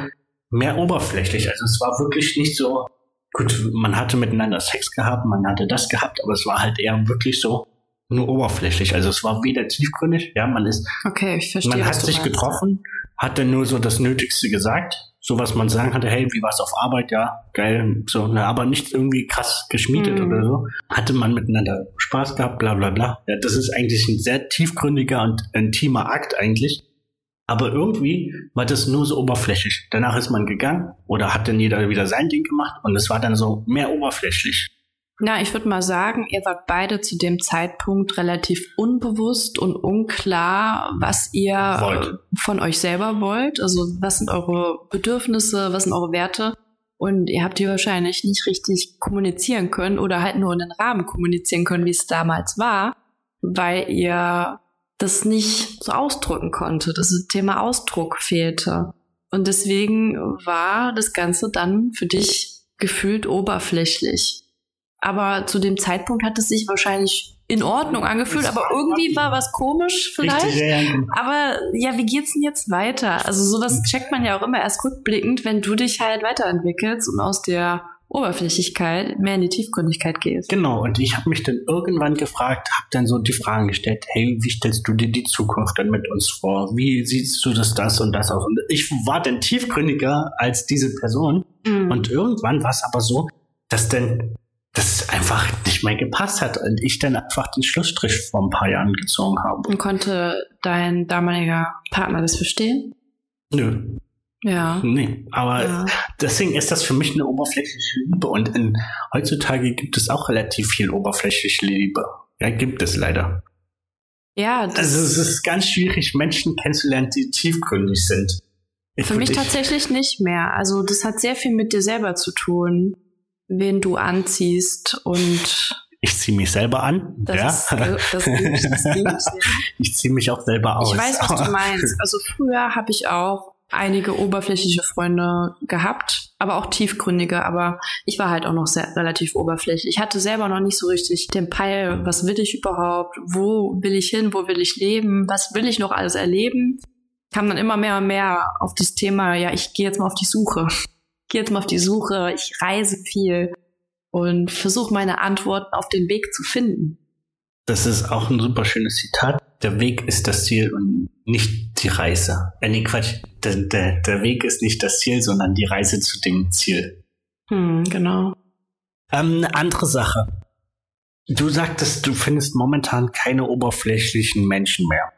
mehr 0.50 0.78
oberflächlich. 0.78 1.50
Also 1.50 1.64
es 1.64 1.80
war 1.80 1.98
wirklich 1.98 2.36
nicht 2.36 2.56
so, 2.56 2.86
gut, 3.32 3.70
man 3.72 3.96
hatte 3.96 4.16
miteinander 4.16 4.60
Sex 4.60 4.90
gehabt, 4.90 5.26
man 5.26 5.46
hatte 5.46 5.66
das 5.66 5.88
gehabt, 5.88 6.20
aber 6.22 6.32
es 6.32 6.46
war 6.46 6.60
halt 6.60 6.78
eher 6.78 7.08
wirklich 7.08 7.40
so 7.40 7.66
nur 8.08 8.28
oberflächlich. 8.28 8.94
Also 8.94 9.08
es 9.08 9.24
war 9.24 9.42
weder 9.42 9.66
tiefgründig, 9.68 10.32
ja, 10.34 10.46
man 10.46 10.66
ist, 10.66 10.86
okay, 11.04 11.36
ich 11.36 11.52
verstehe, 11.52 11.76
man 11.76 11.86
hat 11.86 11.94
sich 12.00 12.22
getroffen, 12.22 12.82
hat 13.16 13.38
dann 13.38 13.50
nur 13.50 13.66
so 13.66 13.78
das 13.78 13.98
Nötigste 13.98 14.50
gesagt, 14.50 14.96
so 15.20 15.38
was 15.38 15.54
man 15.54 15.70
sagen 15.70 15.94
hatte, 15.94 16.08
hey, 16.08 16.26
wie 16.30 16.42
war's 16.42 16.60
auf 16.60 16.70
Arbeit, 16.76 17.10
ja, 17.10 17.44
geil, 17.54 18.04
so, 18.06 18.26
ne, 18.26 18.44
aber 18.44 18.66
nicht 18.66 18.92
irgendwie 18.92 19.26
krass 19.26 19.66
geschmiedet 19.70 20.18
mm. 20.18 20.26
oder 20.26 20.44
so. 20.44 20.66
Hatte 20.90 21.14
man 21.14 21.32
miteinander 21.32 21.86
Spaß 21.96 22.36
gehabt, 22.36 22.58
bla 22.58 22.74
bla 22.74 22.90
bla. 22.90 23.22
Ja, 23.26 23.36
das 23.40 23.56
ist 23.56 23.70
eigentlich 23.70 24.06
ein 24.06 24.18
sehr 24.18 24.50
tiefgründiger 24.50 25.22
und 25.22 25.42
intimer 25.54 26.10
Akt 26.10 26.38
eigentlich. 26.38 26.84
Aber 27.46 27.72
irgendwie 27.72 28.34
war 28.54 28.66
das 28.66 28.86
nur 28.86 29.06
so 29.06 29.18
oberflächlich. 29.18 29.88
Danach 29.90 30.16
ist 30.16 30.30
man 30.30 30.46
gegangen 30.46 30.92
oder 31.06 31.32
hat 31.32 31.48
dann 31.48 31.60
jeder 31.60 31.88
wieder 31.88 32.06
sein 32.06 32.28
Ding 32.28 32.42
gemacht 32.42 32.80
und 32.82 32.96
es 32.96 33.08
war 33.08 33.20
dann 33.20 33.36
so 33.36 33.64
mehr 33.66 33.90
oberflächlich. 33.90 34.70
Na, 35.20 35.40
ich 35.40 35.52
würde 35.52 35.68
mal 35.68 35.82
sagen, 35.82 36.26
ihr 36.30 36.40
wart 36.44 36.66
beide 36.66 37.00
zu 37.00 37.16
dem 37.16 37.40
Zeitpunkt 37.40 38.16
relativ 38.18 38.66
unbewusst 38.76 39.60
und 39.60 39.76
unklar, 39.76 40.92
was 40.98 41.30
ihr 41.32 41.54
wollt. 41.80 42.18
von 42.36 42.58
euch 42.58 42.78
selber 42.78 43.20
wollt. 43.20 43.60
Also 43.60 43.86
was 44.00 44.18
sind 44.18 44.30
eure 44.30 44.88
Bedürfnisse, 44.90 45.72
was 45.72 45.84
sind 45.84 45.92
eure 45.92 46.10
Werte? 46.10 46.54
Und 46.96 47.28
ihr 47.28 47.44
habt 47.44 47.58
die 47.58 47.68
wahrscheinlich 47.68 48.24
nicht 48.24 48.46
richtig 48.46 48.98
kommunizieren 48.98 49.70
können 49.70 49.98
oder 49.98 50.22
halt 50.22 50.36
nur 50.36 50.52
in 50.52 50.60
den 50.60 50.72
Rahmen 50.72 51.06
kommunizieren 51.06 51.64
können, 51.64 51.84
wie 51.84 51.90
es 51.90 52.06
damals 52.06 52.58
war, 52.58 52.96
weil 53.40 53.90
ihr 53.90 54.60
das 54.98 55.24
nicht 55.24 55.84
so 55.84 55.92
ausdrücken 55.92 56.50
konnte. 56.50 56.92
Das 56.94 57.10
Thema 57.28 57.60
Ausdruck 57.60 58.20
fehlte. 58.20 58.94
Und 59.30 59.46
deswegen 59.46 60.16
war 60.44 60.92
das 60.92 61.12
Ganze 61.12 61.50
dann 61.50 61.92
für 61.92 62.06
dich 62.06 62.62
gefühlt 62.78 63.26
oberflächlich. 63.26 64.43
Aber 65.04 65.46
zu 65.46 65.58
dem 65.58 65.76
Zeitpunkt 65.76 66.24
hat 66.24 66.38
es 66.38 66.48
sich 66.48 66.66
wahrscheinlich 66.66 67.36
in 67.46 67.62
Ordnung 67.62 68.04
angefühlt, 68.04 68.46
aber 68.46 68.68
irgendwie 68.70 69.14
war 69.14 69.30
was 69.30 69.52
komisch 69.52 70.12
vielleicht. 70.16 70.46
Richtig, 70.46 70.62
ja, 70.62 70.80
ja. 70.80 70.94
Aber 71.10 71.58
ja, 71.74 71.98
wie 71.98 72.06
geht's 72.06 72.32
denn 72.32 72.42
jetzt 72.42 72.70
weiter? 72.70 73.26
Also 73.26 73.44
sowas 73.44 73.82
checkt 73.82 74.10
man 74.10 74.24
ja 74.24 74.38
auch 74.38 74.42
immer 74.42 74.62
erst 74.62 74.82
rückblickend, 74.82 75.44
wenn 75.44 75.60
du 75.60 75.74
dich 75.74 76.00
halt 76.00 76.22
weiterentwickelst 76.22 77.06
und 77.10 77.20
aus 77.20 77.42
der 77.42 77.82
Oberflächlichkeit 78.08 79.18
mehr 79.18 79.34
in 79.34 79.42
die 79.42 79.50
Tiefgründigkeit 79.50 80.22
gehst. 80.22 80.48
Genau, 80.48 80.82
und 80.82 80.98
ich 80.98 81.18
habe 81.18 81.28
mich 81.28 81.42
dann 81.42 81.60
irgendwann 81.68 82.14
gefragt, 82.14 82.70
habe 82.70 82.86
dann 82.90 83.06
so 83.06 83.18
die 83.18 83.34
Fragen 83.34 83.68
gestellt, 83.68 84.06
hey, 84.08 84.38
wie 84.40 84.50
stellst 84.50 84.88
du 84.88 84.94
dir 84.94 85.12
die 85.12 85.24
Zukunft 85.24 85.78
dann 85.78 85.90
mit 85.90 86.10
uns 86.10 86.30
vor? 86.30 86.74
Wie 86.74 87.04
siehst 87.04 87.44
du 87.44 87.52
das, 87.52 87.74
das 87.74 88.00
und 88.00 88.12
das 88.12 88.30
aus? 88.30 88.42
Und 88.42 88.58
ich 88.70 88.90
war 89.04 89.20
dann 89.20 89.42
tiefgründiger 89.42 90.32
als 90.38 90.64
diese 90.64 90.94
Person. 90.94 91.44
Mhm. 91.66 91.90
Und 91.90 92.08
irgendwann 92.08 92.62
war 92.62 92.70
es 92.70 92.82
aber 92.84 93.02
so, 93.02 93.28
dass 93.68 93.90
dann 93.90 94.34
das 94.74 95.08
einfach 95.08 95.50
nicht 95.64 95.84
mehr 95.84 95.94
gepasst 95.94 96.42
hat 96.42 96.58
und 96.58 96.82
ich 96.82 96.98
dann 96.98 97.14
einfach 97.16 97.46
den 97.52 97.62
Schlussstrich 97.62 98.28
vor 98.30 98.42
ein 98.42 98.50
paar 98.50 98.68
Jahren 98.68 98.92
gezogen 98.92 99.38
habe. 99.42 99.68
Und 99.68 99.78
konnte 99.78 100.46
dein 100.62 101.06
damaliger 101.06 101.72
Partner 101.90 102.20
das 102.20 102.36
verstehen? 102.36 102.94
Nö. 103.52 103.98
Ja. 104.42 104.80
Nee, 104.82 105.24
aber 105.30 105.64
ja. 105.64 105.86
deswegen 106.20 106.54
ist 106.54 106.70
das 106.70 106.82
für 106.82 106.92
mich 106.92 107.14
eine 107.14 107.24
oberflächliche 107.24 108.00
Liebe 108.04 108.26
und 108.26 108.54
in, 108.54 108.76
heutzutage 109.14 109.74
gibt 109.74 109.96
es 109.96 110.10
auch 110.10 110.28
relativ 110.28 110.68
viel 110.68 110.90
oberflächliche 110.90 111.64
Liebe. 111.64 112.04
Ja, 112.40 112.50
gibt 112.50 112.82
es 112.82 112.96
leider. 112.96 113.42
Ja, 114.36 114.62
also 114.62 114.80
es 114.80 115.16
ist 115.16 115.44
ganz 115.44 115.68
schwierig, 115.68 116.14
Menschen 116.14 116.56
kennenzulernen, 116.56 117.08
die 117.14 117.30
tiefgründig 117.30 118.04
sind. 118.04 118.40
Ich 118.96 119.06
für 119.06 119.14
mich 119.14 119.32
tatsächlich 119.32 119.88
nicht 119.88 120.20
mehr. 120.20 120.52
Also 120.54 120.82
das 120.82 121.04
hat 121.04 121.20
sehr 121.20 121.36
viel 121.36 121.54
mit 121.54 121.72
dir 121.72 121.80
selber 121.80 122.16
zu 122.16 122.32
tun 122.32 122.96
wen 123.48 123.80
du 123.80 123.96
anziehst 123.96 125.00
und 125.04 125.74
ich 126.00 126.18
ziehe 126.18 126.36
mich 126.36 126.52
selber 126.52 126.82
an. 126.82 127.14
Das 127.16 127.36
ja. 127.36 127.48
Ist, 127.48 128.12
das 128.12 128.24
gibt, 128.24 128.64
das 128.70 128.84
gibt, 128.84 129.06
ja. 129.06 129.18
Ich 129.78 129.96
ziehe 129.96 130.12
mich 130.12 130.30
auch 130.30 130.42
selber 130.42 130.78
aus. 130.78 130.92
Ich 130.92 130.98
weiß, 130.98 131.18
was 131.20 131.44
du 131.44 131.50
meinst. 131.50 131.96
Also 132.00 132.18
früher 132.36 132.74
habe 132.74 132.90
ich 132.90 133.08
auch 133.08 133.54
einige 133.70 134.18
oberflächliche 134.18 134.82
Freunde 134.82 135.54
gehabt, 135.62 136.34
aber 136.38 136.56
auch 136.56 136.66
tiefgründige, 136.66 137.44
aber 137.44 137.80
ich 138.04 138.18
war 138.18 138.28
halt 138.28 138.44
auch 138.44 138.52
noch 138.52 138.66
sehr 138.66 138.94
relativ 138.96 139.34
oberflächlich. 139.34 139.96
Ich 139.96 139.98
hatte 139.98 140.20
selber 140.20 140.48
noch 140.48 140.60
nicht 140.60 140.78
so 140.78 140.88
richtig 140.88 141.28
den 141.28 141.48
Peil, 141.48 142.04
was 142.04 142.26
will 142.26 142.38
ich 142.38 142.54
überhaupt, 142.54 143.16
wo 143.24 143.78
will 143.80 143.94
ich 143.94 144.10
hin, 144.10 144.34
wo 144.34 144.46
will 144.46 144.60
ich 144.60 144.76
leben, 144.76 145.26
was 145.26 145.54
will 145.54 145.66
ich 145.66 145.78
noch 145.78 145.90
alles 145.90 146.14
erleben. 146.14 146.80
Kam 147.32 147.48
dann 147.48 147.56
immer 147.56 147.78
mehr 147.78 147.96
und 147.96 148.06
mehr 148.06 148.52
auf 148.60 148.74
das 148.74 148.94
Thema, 148.94 149.34
ja, 149.34 149.52
ich 149.52 149.72
gehe 149.72 149.86
jetzt 149.86 149.98
mal 149.98 150.06
auf 150.06 150.14
die 150.14 150.26
Suche 150.26 150.68
gehe 151.28 151.40
jetzt 151.40 151.50
mal 151.50 151.58
auf 151.58 151.66
die 151.66 151.78
Suche, 151.78 152.32
ich 152.34 152.52
reise 152.60 152.96
viel 153.04 153.52
und 154.10 154.50
versuche 154.50 154.92
meine 154.92 155.20
Antworten 155.20 155.72
auf 155.72 155.88
den 155.88 156.08
Weg 156.08 156.32
zu 156.32 156.42
finden. 156.42 156.98
Das 157.66 157.86
ist 157.86 158.10
auch 158.10 158.30
ein 158.30 158.38
super 158.38 158.64
schönes 158.64 158.96
Zitat. 158.96 159.42
Der 159.62 159.80
Weg 159.80 160.06
ist 160.06 160.28
das 160.28 160.44
Ziel 160.44 160.72
und 160.74 161.08
nicht 161.24 161.82
die 161.82 161.88
Reise. 161.88 162.52
Äh, 162.60 162.68
nee, 162.68 162.84
Quatsch. 162.84 163.22
Der, 163.42 163.56
der, 163.56 164.02
der 164.02 164.22
Weg 164.22 164.44
ist 164.44 164.62
nicht 164.62 164.82
das 164.82 164.98
Ziel, 165.00 165.22
sondern 165.22 165.54
die 165.54 165.64
Reise 165.64 166.00
zu 166.00 166.20
dem 166.20 166.50
Ziel. 166.50 167.04
Hm, 167.48 167.84
genau. 167.84 168.34
Ähm, 169.10 169.38
eine 169.38 169.54
andere 169.54 169.86
Sache. 169.86 170.42
Du 171.26 171.48
sagtest, 171.48 172.06
du 172.06 172.12
findest 172.12 172.54
momentan 172.54 173.12
keine 173.12 173.48
oberflächlichen 173.48 174.46
Menschen 174.46 174.86
mehr. 174.86 175.13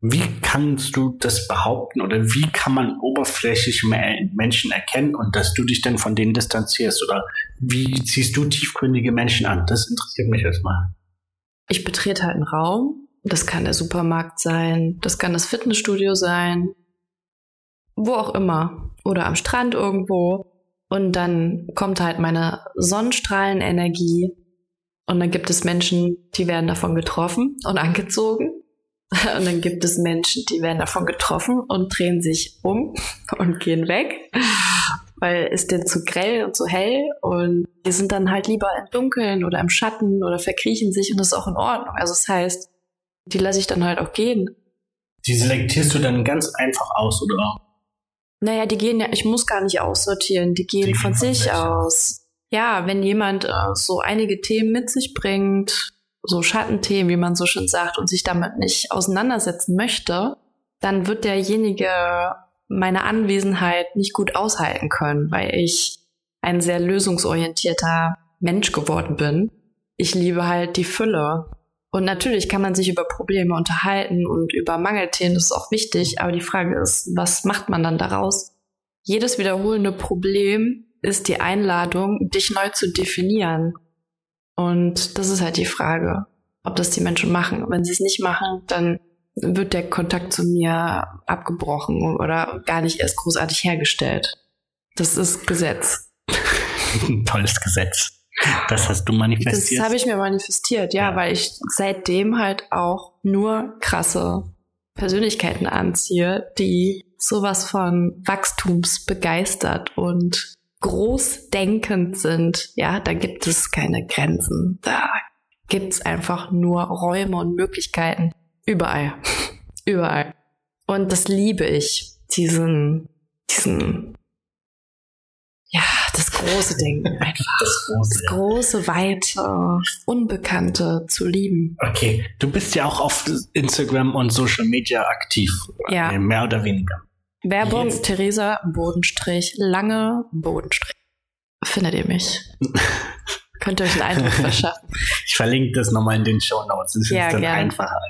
Wie 0.00 0.22
kannst 0.42 0.96
du 0.96 1.16
das 1.18 1.48
behaupten 1.48 2.00
oder 2.00 2.22
wie 2.22 2.48
kann 2.52 2.72
man 2.72 3.00
oberflächliche 3.00 3.86
Menschen 4.32 4.70
erkennen 4.70 5.16
und 5.16 5.34
dass 5.34 5.54
du 5.54 5.64
dich 5.64 5.80
dann 5.80 5.98
von 5.98 6.14
denen 6.14 6.34
distanzierst? 6.34 7.02
Oder 7.02 7.24
wie 7.58 8.04
ziehst 8.04 8.36
du 8.36 8.44
tiefgründige 8.44 9.10
Menschen 9.10 9.46
an? 9.46 9.66
Das 9.66 9.90
interessiert 9.90 10.28
mich 10.28 10.42
erstmal. 10.42 10.94
Ich 11.68 11.82
betrete 11.82 12.22
halt 12.22 12.34
einen 12.34 12.44
Raum. 12.44 13.08
Das 13.24 13.46
kann 13.46 13.64
der 13.64 13.74
Supermarkt 13.74 14.38
sein, 14.38 14.98
das 15.02 15.18
kann 15.18 15.32
das 15.32 15.44
Fitnessstudio 15.44 16.14
sein, 16.14 16.68
wo 17.96 18.12
auch 18.12 18.34
immer. 18.34 18.94
Oder 19.04 19.26
am 19.26 19.34
Strand 19.34 19.74
irgendwo. 19.74 20.52
Und 20.88 21.12
dann 21.12 21.66
kommt 21.74 22.00
halt 22.00 22.20
meine 22.20 22.60
Sonnenstrahlenenergie. 22.76 24.30
Und 25.06 25.18
dann 25.18 25.30
gibt 25.32 25.50
es 25.50 25.64
Menschen, 25.64 26.30
die 26.34 26.46
werden 26.46 26.68
davon 26.68 26.94
getroffen 26.94 27.56
und 27.66 27.78
angezogen. 27.78 28.62
Und 29.36 29.46
dann 29.46 29.60
gibt 29.60 29.84
es 29.84 29.96
Menschen, 29.96 30.44
die 30.50 30.60
werden 30.60 30.78
davon 30.78 31.06
getroffen 31.06 31.60
und 31.60 31.88
drehen 31.88 32.20
sich 32.20 32.58
um 32.62 32.94
und 33.38 33.58
gehen 33.58 33.88
weg, 33.88 34.30
weil 35.16 35.48
es 35.50 35.66
denn 35.66 35.86
zu 35.86 36.04
grell 36.04 36.44
und 36.44 36.54
zu 36.54 36.66
hell 36.66 37.08
und 37.22 37.64
die 37.86 37.92
sind 37.92 38.12
dann 38.12 38.30
halt 38.30 38.48
lieber 38.48 38.68
im 38.78 38.90
Dunkeln 38.90 39.44
oder 39.44 39.60
im 39.60 39.70
Schatten 39.70 40.22
oder 40.22 40.38
verkriechen 40.38 40.92
sich 40.92 41.10
und 41.10 41.18
das 41.18 41.28
ist 41.28 41.32
auch 41.32 41.48
in 41.48 41.56
Ordnung. 41.56 41.94
Also 41.96 42.12
das 42.12 42.28
heißt, 42.28 42.70
die 43.24 43.38
lasse 43.38 43.60
ich 43.60 43.66
dann 43.66 43.82
halt 43.82 43.98
auch 43.98 44.12
gehen. 44.12 44.54
Die 45.26 45.34
selektierst 45.34 45.94
du 45.94 46.00
dann 46.00 46.22
ganz 46.22 46.54
einfach 46.54 46.90
aus, 46.94 47.22
oder? 47.22 47.62
Naja, 48.40 48.66
die 48.66 48.78
gehen 48.78 49.00
ja, 49.00 49.08
ich 49.10 49.24
muss 49.24 49.46
gar 49.46 49.62
nicht 49.62 49.80
aussortieren, 49.80 50.54
die 50.54 50.66
gehen, 50.66 50.86
die 50.86 50.94
von, 50.94 51.14
von 51.14 51.18
sich 51.18 51.50
aus. 51.50 52.26
Ja, 52.50 52.86
wenn 52.86 53.02
jemand 53.02 53.46
äh, 53.46 53.74
so 53.74 54.00
einige 54.00 54.40
Themen 54.40 54.70
mit 54.70 54.90
sich 54.90 55.14
bringt, 55.14 55.92
so 56.22 56.42
Schattenthemen, 56.42 57.08
wie 57.10 57.16
man 57.16 57.34
so 57.36 57.46
schön 57.46 57.68
sagt, 57.68 57.98
und 57.98 58.08
sich 58.08 58.22
damit 58.22 58.58
nicht 58.58 58.92
auseinandersetzen 58.92 59.76
möchte, 59.76 60.36
dann 60.80 61.06
wird 61.06 61.24
derjenige 61.24 61.88
meine 62.68 63.04
Anwesenheit 63.04 63.96
nicht 63.96 64.12
gut 64.12 64.36
aushalten 64.36 64.88
können, 64.88 65.30
weil 65.30 65.54
ich 65.54 65.98
ein 66.40 66.60
sehr 66.60 66.80
lösungsorientierter 66.80 68.16
Mensch 68.40 68.72
geworden 68.72 69.16
bin. 69.16 69.50
Ich 69.96 70.14
liebe 70.14 70.46
halt 70.46 70.76
die 70.76 70.84
Fülle. 70.84 71.50
Und 71.90 72.04
natürlich 72.04 72.48
kann 72.48 72.60
man 72.60 72.74
sich 72.74 72.88
über 72.88 73.04
Probleme 73.04 73.54
unterhalten 73.54 74.26
und 74.26 74.52
über 74.52 74.76
Mangelthemen, 74.76 75.34
das 75.34 75.44
ist 75.44 75.52
auch 75.52 75.70
wichtig, 75.70 76.20
aber 76.20 76.32
die 76.32 76.42
Frage 76.42 76.78
ist, 76.78 77.10
was 77.16 77.44
macht 77.44 77.70
man 77.70 77.82
dann 77.82 77.96
daraus? 77.96 78.52
Jedes 79.02 79.38
wiederholende 79.38 79.92
Problem 79.92 80.84
ist 81.00 81.28
die 81.28 81.40
Einladung, 81.40 82.28
dich 82.30 82.50
neu 82.50 82.68
zu 82.70 82.92
definieren. 82.92 83.72
Und 84.58 85.16
das 85.18 85.28
ist 85.28 85.40
halt 85.40 85.56
die 85.56 85.66
Frage, 85.66 86.26
ob 86.64 86.74
das 86.74 86.90
die 86.90 87.00
Menschen 87.00 87.30
machen. 87.30 87.64
Wenn 87.68 87.84
sie 87.84 87.92
es 87.92 88.00
nicht 88.00 88.20
machen, 88.20 88.62
dann 88.66 88.98
wird 89.36 89.72
der 89.72 89.88
Kontakt 89.88 90.32
zu 90.32 90.42
mir 90.42 91.06
abgebrochen 91.26 92.16
oder 92.16 92.60
gar 92.66 92.80
nicht 92.80 92.98
erst 92.98 93.16
großartig 93.18 93.62
hergestellt. 93.62 94.34
Das 94.96 95.16
ist 95.16 95.46
Gesetz. 95.46 96.10
Tolles 97.24 97.60
Gesetz. 97.60 98.10
Das 98.68 98.88
hast 98.88 99.04
du 99.04 99.12
manifestiert. 99.12 99.78
Das 99.78 99.84
habe 99.86 99.94
ich 99.94 100.06
mir 100.06 100.16
manifestiert, 100.16 100.92
ja, 100.92 101.10
Ja. 101.10 101.16
weil 101.16 101.32
ich 101.32 101.52
seitdem 101.76 102.36
halt 102.38 102.64
auch 102.72 103.12
nur 103.22 103.76
krasse 103.78 104.42
Persönlichkeiten 104.94 105.68
anziehe, 105.68 106.50
die 106.58 107.04
sowas 107.16 107.64
von 107.70 108.20
wachstumsbegeistert 108.26 109.96
und 109.96 110.57
großdenkend 110.80 112.18
sind. 112.18 112.70
Ja, 112.74 113.00
da 113.00 113.14
gibt 113.14 113.46
es 113.46 113.70
keine 113.70 114.06
Grenzen. 114.06 114.78
Da 114.82 115.08
gibt 115.68 115.92
es 115.92 116.00
einfach 116.00 116.50
nur 116.50 116.82
Räume 116.82 117.36
und 117.36 117.54
Möglichkeiten. 117.54 118.32
Überall. 118.66 119.14
Überall. 119.84 120.34
Und 120.86 121.12
das 121.12 121.28
liebe 121.28 121.64
ich. 121.64 122.12
Diesen, 122.36 123.08
diesen, 123.50 124.14
ja, 125.70 125.82
das 126.14 126.30
große 126.30 126.76
Denken 126.76 127.06
einfach. 127.20 127.58
Das 127.60 127.86
große. 127.86 128.10
Das 128.10 128.24
große, 128.26 128.86
weite, 128.86 129.80
Unbekannte 130.06 131.06
zu 131.08 131.26
lieben. 131.26 131.76
Okay, 131.80 132.26
du 132.38 132.50
bist 132.50 132.74
ja 132.74 132.84
auch 132.84 133.00
auf 133.00 133.24
Instagram 133.54 134.14
und 134.14 134.30
Social 134.30 134.66
Media 134.66 135.02
aktiv. 135.02 135.50
Ja. 135.88 136.10
Äh, 136.12 136.18
Mehr 136.18 136.44
oder 136.44 136.64
weniger. 136.64 137.02
Werbung, 137.44 137.84
Jetzt- 137.86 138.04
Theresa, 138.04 138.60
Bodenstrich, 138.72 139.54
lange 139.58 140.24
Bodenstrich. 140.32 140.92
Findet 141.64 141.94
ihr 141.94 142.06
mich? 142.06 142.40
Könnt 143.60 143.80
ihr 143.80 143.86
euch 143.86 143.92
einen 144.02 144.18
Eindruck 144.18 144.32
verschaffen. 144.32 144.88
Ich 145.26 145.36
verlinke 145.36 145.72
das 145.78 145.90
nochmal 145.90 146.16
in 146.16 146.24
den 146.24 146.40
Show 146.40 146.64
Notes. 146.68 146.92
Das 146.94 147.10
Ja, 147.10 147.26
ist 147.26 147.32
dann 147.34 147.40
gerne. 147.42 147.56
einfacher. 147.58 148.00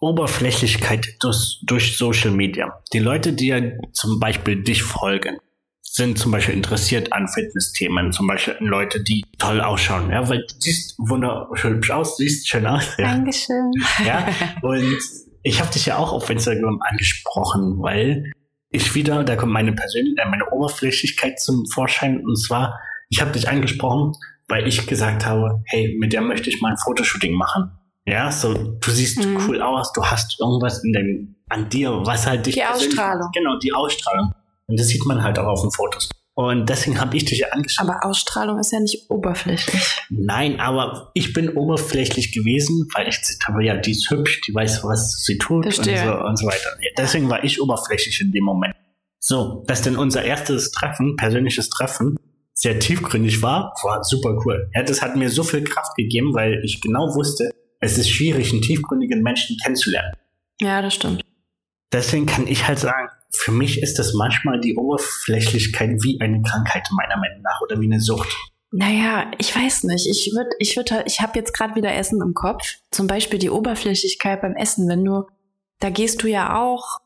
Oberflächlichkeit 0.00 1.06
durch, 1.20 1.60
durch 1.66 1.96
Social 1.96 2.30
Media. 2.30 2.80
Die 2.92 2.98
Leute, 3.00 3.32
die 3.32 3.48
ja 3.48 3.60
zum 3.92 4.20
Beispiel 4.20 4.62
dich 4.62 4.82
folgen, 4.82 5.38
sind 5.82 6.18
zum 6.18 6.30
Beispiel 6.32 6.54
interessiert 6.54 7.12
an 7.12 7.26
Fitnessthemen, 7.28 8.12
zum 8.12 8.26
Beispiel 8.26 8.56
an 8.58 8.66
Leute, 8.66 9.02
die 9.02 9.24
toll 9.38 9.60
ausschauen. 9.60 10.10
Ja, 10.10 10.28
weil 10.28 10.38
du 10.46 10.54
siehst 10.58 10.94
wunderschön 10.98 11.82
aus, 11.90 12.16
siehst 12.16 12.48
schön 12.48 12.66
aus. 12.66 12.84
Ja. 12.98 13.04
Dankeschön. 13.14 13.72
Ja, 14.06 14.28
und 14.62 14.98
ich 15.42 15.60
habe 15.60 15.70
dich 15.72 15.86
ja 15.86 15.96
auch 15.98 16.12
auf 16.12 16.30
Instagram 16.30 16.80
angesprochen, 16.82 17.78
weil 17.80 18.30
ich 18.70 18.94
wieder, 18.94 19.24
da 19.24 19.36
kommt 19.36 19.52
meine 19.52 19.72
Persönlichkeit, 19.72 20.26
äh, 20.26 20.30
meine 20.30 20.48
Oberflächlichkeit 20.50 21.40
zum 21.40 21.64
Vorschein. 21.66 22.20
Und 22.24 22.36
zwar, 22.36 22.78
ich 23.08 23.20
habe 23.20 23.32
dich 23.32 23.48
angesprochen, 23.48 24.12
weil 24.48 24.66
ich 24.66 24.86
gesagt 24.86 25.24
habe, 25.26 25.62
hey, 25.66 25.96
mit 25.98 26.12
der 26.12 26.20
möchte 26.22 26.50
ich 26.50 26.60
mal 26.60 26.70
ein 26.72 26.78
Fotoshooting 26.78 27.32
machen. 27.34 27.70
Ja, 28.06 28.30
so, 28.32 28.54
du 28.54 28.90
siehst 28.90 29.18
Mhm. 29.24 29.38
cool 29.46 29.60
aus, 29.62 29.92
du 29.92 30.02
hast 30.04 30.40
irgendwas 30.40 30.82
in 30.82 30.92
dem, 30.92 31.34
an 31.50 31.68
dir, 31.68 31.90
was 32.04 32.26
halt 32.26 32.46
dich 32.46 32.54
Die 32.54 32.64
Ausstrahlung. 32.64 33.28
Genau, 33.34 33.58
die 33.58 33.72
Ausstrahlung. 33.72 34.32
Und 34.66 34.78
das 34.80 34.88
sieht 34.88 35.04
man 35.06 35.22
halt 35.22 35.38
auch 35.38 35.46
auf 35.46 35.60
den 35.62 35.70
Fotos. 35.70 36.08
Und 36.40 36.68
deswegen 36.68 37.00
habe 37.00 37.16
ich 37.16 37.24
dich 37.24 37.40
ja 37.40 37.48
angeschaut. 37.48 37.88
Aber 37.88 38.04
Ausstrahlung 38.06 38.60
ist 38.60 38.70
ja 38.70 38.78
nicht 38.78 39.10
oberflächlich. 39.10 39.82
Nein, 40.08 40.60
aber 40.60 41.10
ich 41.14 41.32
bin 41.32 41.48
oberflächlich 41.48 42.30
gewesen, 42.30 42.86
weil 42.94 43.08
ich 43.08 43.18
habe, 43.44 43.64
ja, 43.64 43.76
die 43.76 43.90
ist 43.90 44.08
hübsch, 44.08 44.42
die 44.42 44.54
weiß, 44.54 44.84
was 44.84 45.24
sie 45.24 45.36
tut 45.36 45.66
und 45.66 45.72
so, 45.72 45.80
und 45.82 46.38
so 46.38 46.46
weiter. 46.46 46.76
Ja, 46.80 46.90
deswegen 46.96 47.28
war 47.28 47.42
ich 47.42 47.60
oberflächlich 47.60 48.20
in 48.20 48.30
dem 48.30 48.44
Moment. 48.44 48.72
So, 49.18 49.64
dass 49.66 49.82
denn 49.82 49.96
unser 49.96 50.22
erstes 50.22 50.70
Treffen, 50.70 51.16
persönliches 51.16 51.70
Treffen, 51.70 52.14
sehr 52.54 52.78
tiefgründig 52.78 53.42
war, 53.42 53.74
war 53.82 54.04
super 54.04 54.38
cool. 54.46 54.70
Ja, 54.76 54.84
das 54.84 55.02
hat 55.02 55.16
mir 55.16 55.30
so 55.30 55.42
viel 55.42 55.64
Kraft 55.64 55.96
gegeben, 55.96 56.34
weil 56.34 56.62
ich 56.62 56.80
genau 56.80 57.16
wusste, 57.16 57.50
es 57.80 57.98
ist 57.98 58.10
schwierig, 58.10 58.52
einen 58.52 58.62
tiefgründigen 58.62 59.22
Menschen 59.22 59.56
kennenzulernen. 59.60 60.12
Ja, 60.60 60.82
das 60.82 60.94
stimmt. 60.94 61.20
Deswegen 61.92 62.26
kann 62.26 62.46
ich 62.46 62.68
halt 62.68 62.78
sagen, 62.78 63.08
für 63.30 63.52
mich 63.52 63.82
ist 63.82 63.98
das 63.98 64.14
manchmal 64.14 64.60
die 64.60 64.76
Oberflächlichkeit 64.76 66.02
wie 66.02 66.20
eine 66.20 66.42
Krankheit 66.42 66.88
meiner 66.92 67.18
Meinung 67.18 67.42
nach 67.42 67.60
oder 67.62 67.80
wie 67.80 67.86
eine 67.86 68.00
Sucht. 68.00 68.28
Naja, 68.70 69.30
ich 69.38 69.54
weiß 69.54 69.84
nicht. 69.84 70.06
Ich 70.06 70.32
würde, 70.34 70.50
ich 70.58 70.76
würde, 70.76 71.04
ich 71.06 71.20
habe 71.20 71.38
jetzt 71.38 71.54
gerade 71.54 71.74
wieder 71.74 71.94
Essen 71.94 72.20
im 72.22 72.34
Kopf. 72.34 72.76
Zum 72.90 73.06
Beispiel 73.06 73.38
die 73.38 73.50
Oberflächlichkeit 73.50 74.42
beim 74.42 74.54
Essen, 74.54 74.88
wenn 74.88 75.04
du, 75.04 75.26
da 75.80 75.90
gehst 75.90 76.22
du 76.22 76.28
ja 76.28 76.58
auch 76.58 77.00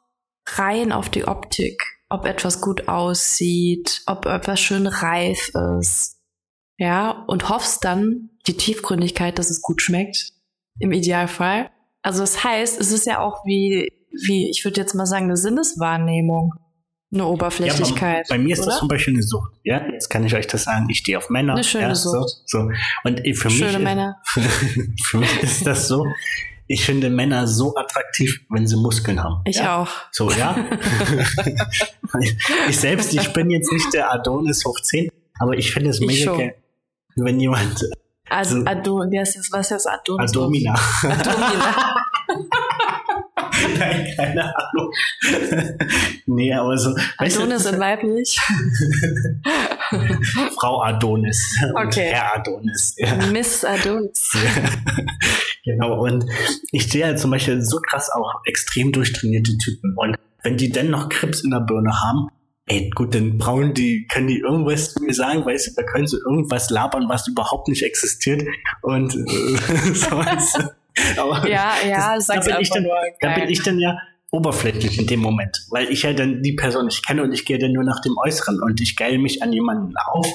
rein 0.46 0.90
auf 0.90 1.08
die 1.08 1.26
Optik, 1.26 1.80
ob 2.08 2.26
etwas 2.26 2.60
gut 2.60 2.88
aussieht, 2.88 4.02
ob 4.06 4.26
etwas 4.26 4.60
schön 4.60 4.86
reif 4.86 5.52
ist, 5.78 6.18
ja, 6.78 7.24
und 7.28 7.48
hoffst 7.48 7.84
dann 7.84 8.30
die 8.46 8.56
Tiefgründigkeit, 8.56 9.38
dass 9.38 9.50
es 9.50 9.62
gut 9.62 9.80
schmeckt, 9.82 10.32
im 10.80 10.90
Idealfall. 10.90 11.70
Also 12.02 12.20
das 12.20 12.42
heißt, 12.42 12.80
es 12.80 12.90
ist 12.90 13.06
ja 13.06 13.20
auch 13.20 13.44
wie, 13.44 13.88
wie, 14.26 14.50
ich 14.50 14.64
würde 14.64 14.80
jetzt 14.80 14.94
mal 14.94 15.06
sagen, 15.06 15.24
eine 15.24 15.36
Sinneswahrnehmung, 15.36 16.54
eine 17.12 17.26
Oberflächlichkeit. 17.26 18.28
Ja, 18.28 18.34
bei, 18.34 18.36
bei 18.36 18.38
mir 18.38 18.54
ist 18.54 18.60
oder? 18.60 18.70
das 18.70 18.78
zum 18.78 18.88
Beispiel 18.88 19.14
eine 19.14 19.22
Sucht. 19.22 19.52
Ja, 19.64 19.86
jetzt 19.92 20.08
kann 20.08 20.24
ich 20.24 20.34
euch 20.34 20.46
das 20.46 20.64
sagen. 20.64 20.88
Ich 20.88 20.98
stehe 20.98 21.18
auf 21.18 21.28
Männer. 21.28 21.54
Eine 21.54 21.64
schöne 21.64 21.88
ja, 21.88 21.94
Sucht. 21.94 22.42
So, 22.46 22.60
so. 22.60 22.70
Und 23.04 23.24
äh, 23.24 23.34
für 23.34 23.50
Schöne 23.50 23.72
mich, 23.72 23.82
Männer. 23.82 24.16
Für 25.04 25.18
mich 25.18 25.42
ist 25.42 25.66
das 25.66 25.88
so. 25.88 26.06
Ich 26.68 26.86
finde 26.86 27.10
Männer 27.10 27.46
so 27.46 27.76
attraktiv, 27.76 28.40
wenn 28.48 28.66
sie 28.66 28.76
Muskeln 28.76 29.22
haben. 29.22 29.42
Ich 29.44 29.56
ja? 29.56 29.82
auch. 29.82 29.90
So, 30.10 30.30
ja. 30.30 30.56
ich 32.68 32.80
selbst, 32.80 33.12
ich 33.12 33.30
bin 33.34 33.50
jetzt 33.50 33.70
nicht 33.70 33.92
der 33.92 34.10
Adonis 34.10 34.64
hoch 34.64 34.80
10, 34.80 35.10
aber 35.38 35.58
ich 35.58 35.70
finde 35.70 35.90
es 35.90 36.00
Ich 36.00 36.06
mega 36.06 36.34
geil, 36.34 36.54
wenn 37.16 37.38
jemand 37.40 37.78
Also, 38.30 38.60
So- 38.60 38.66
Ado, 38.66 39.04
wie 39.10 39.18
heißt 39.18 39.36
das, 39.36 39.52
was 39.52 39.70
ist 39.70 39.72
das 39.72 39.86
Adonis? 39.86 40.30
Adomina. 40.30 40.74
Adomina. 41.02 42.06
Nein, 43.78 44.06
keine 44.16 44.54
Ahnung. 44.56 44.92
nee, 46.26 46.52
aber 46.52 46.76
so. 46.76 46.94
Adonis 47.18 47.66
in 47.66 47.78
weiblich. 47.78 48.38
Frau 50.58 50.82
Adonis. 50.82 51.56
Okay. 51.74 52.10
Herr 52.12 52.36
Adonis. 52.36 52.94
Ja. 52.98 53.14
Miss 53.26 53.64
Adonis. 53.64 54.30
genau, 55.64 56.02
und 56.04 56.24
ich 56.70 56.88
sehe 56.88 57.04
halt 57.04 57.18
zum 57.18 57.30
Beispiel 57.30 57.62
so 57.62 57.78
krass 57.80 58.10
auch 58.10 58.40
extrem 58.44 58.92
durchtrainierte 58.92 59.56
Typen. 59.58 59.94
Und 59.96 60.16
wenn 60.42 60.56
die 60.56 60.70
dann 60.70 60.90
noch 60.90 61.08
Krebs 61.08 61.42
in 61.42 61.50
der 61.50 61.60
Birne 61.60 62.00
haben, 62.02 62.28
ey, 62.66 62.90
gut, 62.94 63.14
dann 63.14 63.38
brauchen 63.38 63.74
die, 63.74 64.06
können 64.06 64.28
die 64.28 64.38
irgendwas 64.38 64.94
zu 64.94 65.02
mir 65.02 65.14
sagen, 65.14 65.44
weißt 65.44 65.68
du, 65.68 65.72
da 65.76 65.82
können 65.82 66.06
sie 66.06 66.18
irgendwas 66.18 66.70
labern, 66.70 67.08
was 67.08 67.28
überhaupt 67.28 67.68
nicht 67.68 67.82
existiert. 67.82 68.42
Und 68.82 69.14
äh, 69.14 69.94
so 69.94 70.10
weißt 70.16 70.58
du. 70.58 70.81
Aber 71.16 71.48
Ja, 71.48 71.74
ja, 71.86 72.14
das, 72.14 72.26
sag's 72.26 72.46
da 72.46 72.54
bin 72.54 72.62
ich 72.62 72.70
dann, 72.70 72.86
da 73.20 73.34
bin 73.34 73.48
ich 73.48 73.62
dann 73.62 73.78
ja 73.78 73.98
oberflächlich 74.30 74.98
in 74.98 75.06
dem 75.06 75.20
Moment, 75.20 75.66
weil 75.70 75.90
ich 75.90 76.02
ja 76.02 76.12
dann 76.14 76.42
die 76.42 76.54
Person 76.54 76.86
nicht 76.86 77.06
kenne 77.06 77.22
und 77.22 77.32
ich 77.32 77.44
gehe 77.44 77.58
dann 77.58 77.72
nur 77.72 77.84
nach 77.84 78.00
dem 78.00 78.16
Äußeren 78.16 78.62
und 78.62 78.80
ich 78.80 78.96
geil 78.96 79.18
mich 79.18 79.42
an 79.42 79.52
jemanden 79.52 79.94
auf, 80.06 80.26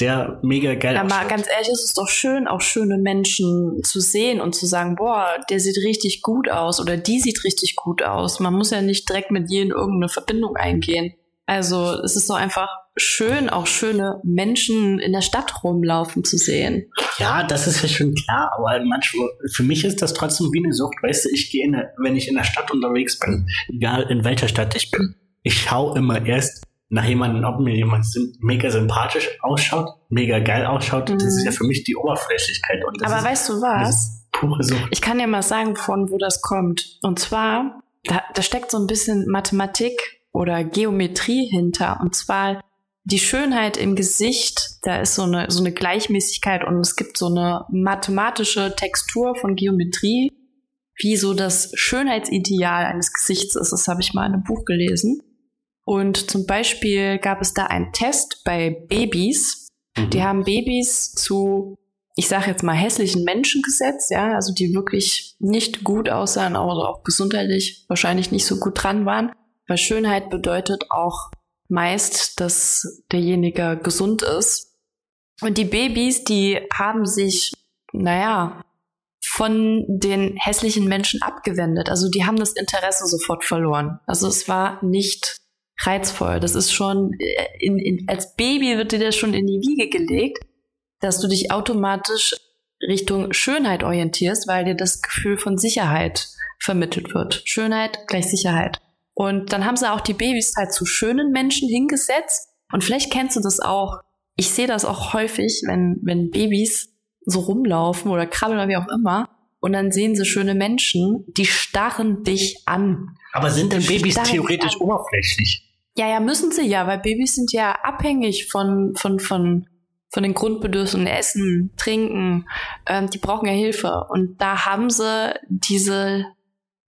der 0.00 0.38
mega 0.42 0.74
geil 0.74 0.94
mal 0.94 1.04
ausschaut. 1.06 1.28
ganz 1.28 1.48
ehrlich, 1.48 1.68
es 1.68 1.84
ist 1.84 1.98
doch 1.98 2.08
schön, 2.08 2.46
auch 2.46 2.60
schöne 2.60 2.98
Menschen 2.98 3.82
zu 3.82 4.00
sehen 4.00 4.40
und 4.40 4.54
zu 4.54 4.66
sagen, 4.66 4.96
boah, 4.96 5.26
der 5.50 5.60
sieht 5.60 5.78
richtig 5.78 6.22
gut 6.22 6.50
aus 6.50 6.78
oder 6.78 6.96
die 6.96 7.18
sieht 7.18 7.42
richtig 7.42 7.74
gut 7.74 8.02
aus. 8.02 8.38
Man 8.38 8.54
muss 8.54 8.70
ja 8.70 8.82
nicht 8.82 9.08
direkt 9.08 9.30
mit 9.30 9.50
jedem 9.50 9.72
irgendeine 9.72 10.08
Verbindung 10.08 10.56
eingehen. 10.56 11.14
Also 11.46 12.00
es 12.02 12.14
ist 12.14 12.28
doch 12.28 12.36
einfach 12.36 12.68
schön, 12.98 13.48
auch 13.48 13.66
schöne 13.66 14.20
Menschen 14.24 14.98
in 14.98 15.12
der 15.12 15.20
Stadt 15.22 15.62
rumlaufen 15.64 16.24
zu 16.24 16.36
sehen. 16.36 16.90
Ja, 17.18 17.42
das 17.44 17.66
ist 17.66 17.82
ja 17.82 17.88
schon 17.88 18.14
klar, 18.14 18.52
aber 18.56 18.82
manchmal, 18.84 19.28
für 19.52 19.62
mich 19.62 19.84
ist 19.84 20.02
das 20.02 20.14
trotzdem 20.14 20.48
wie 20.52 20.64
eine 20.64 20.72
Sucht. 20.74 20.96
Weißt 21.02 21.24
du, 21.24 21.30
ich 21.32 21.50
gehe, 21.50 21.64
in 21.64 21.76
wenn 21.98 22.16
ich 22.16 22.28
in 22.28 22.34
der 22.36 22.44
Stadt 22.44 22.70
unterwegs 22.70 23.18
bin, 23.18 23.46
egal 23.68 24.02
in 24.10 24.24
welcher 24.24 24.48
Stadt 24.48 24.74
ich 24.76 24.90
bin, 24.90 25.14
ich 25.42 25.54
schaue 25.62 25.98
immer 25.98 26.24
erst 26.24 26.64
nach 26.90 27.04
jemandem, 27.04 27.44
ob 27.44 27.60
mir 27.60 27.74
jemand 27.74 28.06
mega 28.40 28.70
sympathisch 28.70 29.28
ausschaut, 29.42 29.88
mega 30.08 30.38
geil 30.38 30.64
ausschaut. 30.64 31.10
Das 31.10 31.22
ist 31.22 31.40
Mhm. 31.40 31.44
ja 31.44 31.50
für 31.52 31.64
mich 31.66 31.84
die 31.84 31.96
Oberflächlichkeit. 31.96 32.82
Aber 33.02 33.24
weißt 33.24 33.48
du 33.50 33.52
was? 33.60 34.14
pure 34.32 34.62
Sucht. 34.62 34.88
Ich 34.90 35.00
kann 35.00 35.18
ja 35.20 35.26
mal 35.26 35.42
sagen, 35.42 35.74
von 35.76 36.10
wo 36.10 36.18
das 36.18 36.40
kommt. 36.42 36.98
Und 37.02 37.18
zwar, 37.18 37.80
da, 38.04 38.22
da 38.34 38.42
steckt 38.42 38.70
so 38.70 38.78
ein 38.78 38.86
bisschen 38.86 39.26
Mathematik 39.28 40.20
oder 40.32 40.64
Geometrie 40.64 41.46
hinter. 41.50 41.98
Und 42.00 42.14
zwar 42.14 42.60
die 43.10 43.18
Schönheit 43.18 43.78
im 43.78 43.96
Gesicht, 43.96 44.80
da 44.82 45.00
ist 45.00 45.14
so 45.14 45.22
eine, 45.22 45.50
so 45.50 45.60
eine 45.60 45.72
Gleichmäßigkeit 45.72 46.62
und 46.62 46.80
es 46.80 46.94
gibt 46.94 47.16
so 47.16 47.26
eine 47.26 47.64
mathematische 47.70 48.74
Textur 48.76 49.34
von 49.34 49.56
Geometrie, 49.56 50.30
wie 51.00 51.16
so 51.16 51.32
das 51.32 51.70
Schönheitsideal 51.74 52.84
eines 52.84 53.14
Gesichts 53.14 53.56
ist. 53.56 53.72
Das 53.72 53.88
habe 53.88 54.02
ich 54.02 54.12
mal 54.12 54.26
in 54.26 54.34
einem 54.34 54.44
Buch 54.44 54.66
gelesen. 54.66 55.22
Und 55.84 56.30
zum 56.30 56.44
Beispiel 56.44 57.18
gab 57.18 57.40
es 57.40 57.54
da 57.54 57.66
einen 57.66 57.92
Test 57.92 58.42
bei 58.44 58.84
Babys. 58.88 59.68
Die 60.12 60.22
haben 60.22 60.44
Babys 60.44 61.12
zu, 61.12 61.76
ich 62.14 62.28
sage 62.28 62.50
jetzt 62.50 62.62
mal, 62.62 62.74
hässlichen 62.74 63.24
Menschen 63.24 63.62
gesetzt, 63.62 64.10
ja, 64.10 64.34
also 64.34 64.52
die 64.52 64.74
wirklich 64.74 65.34
nicht 65.38 65.82
gut 65.82 66.10
aussahen, 66.10 66.56
aber 66.56 66.90
auch 66.90 67.04
gesundheitlich 67.04 67.86
wahrscheinlich 67.88 68.32
nicht 68.32 68.44
so 68.44 68.58
gut 68.58 68.82
dran 68.82 69.06
waren. 69.06 69.32
Weil 69.66 69.78
Schönheit 69.78 70.28
bedeutet 70.28 70.90
auch 70.90 71.30
meist, 71.68 72.40
dass 72.40 73.04
derjenige 73.12 73.78
gesund 73.82 74.22
ist. 74.22 74.76
Und 75.40 75.58
die 75.58 75.64
Babys, 75.64 76.24
die 76.24 76.60
haben 76.72 77.06
sich, 77.06 77.52
naja, 77.92 78.62
von 79.24 79.84
den 79.88 80.36
hässlichen 80.36 80.88
Menschen 80.88 81.22
abgewendet. 81.22 81.88
Also 81.90 82.08
die 82.10 82.24
haben 82.24 82.36
das 82.36 82.52
Interesse 82.52 83.06
sofort 83.06 83.44
verloren. 83.44 84.00
Also 84.06 84.26
es 84.26 84.48
war 84.48 84.84
nicht 84.84 85.36
reizvoll. 85.82 86.40
Das 86.40 86.54
ist 86.54 86.72
schon, 86.72 87.12
äh, 87.20 87.46
in, 87.60 87.78
in, 87.78 88.08
als 88.08 88.34
Baby 88.34 88.76
wird 88.76 88.92
dir 88.92 88.98
das 88.98 89.16
schon 89.16 89.34
in 89.34 89.46
die 89.46 89.60
Wiege 89.60 89.88
gelegt. 89.88 90.44
dass 91.00 91.20
du 91.20 91.28
dich 91.28 91.52
automatisch 91.52 92.34
Richtung 92.82 93.32
Schönheit 93.32 93.84
orientierst, 93.84 94.48
weil 94.48 94.64
dir 94.64 94.74
das 94.74 95.02
Gefühl 95.02 95.38
von 95.38 95.58
Sicherheit 95.58 96.28
vermittelt 96.60 97.14
wird. 97.14 97.42
Schönheit 97.44 98.06
gleich 98.08 98.28
Sicherheit. 98.28 98.80
Und 99.18 99.52
dann 99.52 99.64
haben 99.64 99.76
sie 99.76 99.90
auch 99.90 100.00
die 100.00 100.14
Babys 100.14 100.54
halt 100.56 100.72
zu 100.72 100.86
schönen 100.86 101.32
Menschen 101.32 101.68
hingesetzt. 101.68 102.50
Und 102.72 102.84
vielleicht 102.84 103.12
kennst 103.12 103.34
du 103.34 103.40
das 103.40 103.58
auch. 103.58 103.98
Ich 104.36 104.50
sehe 104.50 104.68
das 104.68 104.84
auch 104.84 105.12
häufig, 105.12 105.62
wenn, 105.66 105.98
wenn 106.04 106.30
Babys 106.30 106.94
so 107.26 107.40
rumlaufen 107.40 108.12
oder 108.12 108.26
krabbeln 108.26 108.60
oder 108.60 108.68
wie 108.68 108.76
auch 108.76 108.86
immer. 108.86 109.28
Und 109.58 109.72
dann 109.72 109.90
sehen 109.90 110.14
sie 110.14 110.24
schöne 110.24 110.54
Menschen, 110.54 111.24
die 111.36 111.46
starren 111.46 112.22
dich 112.22 112.62
an. 112.66 113.16
Aber 113.32 113.50
sind 113.50 113.72
denn 113.72 113.84
Babys 113.84 114.14
theoretisch 114.14 114.76
an. 114.76 114.82
oberflächlich? 114.82 115.68
Ja, 115.96 116.08
ja, 116.08 116.20
müssen 116.20 116.52
sie 116.52 116.68
ja, 116.68 116.86
weil 116.86 117.00
Babys 117.00 117.34
sind 117.34 117.52
ja 117.52 117.72
abhängig 117.72 118.48
von, 118.52 118.94
von, 118.94 119.18
von, 119.18 119.66
von 120.10 120.22
den 120.22 120.34
Grundbedürfnissen, 120.34 121.08
Essen, 121.08 121.72
Trinken. 121.76 122.46
Ähm, 122.86 123.10
die 123.10 123.18
brauchen 123.18 123.48
ja 123.48 123.52
Hilfe. 123.52 124.06
Und 124.10 124.40
da 124.40 124.64
haben 124.64 124.90
sie 124.90 125.34
diese, 125.48 126.24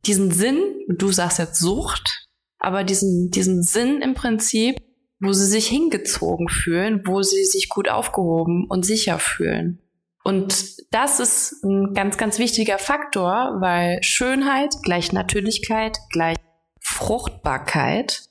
diesen 0.06 0.30
Sinn, 0.30 0.62
du 0.88 1.12
sagst 1.12 1.38
jetzt 1.38 1.60
Sucht, 1.60 2.28
aber 2.58 2.84
diesen, 2.84 3.30
diesen 3.30 3.62
Sinn 3.62 4.02
im 4.02 4.14
Prinzip, 4.14 4.76
wo 5.20 5.32
sie 5.32 5.46
sich 5.46 5.66
hingezogen 5.68 6.48
fühlen, 6.48 7.02
wo 7.06 7.22
sie 7.22 7.44
sich 7.44 7.68
gut 7.68 7.88
aufgehoben 7.88 8.66
und 8.68 8.84
sicher 8.84 9.18
fühlen. 9.18 9.80
Und 10.24 10.76
das 10.92 11.20
ist 11.20 11.62
ein 11.64 11.94
ganz, 11.94 12.18
ganz 12.18 12.38
wichtiger 12.38 12.78
Faktor, 12.78 13.56
weil 13.60 14.02
Schönheit 14.02 14.74
gleich 14.82 15.12
Natürlichkeit 15.12 15.98
gleich 16.10 16.36
Fruchtbarkeit. 16.80 18.22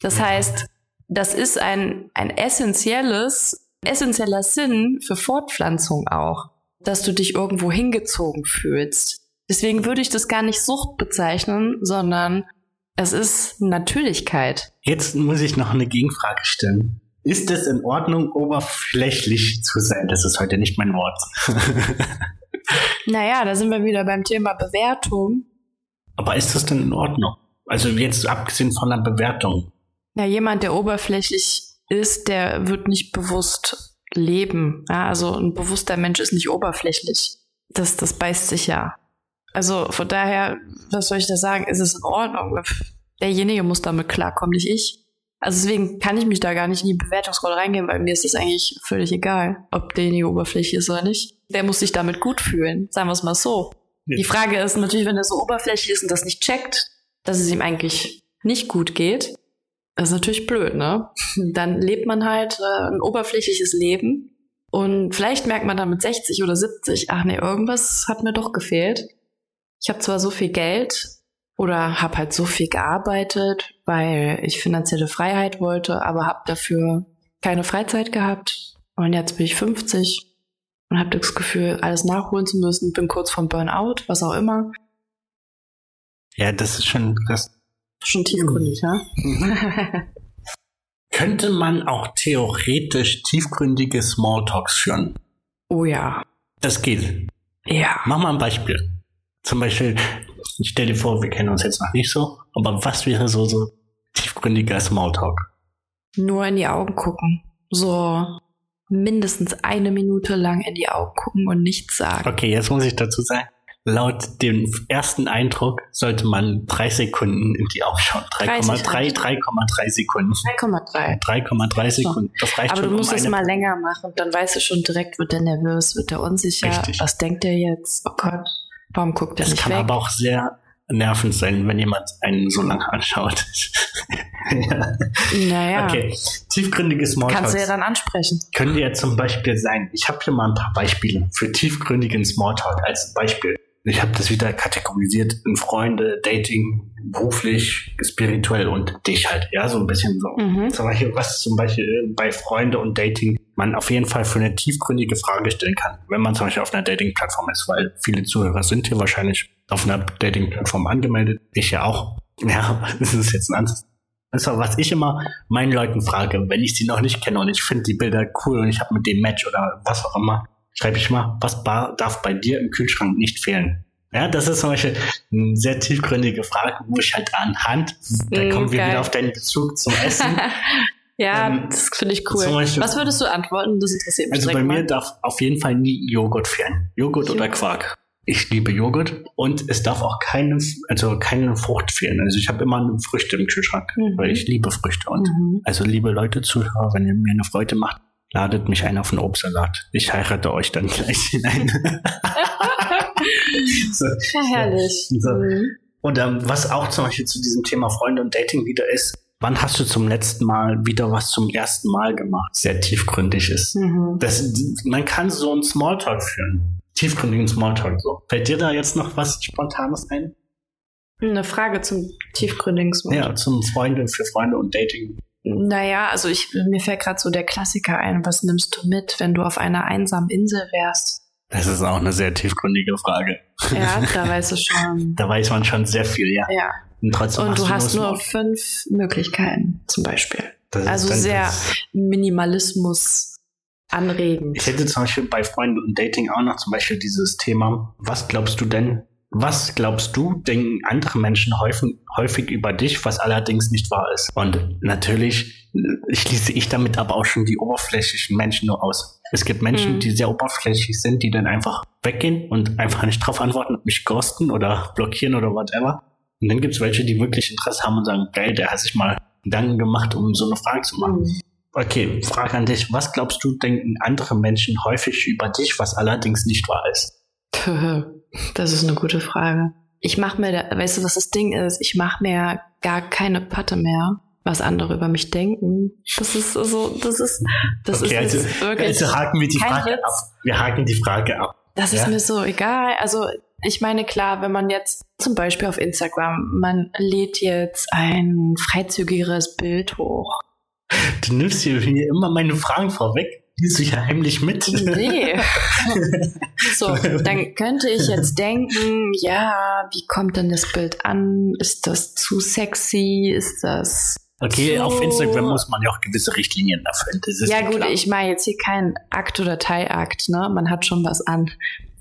Das 0.00 0.20
heißt, 0.20 0.66
das 1.08 1.34
ist 1.34 1.58
ein, 1.58 2.10
ein 2.14 2.30
essentielles, 2.30 3.68
essentieller 3.84 4.42
Sinn 4.42 5.00
für 5.04 5.16
Fortpflanzung 5.16 6.08
auch, 6.08 6.50
dass 6.80 7.02
du 7.02 7.12
dich 7.12 7.34
irgendwo 7.34 7.70
hingezogen 7.70 8.44
fühlst. 8.44 9.25
Deswegen 9.48 9.84
würde 9.84 10.00
ich 10.00 10.08
das 10.08 10.28
gar 10.28 10.42
nicht 10.42 10.60
Sucht 10.60 10.96
bezeichnen, 10.96 11.78
sondern 11.82 12.44
es 12.96 13.12
ist 13.12 13.60
Natürlichkeit. 13.60 14.72
Jetzt 14.82 15.14
muss 15.14 15.40
ich 15.40 15.56
noch 15.56 15.70
eine 15.70 15.86
Gegenfrage 15.86 16.44
stellen. 16.44 17.00
Ist 17.22 17.50
es 17.50 17.66
in 17.66 17.84
Ordnung, 17.84 18.30
oberflächlich 18.32 19.62
zu 19.64 19.80
sein? 19.80 20.08
Das 20.08 20.24
ist 20.24 20.40
heute 20.40 20.58
nicht 20.58 20.78
mein 20.78 20.92
Wort. 20.92 21.18
Naja, 23.06 23.44
da 23.44 23.54
sind 23.54 23.70
wir 23.70 23.84
wieder 23.84 24.04
beim 24.04 24.24
Thema 24.24 24.54
Bewertung. 24.54 25.44
Aber 26.16 26.36
ist 26.36 26.54
das 26.54 26.66
denn 26.66 26.82
in 26.82 26.92
Ordnung? 26.92 27.36
Also 27.66 27.88
jetzt 27.88 28.26
abgesehen 28.26 28.72
von 28.72 28.90
der 28.90 28.98
Bewertung. 28.98 29.72
Ja, 30.14 30.24
jemand, 30.24 30.62
der 30.62 30.74
oberflächlich 30.74 31.62
ist, 31.88 32.28
der 32.28 32.68
wird 32.68 32.88
nicht 32.88 33.12
bewusst 33.12 33.96
leben. 34.14 34.84
Ja, 34.88 35.08
also 35.08 35.36
ein 35.36 35.54
bewusster 35.54 35.96
Mensch 35.96 36.20
ist 36.20 36.32
nicht 36.32 36.48
oberflächlich. 36.48 37.36
Das, 37.68 37.96
das 37.96 38.14
beißt 38.14 38.48
sich 38.48 38.66
ja. 38.66 38.94
Also 39.56 39.86
von 39.88 40.06
daher, 40.06 40.58
was 40.90 41.08
soll 41.08 41.16
ich 41.16 41.28
da 41.28 41.36
sagen? 41.38 41.64
Ist 41.66 41.80
es 41.80 41.94
in 41.94 42.04
Ordnung? 42.04 42.62
Derjenige 43.22 43.62
muss 43.62 43.80
damit 43.80 44.06
klarkommen, 44.06 44.50
nicht 44.50 44.68
ich. 44.68 45.02
Also 45.40 45.62
deswegen 45.62 45.98
kann 45.98 46.18
ich 46.18 46.26
mich 46.26 46.40
da 46.40 46.52
gar 46.52 46.68
nicht 46.68 46.82
in 46.82 46.88
die 46.88 46.98
Bewertungsrolle 47.02 47.56
reingehen, 47.56 47.88
weil 47.88 48.00
mir 48.00 48.12
ist 48.12 48.26
es 48.26 48.34
eigentlich 48.34 48.78
völlig 48.82 49.12
egal, 49.12 49.66
ob 49.70 49.94
derjenige 49.94 50.28
oberflächlich 50.28 50.74
ist 50.74 50.90
oder 50.90 51.02
nicht. 51.02 51.38
Der 51.48 51.62
muss 51.62 51.78
sich 51.78 51.90
damit 51.90 52.20
gut 52.20 52.42
fühlen, 52.42 52.88
sagen 52.90 53.08
wir 53.08 53.14
es 53.14 53.22
mal 53.22 53.34
so. 53.34 53.72
Die 54.04 54.24
Frage 54.24 54.60
ist 54.60 54.76
natürlich, 54.76 55.06
wenn 55.06 55.16
er 55.16 55.24
so 55.24 55.36
oberflächlich 55.36 55.90
ist 55.90 56.02
und 56.02 56.10
das 56.10 56.26
nicht 56.26 56.42
checkt, 56.42 56.90
dass 57.24 57.40
es 57.40 57.50
ihm 57.50 57.62
eigentlich 57.62 58.24
nicht 58.42 58.68
gut 58.68 58.94
geht, 58.94 59.36
das 59.94 60.10
ist 60.10 60.14
natürlich 60.14 60.46
blöd, 60.46 60.74
ne? 60.74 61.08
Dann 61.54 61.80
lebt 61.80 62.04
man 62.06 62.26
halt 62.26 62.58
äh, 62.60 62.88
ein 62.88 63.00
oberflächliches 63.00 63.72
Leben 63.72 64.36
und 64.70 65.14
vielleicht 65.14 65.46
merkt 65.46 65.64
man 65.64 65.78
dann 65.78 65.88
mit 65.88 66.02
60 66.02 66.42
oder 66.42 66.56
70, 66.56 67.08
ach 67.08 67.24
nee, 67.24 67.38
irgendwas 67.38 68.04
hat 68.06 68.22
mir 68.22 68.34
doch 68.34 68.52
gefehlt. 68.52 69.08
Ich 69.80 69.88
habe 69.88 70.00
zwar 70.00 70.18
so 70.18 70.30
viel 70.30 70.50
Geld 70.50 71.08
oder 71.56 72.00
habe 72.02 72.18
halt 72.18 72.32
so 72.32 72.44
viel 72.44 72.68
gearbeitet, 72.68 73.74
weil 73.84 74.40
ich 74.42 74.60
finanzielle 74.60 75.08
Freiheit 75.08 75.60
wollte, 75.60 76.02
aber 76.02 76.26
habe 76.26 76.40
dafür 76.46 77.06
keine 77.40 77.64
Freizeit 77.64 78.12
gehabt. 78.12 78.74
Und 78.96 79.12
jetzt 79.12 79.36
bin 79.36 79.46
ich 79.46 79.54
50 79.54 80.26
und 80.90 80.98
habe 80.98 81.18
das 81.18 81.34
Gefühl, 81.34 81.78
alles 81.82 82.04
nachholen 82.04 82.46
zu 82.46 82.58
müssen, 82.58 82.92
bin 82.92 83.08
kurz 83.08 83.30
vom 83.30 83.48
Burnout, 83.48 83.96
was 84.06 84.22
auch 84.22 84.34
immer. 84.34 84.72
Ja, 86.36 86.52
das 86.52 86.78
ist 86.78 86.86
schon 86.86 87.14
krass. 87.26 87.50
Schon 88.04 88.24
tiefgründig, 88.24 88.82
ja? 88.82 89.00
Könnte 91.10 91.50
man 91.50 91.88
auch 91.88 92.08
theoretisch 92.14 93.22
tiefgründige 93.22 94.02
Smalltalks 94.02 94.76
führen? 94.76 95.18
oh 95.68 95.84
ja. 95.84 96.22
Das 96.60 96.82
geht. 96.82 97.28
Ja. 97.64 98.00
Mach 98.06 98.18
mal 98.18 98.30
ein 98.30 98.38
Beispiel. 98.38 98.95
Zum 99.46 99.60
Beispiel, 99.60 99.94
ich 100.58 100.70
stell 100.70 100.86
dir 100.86 100.96
vor, 100.96 101.22
wir 101.22 101.30
kennen 101.30 101.50
uns 101.50 101.62
jetzt 101.62 101.80
noch 101.80 101.92
nicht 101.92 102.10
so, 102.10 102.40
aber 102.52 102.84
was 102.84 103.06
wäre 103.06 103.28
so, 103.28 103.44
so 103.44 103.70
tiefgründiger 104.12 104.80
Smalltalk? 104.80 105.38
Nur 106.16 106.44
in 106.46 106.56
die 106.56 106.66
Augen 106.66 106.96
gucken. 106.96 107.44
So 107.70 108.40
mindestens 108.88 109.54
eine 109.62 109.92
Minute 109.92 110.34
lang 110.34 110.62
in 110.62 110.74
die 110.74 110.88
Augen 110.88 111.12
gucken 111.14 111.46
und 111.46 111.62
nichts 111.62 111.96
sagen. 111.96 112.28
Okay, 112.28 112.50
jetzt 112.50 112.70
muss 112.70 112.84
ich 112.84 112.96
dazu 112.96 113.22
sagen, 113.22 113.46
laut 113.84 114.42
dem 114.42 114.68
ersten 114.88 115.28
Eindruck 115.28 115.80
sollte 115.92 116.26
man 116.26 116.66
drei 116.66 116.90
Sekunden 116.90 117.54
in 117.54 117.66
die 117.72 117.84
Augen 117.84 117.98
schauen. 117.98 118.24
3,3 118.32 118.82
30. 118.82 119.12
3,3 119.16 119.90
Sekunden. 119.90 120.32
3,3. 120.32 121.22
3,3 121.22 121.90
Sekunden. 121.92 122.32
Das 122.40 122.58
reicht 122.58 122.72
Aber 122.72 122.82
schon 122.82 122.90
du 122.90 122.96
musst 122.96 123.12
um 123.12 123.16
es 123.16 123.28
mal 123.28 123.44
länger 123.44 123.76
machen. 123.76 124.12
Dann 124.16 124.34
weißt 124.34 124.56
du 124.56 124.60
schon 124.60 124.82
direkt, 124.82 125.20
wird 125.20 125.32
er 125.32 125.40
nervös, 125.40 125.94
wird 125.94 126.10
er 126.10 126.20
unsicher. 126.20 126.68
Richtig. 126.68 126.98
Was 126.98 127.16
denkt 127.16 127.44
er 127.44 127.56
jetzt? 127.56 128.04
Oh 128.04 128.12
Gott, 128.16 128.48
warum 128.96 129.14
guckt 129.14 129.38
er 129.38 129.44
Das 129.44 129.50
nicht 129.50 129.62
kann 129.62 129.72
weg? 129.72 129.78
aber 129.78 129.94
auch 129.94 130.08
sehr 130.10 130.58
nervend 130.88 131.34
sein, 131.34 131.66
wenn 131.66 131.78
jemand 131.78 132.08
einen 132.20 132.48
so 132.50 132.62
lange 132.62 132.90
anschaut. 132.92 133.44
ja. 134.52 134.92
naja, 135.48 135.86
Okay, 135.86 136.14
tiefgründige 136.50 137.06
Smalltalks. 137.06 137.40
kannst 137.42 137.54
du 137.56 137.60
ja 137.60 137.66
dann 137.66 137.82
ansprechen. 137.82 138.40
Könnte 138.54 138.80
ja 138.80 138.92
zum 138.92 139.16
Beispiel 139.16 139.56
sein, 139.56 139.90
ich 139.92 140.08
habe 140.08 140.18
hier 140.22 140.32
mal 140.32 140.48
ein 140.50 140.54
paar 140.54 140.72
Beispiele 140.74 141.28
für 141.32 141.50
tiefgründigen 141.50 142.24
Smalltalk 142.24 142.82
als 142.84 143.12
Beispiel. 143.14 143.56
Ich 143.84 144.02
habe 144.02 144.10
das 144.16 144.30
wieder 144.30 144.52
kategorisiert 144.52 145.34
in 145.44 145.56
Freunde, 145.56 146.20
Dating, 146.24 146.90
beruflich, 147.04 147.94
spirituell 148.02 148.66
und 148.66 148.96
dich 149.06 149.30
halt. 149.30 149.48
Ja, 149.52 149.68
so 149.68 149.78
ein 149.78 149.86
bisschen 149.86 150.18
so. 150.18 150.28
Mhm. 150.42 150.70
Zum 150.70 150.86
Beispiel, 150.86 151.14
was 151.14 151.40
zum 151.40 151.56
Beispiel 151.56 152.12
bei 152.16 152.32
Freunde 152.32 152.78
und 152.80 152.98
Dating 152.98 153.38
man 153.56 153.74
auf 153.74 153.90
jeden 153.90 154.06
Fall 154.06 154.24
für 154.24 154.38
eine 154.38 154.54
tiefgründige 154.54 155.16
Frage 155.16 155.50
stellen 155.50 155.74
kann, 155.74 155.98
wenn 156.08 156.20
man 156.20 156.34
zum 156.34 156.46
Beispiel 156.46 156.62
auf 156.62 156.72
einer 156.72 156.82
Dating-Plattform 156.82 157.48
ist, 157.50 157.66
weil 157.68 157.94
viele 158.04 158.22
Zuhörer 158.22 158.62
sind 158.62 158.86
hier 158.86 158.98
wahrscheinlich 158.98 159.50
auf 159.68 159.84
einer 159.84 159.98
Dating-Plattform 160.18 160.86
angemeldet. 160.86 161.40
Ich 161.52 161.70
ja 161.70 161.82
auch. 161.82 162.18
Ja, 162.42 162.86
das 163.00 163.14
ist 163.14 163.32
jetzt 163.32 163.48
ein 163.48 163.54
anderes 163.54 163.86
also 164.30 164.58
was 164.58 164.76
ich 164.76 164.92
immer 164.92 165.24
meinen 165.48 165.72
Leuten 165.72 166.02
frage, 166.02 166.44
wenn 166.48 166.60
ich 166.60 166.74
sie 166.74 166.84
noch 166.84 167.00
nicht 167.00 167.24
kenne 167.24 167.40
und 167.40 167.48
ich 167.48 167.62
finde 167.62 167.84
die 167.84 167.94
Bilder 167.94 168.26
cool 168.44 168.58
und 168.60 168.68
ich 168.68 168.80
habe 168.80 168.92
mit 168.92 169.06
dem 169.06 169.20
Match 169.22 169.46
oder 169.46 169.80
was 169.84 170.04
auch 170.04 170.14
immer, 170.16 170.46
schreibe 170.74 170.98
ich 170.98 171.08
mal, 171.08 171.38
was 171.40 171.64
darf 171.64 172.20
bei 172.22 172.34
dir 172.34 172.60
im 172.60 172.70
Kühlschrank 172.70 173.16
nicht 173.16 173.42
fehlen? 173.42 173.84
Ja, 174.12 174.28
das 174.28 174.48
ist 174.48 174.60
zum 174.60 174.70
Beispiel 174.70 174.94
eine 175.32 175.56
sehr 175.56 175.80
tiefgründige 175.80 176.42
Frage, 176.44 176.76
wo 176.86 176.98
ich 176.98 177.14
halt 177.14 177.34
anhand, 177.34 177.96
da 178.30 178.44
Mm, 178.44 178.50
kommen 178.50 178.72
wir 178.72 178.78
geil. 178.78 178.90
wieder 178.90 179.00
auf 179.00 179.10
deinen 179.10 179.32
Bezug 179.32 179.76
zum 179.78 179.92
Essen. 180.04 180.38
ja, 181.18 181.48
Ähm, 181.48 181.66
das 181.70 181.90
finde 181.94 182.14
ich 182.14 182.24
cool. 182.32 182.44
Beispiel- 182.46 182.82
Was 182.82 182.96
würdest 182.96 183.20
du 183.20 183.24
antworten? 183.26 183.78
Das 183.80 183.92
interessiert 183.92 184.30
mich 184.30 184.38
Also 184.38 184.46
bei 184.48 184.52
direkt 184.52 184.68
mir 184.68 184.74
mal. 184.74 184.86
darf 184.86 185.12
auf 185.22 185.40
jeden 185.40 185.60
Fall 185.60 185.74
nie 185.74 186.06
Joghurt 186.10 186.48
fehlen. 186.48 186.90
Joghurt 186.96 187.30
oder 187.30 187.48
Quark. 187.48 187.94
Ich 188.28 188.50
liebe 188.50 188.72
Joghurt 188.72 189.22
und 189.36 189.70
es 189.70 189.84
darf 189.84 190.02
auch 190.02 190.18
keine, 190.18 190.58
also 190.88 191.16
keine 191.20 191.56
Frucht 191.56 191.92
fehlen. 191.92 192.20
Also 192.20 192.38
ich 192.38 192.48
habe 192.48 192.64
immer 192.64 192.78
eine 192.78 192.98
Früchte 192.98 193.36
im 193.36 193.46
Kühlschrank, 193.46 193.92
Mhm. 193.96 194.18
weil 194.18 194.30
ich 194.32 194.48
liebe 194.48 194.70
Früchte 194.72 195.08
und 195.10 195.28
Mhm. 195.28 195.60
Also 195.64 195.84
liebe 195.84 196.10
Leute, 196.10 196.42
Zuhörer, 196.42 196.90
wenn 196.94 197.06
ihr 197.06 197.14
mir 197.14 197.30
eine 197.30 197.44
Freude 197.44 197.76
macht, 197.76 198.00
ladet 198.32 198.68
mich 198.68 198.82
ein 198.84 198.98
auf 198.98 199.12
einen 199.12 199.20
Obstsalat. 199.20 199.88
Ich 199.92 200.12
heirate 200.12 200.52
euch 200.52 200.72
dann 200.72 200.88
gleich 200.88 201.18
hinein. 201.30 201.70
so. 203.92 204.04
Ja, 204.06 204.42
herrlich. 204.54 205.08
So. 205.18 205.30
Mhm. 205.30 205.76
Und 206.00 206.18
ähm, 206.18 206.38
was 206.42 206.70
auch 206.70 206.88
zum 206.90 207.04
Beispiel 207.04 207.24
zu 207.24 207.40
diesem 207.40 207.62
Thema 207.64 207.88
Freunde 207.90 208.22
und 208.22 208.34
Dating 208.34 208.64
wieder 208.64 208.84
ist, 208.92 209.16
wann 209.40 209.60
hast 209.60 209.78
du 209.78 209.84
zum 209.84 210.08
letzten 210.08 210.44
Mal 210.44 210.84
wieder 210.86 211.10
was 211.10 211.30
zum 211.30 211.48
ersten 211.48 211.90
Mal 211.90 212.14
gemacht? 212.14 212.54
Sehr 212.54 212.80
tiefgründig 212.80 213.50
ist. 213.50 213.76
Mhm. 213.76 214.18
Das, 214.18 214.52
man 214.84 215.04
kann 215.04 215.30
so 215.30 215.52
einen 215.52 215.62
Smalltalk 215.62 216.22
führen. 216.22 216.80
Tiefgründigen 216.94 217.46
Smalltalk 217.46 218.00
so. 218.00 218.22
Fällt 218.28 218.48
dir 218.48 218.56
da 218.56 218.70
jetzt 218.72 218.96
noch 218.96 219.16
was 219.16 219.38
Spontanes 219.42 220.10
ein? 220.10 220.34
Eine 221.20 221.44
Frage 221.44 221.80
zum 221.80 222.10
tiefgründigen 222.34 222.92
Small- 222.94 223.16
Ja, 223.16 223.34
zum 223.34 223.62
Freunde, 223.62 224.06
für 224.08 224.24
Freunde 224.24 224.56
und 224.58 224.74
Dating. 224.74 225.18
Naja, 225.44 226.08
also 226.10 226.28
ich, 226.28 226.48
mir 226.68 226.80
fällt 226.80 227.00
gerade 227.00 227.20
so 227.20 227.30
der 227.30 227.44
Klassiker 227.44 227.98
ein. 227.98 228.26
Was 228.26 228.42
nimmst 228.42 228.76
du 228.76 228.88
mit, 228.88 229.16
wenn 229.20 229.32
du 229.32 229.42
auf 229.42 229.58
einer 229.58 229.84
einsamen 229.84 230.28
Insel 230.28 230.60
wärst? 230.72 231.22
Das 231.48 231.66
ist 231.66 231.82
auch 231.82 231.98
eine 232.00 232.12
sehr 232.12 232.34
tiefgründige 232.34 232.96
Frage. 232.98 233.38
Ja, 233.72 234.02
da 234.12 234.28
weißt 234.28 234.52
du 234.52 234.56
schon. 234.56 235.14
Da 235.14 235.28
weiß 235.28 235.50
man 235.50 235.64
schon 235.64 235.86
sehr 235.86 236.04
viel, 236.04 236.26
ja. 236.34 236.46
Ja. 236.50 236.70
Und 237.02 237.12
trotzdem 237.14 237.48
Und 237.48 237.58
du 237.58 237.68
hast 237.68 237.94
nur 237.94 238.16
Small- 238.18 238.20
fünf 238.20 238.84
Möglichkeiten, 238.90 239.80
zum 239.86 240.02
Beispiel. 240.02 240.42
Das 240.70 240.82
ist 240.82 240.88
Also 240.88 241.14
sehr 241.14 241.50
Minimalismus 241.92 243.36
anregen. 243.90 244.52
Ich 244.54 244.66
hätte 244.66 244.86
zum 244.86 245.04
Beispiel 245.04 245.24
bei 245.24 245.44
Freunden 245.44 245.78
und 245.78 245.98
Dating 245.98 246.30
auch 246.30 246.42
noch 246.42 246.56
zum 246.56 246.72
Beispiel 246.72 246.98
dieses 246.98 247.36
Thema, 247.36 247.94
was 247.98 248.26
glaubst 248.28 248.60
du 248.60 248.64
denn, 248.64 249.02
was 249.30 249.74
glaubst 249.74 250.16
du, 250.16 250.34
denken 250.46 250.80
andere 250.88 251.18
Menschen 251.18 251.58
häufig, 251.60 251.96
häufig 252.16 252.50
über 252.50 252.72
dich, 252.72 253.04
was 253.04 253.18
allerdings 253.18 253.70
nicht 253.70 253.90
wahr 253.90 254.08
ist? 254.14 254.30
Und 254.34 254.78
natürlich 254.82 255.68
schließe 256.10 256.52
ich 256.52 256.68
damit 256.68 256.98
aber 256.98 257.14
auch 257.16 257.24
schon 257.26 257.44
die 257.44 257.58
oberflächlichen 257.58 258.36
Menschen 258.36 258.66
nur 258.66 258.82
aus. 258.82 259.20
Es 259.32 259.44
gibt 259.44 259.62
Menschen, 259.62 259.94
Mhm. 259.96 260.00
die 260.00 260.10
sehr 260.12 260.30
oberflächlich 260.30 261.00
sind, 261.00 261.22
die 261.22 261.30
dann 261.30 261.46
einfach 261.46 261.84
weggehen 262.02 262.48
und 262.48 262.78
einfach 262.78 263.04
nicht 263.04 263.18
drauf 263.20 263.40
antworten 263.40 263.74
und 263.76 263.84
mich 263.86 264.04
ghosten 264.04 264.50
oder 264.50 264.92
blockieren 264.96 265.34
oder 265.34 265.52
whatever. 265.52 266.02
Und 266.40 266.48
dann 266.48 266.60
gibt 266.60 266.74
es 266.74 266.80
welche, 266.80 267.04
die 267.04 267.18
wirklich 267.18 267.50
Interesse 267.50 267.82
haben 267.84 267.98
und 267.98 268.04
sagen, 268.04 268.26
geil, 268.32 268.54
der 268.54 268.68
hat 268.68 268.80
sich 268.80 268.94
mal 268.94 269.16
Gedanken 269.42 269.78
gemacht, 269.78 270.14
um 270.14 270.34
so 270.34 270.46
eine 270.46 270.56
Frage 270.56 270.82
zu 270.82 270.98
machen. 270.98 271.20
Mhm. 271.20 271.40
Okay, 271.72 272.22
Frage 272.22 272.54
an 272.56 272.66
dich. 272.66 272.92
Was 272.92 273.12
glaubst 273.12 273.42
du, 273.44 273.52
denken 273.58 273.96
andere 274.00 274.34
Menschen 274.34 274.82
häufig 274.84 275.26
über 275.26 275.48
dich, 275.50 275.78
was 275.78 275.94
allerdings 275.96 276.46
nicht 276.46 276.68
wahr 276.68 276.82
ist? 276.90 277.12
Das 278.54 278.72
ist 278.72 278.84
eine 278.84 278.94
gute 278.94 279.20
Frage. 279.20 279.72
Ich 279.98 280.18
mache 280.18 280.38
mir, 280.40 280.52
da, 280.52 280.76
weißt 280.76 280.98
du, 280.98 281.04
was 281.04 281.14
das 281.14 281.30
Ding 281.30 281.54
ist? 281.54 281.80
Ich 281.80 281.94
mache 281.94 282.22
mir 282.22 282.60
gar 282.82 283.00
keine 283.00 283.40
Patte 283.40 283.76
mehr, 283.76 284.20
was 284.44 284.60
andere 284.60 284.94
über 284.94 285.08
mich 285.08 285.30
denken. 285.30 285.92
Das 286.18 286.34
ist 286.34 286.52
so, 286.52 286.98
das 287.02 287.18
ist, 287.18 287.42
das 287.84 288.02
okay, 288.02 288.26
ist 288.26 288.34
also, 288.34 288.60
wirklich. 288.60 288.88
also 288.88 289.14
haken 289.14 289.40
wir 289.40 289.48
die 289.48 289.58
Frage 289.58 289.92
Witz. 289.92 290.00
ab. 290.04 290.12
Wir 290.42 290.58
haken 290.58 290.84
die 290.84 290.94
Frage 290.96 291.40
ab. 291.40 291.54
Das 291.76 291.94
ist 291.94 292.02
Ja. 292.02 292.08
mir 292.08 292.20
so 292.20 292.42
egal. 292.44 292.92
Also 292.98 293.26
ich 293.62 293.80
meine, 293.80 294.04
klar, 294.04 294.42
wenn 294.42 294.52
man 294.52 294.70
jetzt 294.70 295.04
zum 295.18 295.34
Beispiel 295.34 295.68
auf 295.68 295.78
Instagram, 295.78 296.58
man 296.60 296.90
lädt 296.98 297.40
jetzt 297.40 297.88
ein 297.92 298.54
freizügigeres 298.70 299.56
Bild 299.56 299.98
hoch. 299.98 300.40
Du 301.26 301.34
nimmst 301.34 301.62
hier 301.62 301.82
immer 301.82 302.30
meine 302.30 302.54
Fragen 302.54 302.90
vorweg. 302.90 303.26
Liest 303.58 303.78
du 303.78 303.82
ja 303.84 304.04
heimlich 304.04 304.42
mit. 304.42 304.68
Nee. 304.68 305.34
so, 306.76 306.94
dann 306.94 307.54
könnte 307.54 307.88
ich 307.88 308.06
jetzt 308.06 308.38
denken, 308.38 309.12
ja, 309.18 309.88
wie 309.92 310.06
kommt 310.06 310.36
denn 310.36 310.50
das 310.50 310.70
Bild 310.72 311.06
an? 311.06 311.54
Ist 311.58 311.86
das 311.86 312.14
zu 312.14 312.38
sexy? 312.38 313.32
Ist 313.34 313.64
das 313.64 314.16
Okay, 314.40 314.76
So. 314.76 314.82
auf 314.82 315.00
Instagram 315.00 315.46
muss 315.46 315.68
man 315.68 315.80
ja 315.82 315.90
auch 315.90 316.00
gewisse 316.02 316.36
Richtlinien 316.36 316.84
erfüllen. 316.84 317.22
Ja 317.46 317.62
gut, 317.62 317.76
klar. 317.76 317.90
ich 317.90 318.06
meine 318.06 318.30
jetzt 318.30 318.44
hier 318.44 318.56
kein 318.62 318.94
Akt 319.08 319.40
oder 319.40 319.58
Teilakt, 319.58 320.28
ne? 320.28 320.50
Man 320.52 320.68
hat 320.68 320.84
schon 320.84 321.02
was 321.04 321.26
an. 321.26 321.50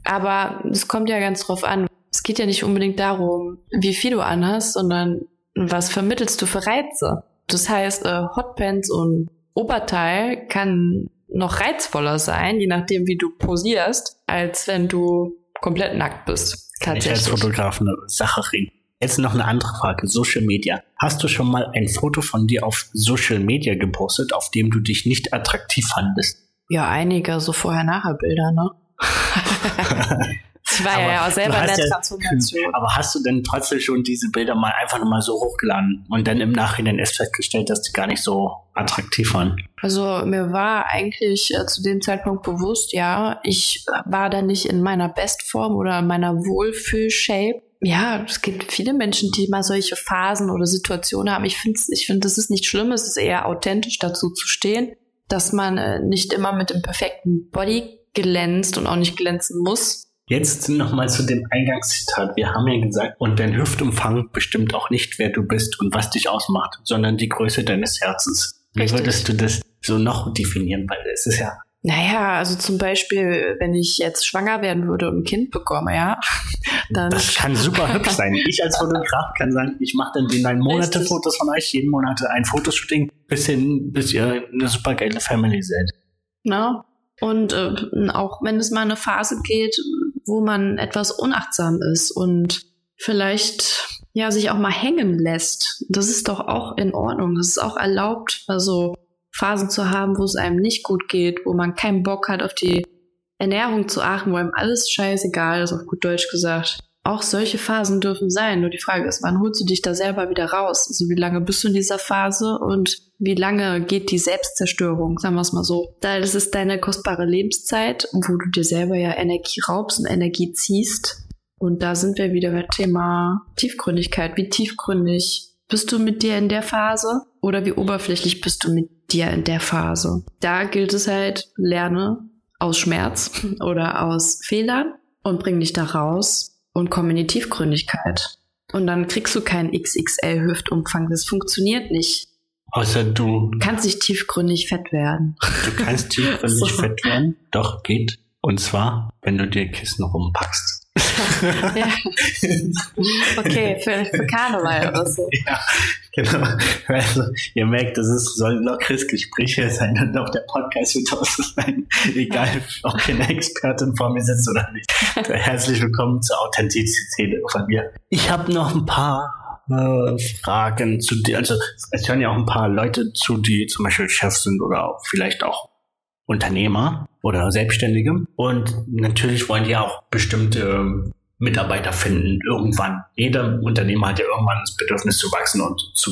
Aber 0.05 0.63
es 0.71 0.87
kommt 0.87 1.09
ja 1.09 1.19
ganz 1.19 1.41
drauf 1.41 1.63
an. 1.63 1.87
Es 2.11 2.23
geht 2.23 2.39
ja 2.39 2.45
nicht 2.45 2.63
unbedingt 2.63 2.99
darum, 2.99 3.57
wie 3.71 3.93
viel 3.93 4.11
du 4.11 4.21
anhast, 4.21 4.73
sondern 4.73 5.21
was 5.55 5.91
vermittelst 5.91 6.41
du 6.41 6.45
für 6.45 6.65
Reize. 6.65 7.23
Das 7.47 7.69
heißt, 7.69 8.05
äh, 8.05 8.23
Hotpants 8.35 8.89
und 8.89 9.29
Oberteil 9.53 10.47
kann 10.47 11.09
noch 11.27 11.59
reizvoller 11.59 12.19
sein, 12.19 12.59
je 12.59 12.67
nachdem, 12.67 13.07
wie 13.07 13.17
du 13.17 13.29
posierst, 13.37 14.17
als 14.27 14.67
wenn 14.67 14.87
du 14.87 15.35
komplett 15.61 15.97
nackt 15.97 16.25
bist. 16.25 16.71
ich 16.79 16.87
als 16.87 17.05
Tatsächlich. 17.05 17.41
Fotograf 17.41 17.81
eine 17.81 17.95
Sache 18.07 18.41
reden. 18.51 18.71
Jetzt 19.01 19.19
noch 19.19 19.33
eine 19.33 19.45
andere 19.45 19.73
Frage. 19.79 20.07
Social 20.07 20.41
Media. 20.41 20.81
Hast 20.97 21.21
du 21.23 21.27
schon 21.27 21.47
mal 21.47 21.69
ein 21.73 21.89
Foto 21.89 22.21
von 22.21 22.47
dir 22.47 22.65
auf 22.65 22.89
Social 22.93 23.39
Media 23.39 23.75
gepostet, 23.75 24.33
auf 24.33 24.51
dem 24.51 24.71
du 24.71 24.79
dich 24.79 25.05
nicht 25.05 25.33
attraktiv 25.33 25.85
fandest? 25.93 26.39
Ja, 26.69 26.89
einige 26.89 27.39
so 27.39 27.51
Vorher-Nachher-Bilder, 27.51 28.51
ne? 28.51 28.71
ich 30.71 30.85
war 30.85 30.93
Aber 30.93 31.11
ja 31.11 31.27
auch 31.27 31.31
selber 31.31 31.55
in 31.55 31.61
hast 31.61 31.77
der 31.77 31.85
ja- 31.85 31.91
Transformation. 31.91 32.73
Aber 32.75 32.95
hast 32.95 33.13
du 33.15 33.23
denn 33.23 33.43
trotzdem 33.43 33.79
schon 33.79 34.03
diese 34.03 34.29
Bilder 34.31 34.55
mal 34.55 34.73
einfach 34.81 34.97
nur 34.99 35.09
mal 35.09 35.21
so 35.21 35.33
hochgeladen 35.33 36.05
und 36.09 36.27
dann 36.27 36.41
im 36.41 36.51
Nachhinein 36.51 36.97
erst 36.99 37.17
festgestellt, 37.17 37.69
dass 37.69 37.81
die 37.81 37.91
gar 37.93 38.07
nicht 38.07 38.23
so 38.23 38.51
attraktiv 38.73 39.33
waren? 39.33 39.57
Also 39.81 40.25
mir 40.25 40.51
war 40.51 40.87
eigentlich 40.87 41.51
äh, 41.53 41.65
zu 41.65 41.83
dem 41.83 42.01
Zeitpunkt 42.01 42.43
bewusst, 42.43 42.93
ja, 42.93 43.39
ich 43.43 43.85
war 44.05 44.29
da 44.29 44.41
nicht 44.41 44.65
in 44.65 44.81
meiner 44.81 45.09
Bestform 45.09 45.75
oder 45.75 45.99
in 45.99 46.07
meiner 46.07 46.35
Wohlfühl-Shape. 46.35 47.61
Ja, 47.81 48.23
es 48.27 48.41
gibt 48.41 48.71
viele 48.71 48.93
Menschen, 48.93 49.31
die 49.31 49.47
mal 49.49 49.61
solche 49.61 49.95
Phasen 49.95 50.49
oder 50.49 50.65
Situationen 50.65 51.33
haben. 51.33 51.45
Ich 51.45 51.57
finde, 51.57 51.79
ich 51.89 52.07
finde, 52.07 52.21
das 52.21 52.37
ist 52.37 52.49
nicht 52.49 52.65
schlimm. 52.65 52.91
Es 52.91 53.05
ist 53.05 53.17
eher 53.17 53.45
authentisch, 53.45 53.99
dazu 53.99 54.31
zu 54.31 54.47
stehen, 54.47 54.93
dass 55.27 55.53
man 55.53 55.77
äh, 55.77 55.99
nicht 55.99 56.33
immer 56.33 56.53
mit 56.53 56.71
dem 56.71 56.81
perfekten 56.81 57.49
Body 57.51 57.99
glänzt 58.15 58.77
und 58.77 58.87
auch 58.87 58.95
nicht 58.95 59.17
glänzen 59.17 59.61
muss. 59.61 60.05
Jetzt 60.27 60.69
nochmal 60.69 61.07
zu 61.07 61.21
dem 61.23 61.45
Eingangszitat. 61.51 62.35
Wir 62.35 62.51
haben 62.51 62.67
ja 62.67 62.83
gesagt, 62.83 63.15
und 63.19 63.39
dein 63.39 63.55
Hüftumfang 63.55 64.31
bestimmt 64.31 64.73
auch 64.73 64.89
nicht, 64.89 65.19
wer 65.19 65.29
du 65.29 65.43
bist 65.43 65.79
und 65.79 65.93
was 65.93 66.09
dich 66.09 66.29
ausmacht, 66.29 66.79
sondern 66.83 67.17
die 67.17 67.29
Größe 67.29 67.63
deines 67.63 68.01
Herzens. 68.01 68.65
Wie 68.73 68.89
würdest 68.89 69.29
du 69.29 69.33
das 69.33 69.61
so 69.81 69.99
noch 69.99 70.33
definieren? 70.33 70.87
Weil 70.89 70.97
es 71.13 71.27
ist 71.27 71.39
ja, 71.39 71.59
Naja, 71.83 72.39
also 72.39 72.55
zum 72.55 72.79
Beispiel, 72.79 73.55
wenn 73.59 73.75
ich 73.75 73.99
jetzt 73.99 74.25
schwanger 74.25 74.63
werden 74.63 74.87
würde 74.87 75.09
und 75.09 75.19
ein 75.19 75.23
Kind 75.25 75.51
bekomme, 75.51 75.93
ja, 75.93 76.19
dann 76.89 77.11
das 77.11 77.35
kann 77.35 77.55
super 77.55 77.93
hübsch 77.93 78.09
sein. 78.09 78.33
Ich 78.33 78.63
als 78.63 78.77
Fotograf 78.77 79.35
kann 79.37 79.51
sagen, 79.51 79.75
ich 79.79 79.93
mache 79.93 80.13
dann 80.15 80.27
die 80.27 80.41
neun 80.41 80.57
Monate 80.57 81.01
Richtig. 81.01 81.07
Fotos 81.07 81.37
von 81.37 81.49
euch, 81.49 81.71
jeden 81.71 81.91
Monat 81.91 82.19
ein 82.31 82.45
Fotoshooting, 82.45 83.11
bis 83.27 83.45
hin, 83.45 83.91
bis 83.91 84.11
ihr 84.11 84.43
eine 84.51 84.67
super 84.67 84.95
geile 84.95 85.19
Family 85.19 85.61
seid. 85.61 85.91
Ne? 86.43 86.83
Und 87.21 87.53
äh, 87.53 88.09
auch 88.09 88.41
wenn 88.43 88.57
es 88.57 88.71
mal 88.71 88.81
eine 88.81 88.95
Phase 88.95 89.41
geht, 89.43 89.75
wo 90.25 90.41
man 90.41 90.77
etwas 90.77 91.11
unachtsam 91.11 91.79
ist 91.81 92.11
und 92.11 92.63
vielleicht 92.97 93.87
ja 94.13 94.31
sich 94.31 94.49
auch 94.49 94.57
mal 94.57 94.71
hängen 94.71 95.19
lässt, 95.19 95.85
das 95.89 96.09
ist 96.09 96.27
doch 96.27 96.39
auch 96.39 96.77
in 96.77 96.93
Ordnung. 96.93 97.35
Das 97.35 97.47
ist 97.47 97.61
auch 97.61 97.77
erlaubt, 97.77 98.43
also 98.47 98.95
Phasen 99.31 99.69
zu 99.69 99.89
haben, 99.91 100.17
wo 100.17 100.23
es 100.23 100.35
einem 100.35 100.57
nicht 100.57 100.83
gut 100.83 101.07
geht, 101.09 101.45
wo 101.45 101.53
man 101.53 101.75
keinen 101.75 102.03
Bock 102.03 102.29
hat, 102.29 102.41
auf 102.41 102.53
die 102.53 102.85
Ernährung 103.37 103.89
zu 103.89 104.01
achten, 104.01 104.31
wo 104.31 104.37
einem 104.37 104.51
alles 104.53 104.89
scheißegal 104.89 105.61
ist, 105.61 105.73
auf 105.73 105.85
gut 105.85 106.03
Deutsch 106.03 106.29
gesagt. 106.31 106.79
Auch 107.05 107.21
solche 107.21 107.59
Phasen 107.59 108.01
dürfen 108.01 108.31
sein. 108.31 108.61
Nur 108.61 108.71
die 108.71 108.81
Frage 108.81 109.07
ist, 109.07 109.21
wann 109.21 109.39
holst 109.39 109.61
du 109.61 109.65
dich 109.65 109.83
da 109.83 109.93
selber 109.93 110.31
wieder 110.31 110.45
raus? 110.45 110.87
Also 110.89 111.07
wie 111.07 111.13
lange 111.13 111.39
bist 111.39 111.63
du 111.63 111.67
in 111.67 111.75
dieser 111.75 111.99
Phase 111.99 112.57
und 112.57 112.97
wie 113.19 113.35
lange 113.35 113.79
geht 113.81 114.09
die 114.09 114.17
Selbstzerstörung, 114.17 115.19
sagen 115.19 115.35
wir 115.35 115.41
es 115.41 115.53
mal 115.53 115.63
so. 115.63 115.95
Da 116.01 116.19
das 116.19 116.33
ist 116.33 116.55
deine 116.55 116.79
kostbare 116.79 117.25
Lebenszeit, 117.25 118.07
wo 118.11 118.37
du 118.37 118.49
dir 118.49 118.63
selber 118.63 118.95
ja 118.95 119.15
Energie 119.15 119.61
raubst 119.69 119.99
und 119.99 120.07
Energie 120.07 120.51
ziehst. 120.53 121.27
Und 121.59 121.83
da 121.83 121.93
sind 121.93 122.17
wir 122.17 122.33
wieder 122.33 122.49
beim 122.49 122.67
Thema 122.69 123.45
Tiefgründigkeit. 123.55 124.35
Wie 124.35 124.49
tiefgründig 124.49 125.51
bist 125.69 125.91
du 125.91 125.99
mit 125.99 126.23
dir 126.23 126.39
in 126.39 126.49
der 126.49 126.63
Phase 126.63 127.21
oder 127.39 127.65
wie 127.65 127.73
oberflächlich 127.73 128.41
bist 128.41 128.63
du 128.63 128.73
mit 128.73 128.89
dir 129.11 129.29
in 129.29 129.43
der 129.43 129.59
Phase? 129.59 130.25
Da 130.39 130.63
gilt 130.63 130.91
es 130.91 131.07
halt, 131.07 131.51
lerne 131.55 132.27
aus 132.57 132.79
Schmerz 132.79 133.29
oder 133.59 134.01
aus 134.01 134.39
Fehlern 134.43 134.95
und 135.21 135.39
bring 135.39 135.59
dich 135.59 135.71
da 135.71 135.83
raus 135.83 136.54
und 136.75 136.89
komm 136.91 137.09
in 137.09 137.15
die 137.15 137.25
Tiefgründigkeit. 137.27 138.37
Und 138.73 138.85
dann 138.87 139.07
kriegst 139.07 139.33
du 139.35 139.41
keinen 139.41 139.71
XXL-Hüftumfang. 139.71 141.09
Das 141.09 141.25
funktioniert 141.25 141.91
nicht. 141.91 142.27
Außer 142.71 143.03
du, 143.05 143.49
Du 143.51 143.59
kannst 143.59 143.85
nicht 143.85 144.01
tiefgründig 144.01 144.67
fett 144.67 144.91
werden. 144.91 145.35
du 145.65 145.71
kannst 145.83 146.09
tiefgründig 146.11 146.59
So. 146.59 146.65
fett 146.81 147.03
werden. 147.05 147.37
Doch, 147.51 147.83
geht. 147.83 148.19
Und 148.41 148.59
zwar, 148.59 149.09
wenn 149.21 149.37
du 149.37 149.47
dir 149.47 149.67
Kissen 149.71 150.03
rumpackst. 150.03 150.84
Ja. 151.75 151.87
Okay, 153.37 153.79
vielleicht 153.81 154.15
für 154.15 154.25
Karneval 154.25 154.89
oder 154.89 155.05
so. 155.05 155.29
Ja, 155.45 155.59
genau. 156.13 156.47
Also, 156.87 157.23
ihr 157.53 157.65
merkt, 157.65 157.97
das 157.97 158.07
ist, 158.07 158.37
soll 158.37 158.57
ein 158.57 158.63
lockeres 158.63 159.07
Gespräch 159.07 159.55
sein 159.69 159.97
und 160.01 160.17
auch 160.17 160.29
der 160.29 160.43
Podcast 160.47 160.95
wird 160.95 161.07
so 161.07 161.23
sein. 161.55 161.87
Egal, 162.15 162.61
ob 162.83 162.99
hier 163.01 163.15
eine 163.15 163.29
Expertin 163.29 163.95
vor 163.95 164.11
mir 164.11 164.21
sitzt 164.21 164.49
oder 164.49 164.69
nicht. 164.71 164.91
Herzlich 165.29 165.81
willkommen 165.81 166.21
zur 166.21 166.41
Authentizität 166.41 167.35
von 167.51 167.65
mir. 167.67 167.91
Ich 168.09 168.31
habe 168.31 168.51
noch 168.51 168.73
ein 168.73 168.85
paar 168.85 169.61
äh, 169.69 170.17
Fragen 170.41 171.01
zu 171.01 171.21
dir. 171.21 171.37
Also, 171.37 171.55
es 171.91 172.07
hören 172.07 172.21
ja 172.21 172.29
auch 172.29 172.37
ein 172.37 172.45
paar 172.45 172.69
Leute 172.69 173.13
zu, 173.13 173.37
die 173.37 173.67
zum 173.67 173.83
Beispiel 173.83 174.09
Chefs 174.09 174.43
sind 174.43 174.61
oder 174.61 174.97
vielleicht 175.03 175.43
auch 175.43 175.69
Unternehmer 176.25 177.07
oder 177.25 177.51
Selbstständige. 177.51 178.27
Und 178.35 178.75
natürlich 178.87 179.49
wollen 179.49 179.63
die 179.63 179.75
auch 179.75 180.03
bestimmte 180.11 181.11
Mitarbeiter 181.39 181.91
finden, 181.91 182.39
irgendwann. 182.47 183.03
Jeder 183.15 183.59
Unternehmer 183.63 184.09
hat 184.09 184.19
ja 184.19 184.25
irgendwann 184.25 184.59
das 184.61 184.75
Bedürfnis 184.77 185.17
zu 185.17 185.31
wachsen 185.31 185.61
und 185.61 185.81
zu, 185.95 186.11